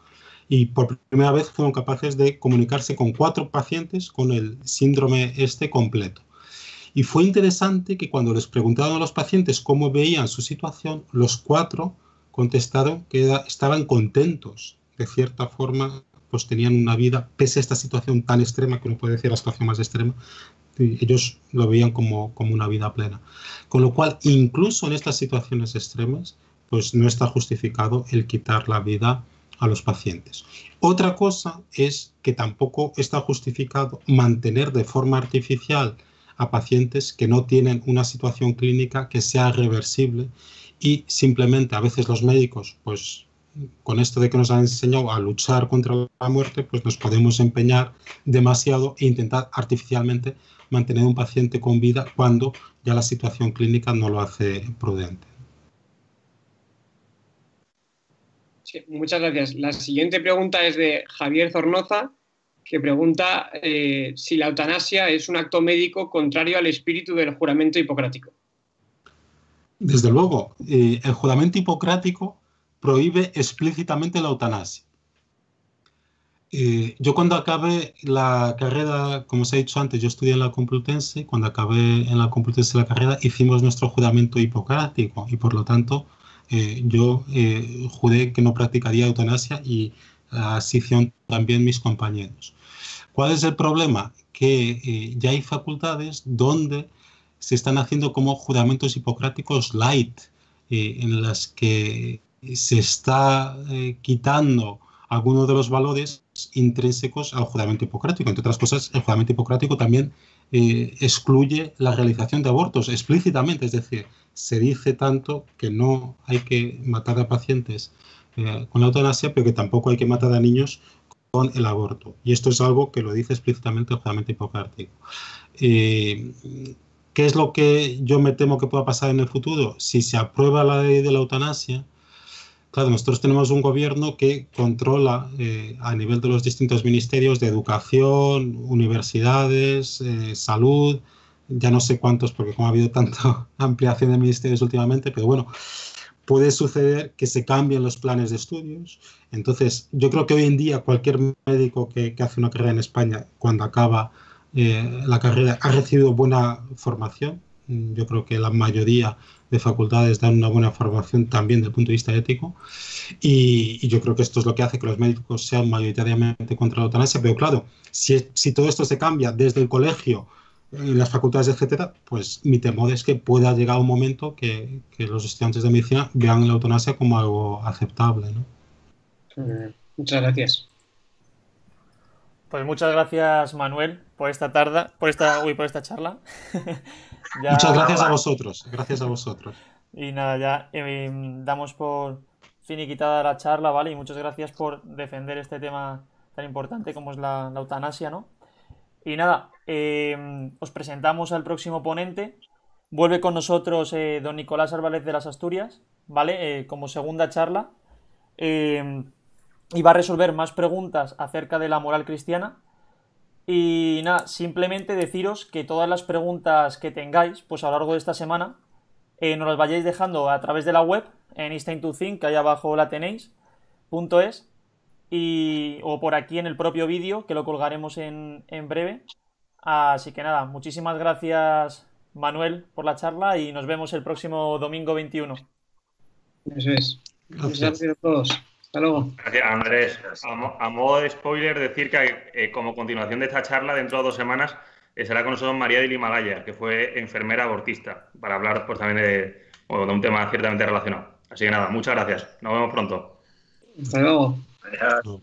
Y 0.47 0.67
por 0.67 0.97
primera 0.97 1.31
vez 1.31 1.49
fueron 1.49 1.71
capaces 1.71 2.17
de 2.17 2.37
comunicarse 2.37 2.95
con 2.95 3.13
cuatro 3.13 3.49
pacientes 3.49 4.11
con 4.11 4.31
el 4.31 4.57
síndrome 4.63 5.33
este 5.37 5.69
completo. 5.69 6.21
Y 6.93 7.03
fue 7.03 7.23
interesante 7.23 7.97
que 7.97 8.09
cuando 8.09 8.33
les 8.33 8.47
preguntaron 8.47 8.97
a 8.97 8.99
los 8.99 9.13
pacientes 9.13 9.61
cómo 9.61 9.91
veían 9.91 10.27
su 10.27 10.41
situación, 10.41 11.05
los 11.11 11.37
cuatro 11.37 11.95
contestaron 12.31 13.05
que 13.05 13.33
estaban 13.47 13.85
contentos 13.85 14.77
de 14.97 15.07
cierta 15.07 15.47
forma 15.47 16.03
pues 16.29 16.47
tenían 16.47 16.75
una 16.75 16.95
vida, 16.95 17.29
pese 17.35 17.59
a 17.59 17.61
esta 17.61 17.75
situación 17.75 18.23
tan 18.23 18.39
extrema, 18.39 18.79
que 18.79 18.87
uno 18.87 18.97
puede 18.97 19.15
decir 19.15 19.29
la 19.29 19.37
situación 19.37 19.67
más 19.67 19.79
extrema, 19.79 20.15
ellos 20.82 21.38
lo 21.51 21.67
veían 21.67 21.91
como, 21.91 22.34
como 22.34 22.53
una 22.53 22.67
vida 22.67 22.93
plena. 22.93 23.21
Con 23.69 23.82
lo 23.82 23.93
cual, 23.93 24.17
incluso 24.23 24.88
en 24.88 24.93
estas 24.93 25.17
situaciones 25.17 25.75
extremas, 25.75 26.38
pues 26.69 26.93
no 26.93 27.07
está 27.07 27.27
justificado 27.27 28.05
el 28.11 28.27
quitar 28.27 28.67
la 28.69 28.79
vida 28.79 29.23
a 29.59 29.67
los 29.67 29.82
pacientes. 29.82 30.45
Otra 30.79 31.15
cosa 31.15 31.61
es 31.73 32.13
que 32.23 32.34
tampoco 32.34 32.93
está 32.97 33.19
justificado 33.21 33.99
mantener 34.07 34.71
de 34.71 34.84
forma 34.84 35.17
artificial 35.17 35.95
a 36.38 36.49
pacientes 36.49 37.13
que 37.13 37.27
no 37.27 37.45
tienen 37.45 37.84
una 37.86 38.03
situación 38.03 38.53
clínica 38.53 39.09
que 39.09 39.21
sea 39.21 39.51
reversible 39.51 40.29
y 40.79 41.03
simplemente 41.07 41.75
a 41.75 41.82
veces 41.82 42.09
los 42.09 42.23
médicos 42.23 42.77
pues 42.84 43.25
con 43.84 43.99
esto 43.99 44.19
de 44.19 44.29
que 44.29 44.38
nos 44.38 44.49
han 44.49 44.61
enseñado 44.61 45.11
a 45.11 45.19
luchar 45.19 45.67
contra 45.67 45.93
la 46.19 46.29
muerte, 46.29 46.63
pues 46.63 46.86
nos 46.86 46.97
podemos 46.97 47.39
empeñar 47.39 47.93
demasiado 48.25 48.95
e 48.97 49.05
intentar 49.05 49.49
artificialmente 49.53 50.36
mantener 50.72 51.03
un 51.03 51.13
paciente 51.13 51.59
con 51.59 51.80
vida 51.80 52.05
cuando 52.15 52.53
ya 52.84 52.93
la 52.93 53.01
situación 53.01 53.51
clínica 53.51 53.93
no 53.93 54.09
lo 54.09 54.22
hace 54.22 54.65
prudente. 54.80 55.28
muchas 58.88 59.19
gracias. 59.19 59.53
La 59.55 59.74
siguiente 59.74 60.19
pregunta 60.22 60.65
es 60.65 60.78
de 60.78 61.03
Javier 61.07 61.51
Zornoza, 61.51 62.11
que 62.63 62.80
pregunta 62.80 63.49
eh, 63.61 64.13
si 64.15 64.38
la 64.38 64.47
eutanasia 64.47 65.09
es 65.09 65.28
un 65.28 65.36
acto 65.36 65.61
médico 65.61 66.09
contrario 66.09 66.57
al 66.57 66.67
espíritu 66.67 67.15
del 67.15 67.36
juramento 67.36 67.80
hipocrático. 67.80 68.32
Desde 69.80 70.09
luego, 70.09 70.55
eh, 70.67 71.01
el 71.03 71.11
juramento 71.11 71.57
hipocrático 71.57 72.39
prohíbe 72.80 73.32
explícitamente 73.36 74.22
la 74.22 74.30
eutanasia. 74.30 74.86
Eh, 76.53 76.95
yo 76.99 77.15
cuando 77.15 77.35
acabé 77.35 77.93
la 78.01 78.55
carrera, 78.59 79.25
como 79.27 79.43
os 79.43 79.53
he 79.53 79.57
dicho 79.57 79.79
antes, 79.79 80.01
yo 80.01 80.07
estudié 80.07 80.33
en 80.33 80.39
la 80.39 80.51
Complutense, 80.51 81.25
cuando 81.25 81.47
acabé 81.47 82.09
en 82.09 82.17
la 82.17 82.29
Complutense 82.29 82.77
la 82.77 82.85
carrera 82.85 83.17
hicimos 83.21 83.63
nuestro 83.63 83.89
juramento 83.89 84.39
hipocrático 84.39 85.25
y 85.29 85.37
por 85.37 85.53
lo 85.53 85.63
tanto 85.63 86.05
eh, 86.49 86.83
yo 86.85 87.23
eh, 87.31 87.87
juré 87.89 88.33
que 88.33 88.41
no 88.41 88.53
practicaría 88.53 89.07
eutanasia 89.07 89.61
y 89.63 89.93
así 90.31 90.79
hicieron 90.79 91.13
también 91.27 91.63
mis 91.63 91.79
compañeros. 91.79 92.53
¿Cuál 93.13 93.31
es 93.31 93.43
el 93.43 93.55
problema? 93.55 94.13
Que 94.33 95.15
ya 95.17 95.31
hay 95.31 95.41
facultades 95.41 96.23
donde 96.25 96.89
se 97.39 97.55
están 97.55 97.77
haciendo 97.77 98.13
como 98.13 98.35
juramentos 98.35 98.95
hipocráticos 98.97 99.73
light, 99.73 100.19
en 100.69 101.21
las 101.21 101.47
que 101.47 102.21
se 102.53 102.79
está 102.79 103.55
eh, 103.69 103.97
quitando 104.01 104.79
algunos 105.09 105.47
de 105.47 105.53
los 105.53 105.69
valores 105.69 106.23
intrínsecos 106.53 107.33
al 107.33 107.43
juramento 107.43 107.85
hipocrático. 107.85 108.29
Entre 108.29 108.41
otras 108.41 108.57
cosas, 108.57 108.91
el 108.93 109.01
juramento 109.01 109.33
hipocrático 109.33 109.77
también 109.77 110.13
eh, 110.51 110.95
excluye 110.99 111.73
la 111.77 111.95
realización 111.95 112.41
de 112.41 112.49
abortos 112.49 112.89
explícitamente, 112.89 113.65
es 113.65 113.71
decir, 113.71 114.07
se 114.33 114.59
dice 114.59 114.93
tanto 114.93 115.45
que 115.57 115.69
no 115.69 116.15
hay 116.25 116.39
que 116.39 116.79
matar 116.83 117.19
a 117.19 117.27
pacientes 117.27 117.91
eh, 118.37 118.65
con 118.69 118.81
la 118.81 118.87
eutanasia, 118.87 119.33
pero 119.33 119.45
que 119.45 119.53
tampoco 119.53 119.89
hay 119.89 119.97
que 119.97 120.05
matar 120.05 120.33
a 120.33 120.39
niños 120.39 120.81
con 121.31 121.51
el 121.55 121.65
aborto. 121.65 122.15
Y 122.23 122.33
esto 122.33 122.49
es 122.49 122.59
algo 122.61 122.91
que 122.91 123.01
lo 123.01 123.13
dice 123.13 123.33
explícitamente 123.33 123.93
el 123.93 123.99
juramento 123.99 124.31
hipocrático. 124.31 124.91
¿Qué 127.13 127.25
es 127.25 127.35
lo 127.35 127.51
que 127.51 127.99
yo 128.03 128.19
me 128.19 128.31
temo 128.31 128.57
que 128.57 128.67
pueda 128.67 128.85
pasar 128.85 129.09
en 129.09 129.19
el 129.19 129.27
futuro? 129.27 129.75
Si 129.79 130.01
se 130.01 130.17
aprueba 130.17 130.63
la 130.63 130.81
ley 130.81 131.01
de 131.01 131.11
la 131.11 131.19
eutanasia, 131.19 131.85
Claro, 132.72 132.89
nosotros 132.89 133.19
tenemos 133.19 133.49
un 133.49 133.61
gobierno 133.61 134.15
que 134.15 134.47
controla 134.55 135.30
eh, 135.38 135.78
a 135.82 135.93
nivel 135.93 136.22
de 136.22 136.30
los 136.30 136.41
distintos 136.41 136.86
ministerios 136.86 137.41
de 137.41 137.47
educación, 137.47 138.55
universidades, 138.55 139.99
eh, 139.99 140.36
salud, 140.36 141.01
ya 141.49 141.69
no 141.69 141.82
sé 141.82 141.99
cuántos, 141.99 142.32
porque 142.32 142.53
como 142.53 142.67
ha 142.67 142.72
habido 142.72 142.89
tanta 142.89 143.49
ampliación 143.57 144.11
de 144.11 144.17
ministerios 144.17 144.61
últimamente, 144.61 145.11
pero 145.11 145.28
bueno, 145.28 145.47
puede 146.24 146.49
suceder 146.51 147.11
que 147.17 147.28
se 147.28 147.43
cambien 147.43 147.84
los 147.84 147.97
planes 147.97 148.30
de 148.30 148.38
estudios. 148.38 149.01
Entonces, 149.34 149.89
yo 149.91 150.09
creo 150.09 150.26
que 150.26 150.36
hoy 150.36 150.45
en 150.45 150.55
día 150.55 150.80
cualquier 150.80 151.19
médico 151.45 151.89
que, 151.89 152.15
hace 152.19 152.39
una 152.39 152.49
carrera 152.49 152.72
en 152.72 152.80
España, 152.80 153.28
cuando 153.38 153.65
acaba 153.65 154.11
eh, 154.55 155.01
la 155.05 155.19
carrera, 155.19 155.59
ha 155.61 155.72
recibido 155.72 156.13
buena 156.13 156.61
formación. 156.78 157.41
Yo 157.67 158.05
creo 158.07 158.24
que 158.26 158.39
la 158.39 158.49
mayoría 158.49 159.17
de 159.51 159.59
facultades 159.59 160.19
dan 160.19 160.37
una 160.37 160.47
buena 160.47 160.71
formación 160.71 161.27
también 161.27 161.59
desde 161.59 161.69
el 161.69 161.75
punto 161.75 161.89
de 161.89 161.93
vista 161.93 162.13
ético 162.13 162.55
y, 163.19 163.87
yo 163.87 164.01
creo 164.01 164.15
que 164.15 164.23
esto 164.23 164.39
es 164.39 164.45
lo 164.45 164.55
que 164.55 164.63
hace 164.63 164.79
que 164.79 164.87
los 164.87 164.97
médicos 164.97 165.45
sean 165.45 165.69
mayoritariamente 165.69 166.55
contra 166.55 166.79
la 166.79 166.85
eutanasia, 166.85 167.21
pero 167.21 167.35
claro, 167.35 167.65
si, 167.91 168.27
si 168.33 168.53
todo 168.53 168.69
esto 168.69 168.85
se 168.85 168.97
cambia 168.97 169.31
desde 169.31 169.61
el 169.61 169.69
colegio, 169.69 170.27
en 170.71 170.97
las 170.97 171.09
facultades, 171.09 171.49
etcétera, 171.49 171.93
pues 172.05 172.39
mi 172.45 172.57
temor 172.57 172.93
es 172.93 173.03
que 173.03 173.15
pueda 173.15 173.53
llegar 173.53 173.77
un 173.77 173.87
momento 173.87 174.35
que, 174.35 174.79
que 174.95 175.05
los 175.05 175.25
estudiantes 175.25 175.63
de 175.63 175.69
medicina 175.69 176.09
vean 176.13 176.47
la 176.47 176.53
eutanasia 176.53 176.95
como 176.95 177.19
algo 177.19 177.61
aceptable. 177.65 178.27
¿no? 178.31 178.45
Muchas 179.97 180.21
gracias. 180.21 180.69
Pues 182.49 182.65
muchas 182.65 182.91
gracias, 182.91 183.53
Manuel, 183.53 184.01
por 184.22 184.30
esta 184.30 184.51
tarde, 184.51 184.86
por 184.99 185.09
esta, 185.09 185.43
uy, 185.43 185.55
por 185.55 185.65
esta 185.65 185.82
charla. 185.82 186.19
muchas 187.41 187.74
gracias 187.74 188.01
a 188.03 188.11
vosotros, 188.11 188.67
gracias 188.72 189.01
a 189.01 189.07
vosotros. 189.07 189.55
Y 189.93 190.11
nada, 190.11 190.38
ya 190.38 190.69
em, 190.74 191.43
damos 191.43 191.74
por 191.74 192.22
finiquitada 192.61 193.24
la 193.24 193.38
charla, 193.38 193.72
¿vale? 193.72 193.89
Y 193.89 193.95
muchas 193.95 194.15
gracias 194.15 194.51
por 194.51 194.84
defender 194.84 195.39
este 195.39 195.59
tema 195.59 196.03
tan 196.36 196.45
importante 196.45 196.93
como 196.93 197.09
es 197.09 197.17
la, 197.17 197.51
eutanasia, 197.55 198.11
¿no? 198.11 198.28
Y 199.03 199.17
nada, 199.17 199.49
em, 199.65 200.51
os 200.59 200.69
presentamos 200.69 201.32
al 201.32 201.43
próximo 201.43 201.82
ponente. 201.82 202.38
Vuelve 202.91 203.22
con 203.22 203.34
nosotros 203.34 203.91
eh, 203.93 204.19
don 204.22 204.36
Nicolás 204.36 204.72
Álvarez 204.72 205.03
de 205.03 205.13
las 205.13 205.26
Asturias, 205.26 205.82
¿vale? 206.05 206.59
Eh, 206.59 206.67
como 206.67 206.88
segunda 206.88 207.30
charla. 207.30 207.72
Eh, 208.38 209.03
y 209.74 209.82
va 209.82 209.89
a 209.89 209.95
resolver 209.95 210.32
más 210.32 210.51
preguntas 210.51 211.15
acerca 211.17 211.57
de 211.57 211.69
la 211.69 211.80
moral 211.80 212.05
cristiana. 212.05 212.59
Y 213.53 213.99
nada, 214.05 214.27
simplemente 214.27 214.95
deciros 214.95 215.45
que 215.45 215.65
todas 215.65 215.89
las 215.89 216.03
preguntas 216.03 216.77
que 216.77 216.89
tengáis, 216.89 217.41
pues 217.41 217.65
a 217.65 217.67
lo 217.67 217.73
largo 217.73 217.91
de 217.91 217.97
esta 217.97 218.13
semana, 218.13 218.55
eh, 219.17 219.35
nos 219.35 219.45
las 219.45 219.57
vayáis 219.57 219.83
dejando 219.83 220.29
a 220.29 220.39
través 220.39 220.63
de 220.63 220.71
la 220.71 220.81
web, 220.81 221.03
en 221.35 221.51
Instinct 221.51 221.81
to 221.81 221.91
Think, 221.91 222.21
que 222.21 222.27
ahí 222.27 222.35
abajo 222.35 222.77
la 222.77 222.87
tenéis, 222.87 223.35
punto 223.89 224.21
es, 224.21 224.49
y, 225.09 225.81
o 225.83 225.99
por 225.99 226.15
aquí 226.15 226.39
en 226.39 226.47
el 226.47 226.55
propio 226.55 226.87
vídeo, 226.87 227.25
que 227.25 227.33
lo 227.33 227.43
colgaremos 227.43 227.97
en, 227.97 228.45
en 228.47 228.69
breve. 228.69 229.03
Así 229.57 230.13
que 230.13 230.23
nada, 230.23 230.45
muchísimas 230.45 230.97
gracias 230.97 231.85
Manuel 232.13 232.63
por 232.73 232.85
la 232.85 232.95
charla 232.95 233.37
y 233.37 233.51
nos 233.51 233.65
vemos 233.65 233.91
el 233.91 234.01
próximo 234.01 234.59
domingo 234.59 234.93
21. 234.93 235.35
Eso 236.55 236.71
es. 236.71 237.01
gracias 237.27 237.83
a 237.83 237.95
todos. 237.95 238.29
Hasta 238.72 238.80
luego. 238.80 239.11
Gracias, 239.17 239.43
Andrés. 239.43 239.99
A, 240.24 240.69
modo 240.69 241.01
de 241.01 241.09
spoiler, 241.09 241.59
decir 241.59 241.91
que 241.91 242.32
eh, 242.34 242.51
como 242.51 242.74
continuación 242.74 243.19
de 243.19 243.26
esta 243.26 243.41
charla, 243.41 243.76
dentro 243.76 243.97
de 243.97 244.05
dos 244.05 244.15
semanas, 244.15 244.55
estará 244.95 245.19
eh, 245.19 245.24
con 245.24 245.34
nosotros 245.34 245.57
María 245.57 245.82
de 245.82 245.93
Himalaya, 245.93 246.45
que 246.45 246.53
fue 246.53 246.97
enfermera 246.97 247.43
abortista, 247.43 248.07
para 248.17 248.36
hablar 248.36 248.65
pues, 248.65 248.80
también 248.80 249.05
de, 249.05 249.47
de 249.67 249.76
un 249.93 249.99
tema 249.99 250.30
ciertamente 250.30 250.65
relacionado. 250.65 251.05
Así 251.30 251.43
que 251.43 251.51
nada, 251.51 251.67
muchas 251.67 251.95
gracias. 251.95 252.38
Nos 252.39 252.53
vemos 252.53 252.72
pronto. 252.72 253.19
Hasta 253.82 253.99
luego. 253.99 254.38
Adiós. 254.63 255.22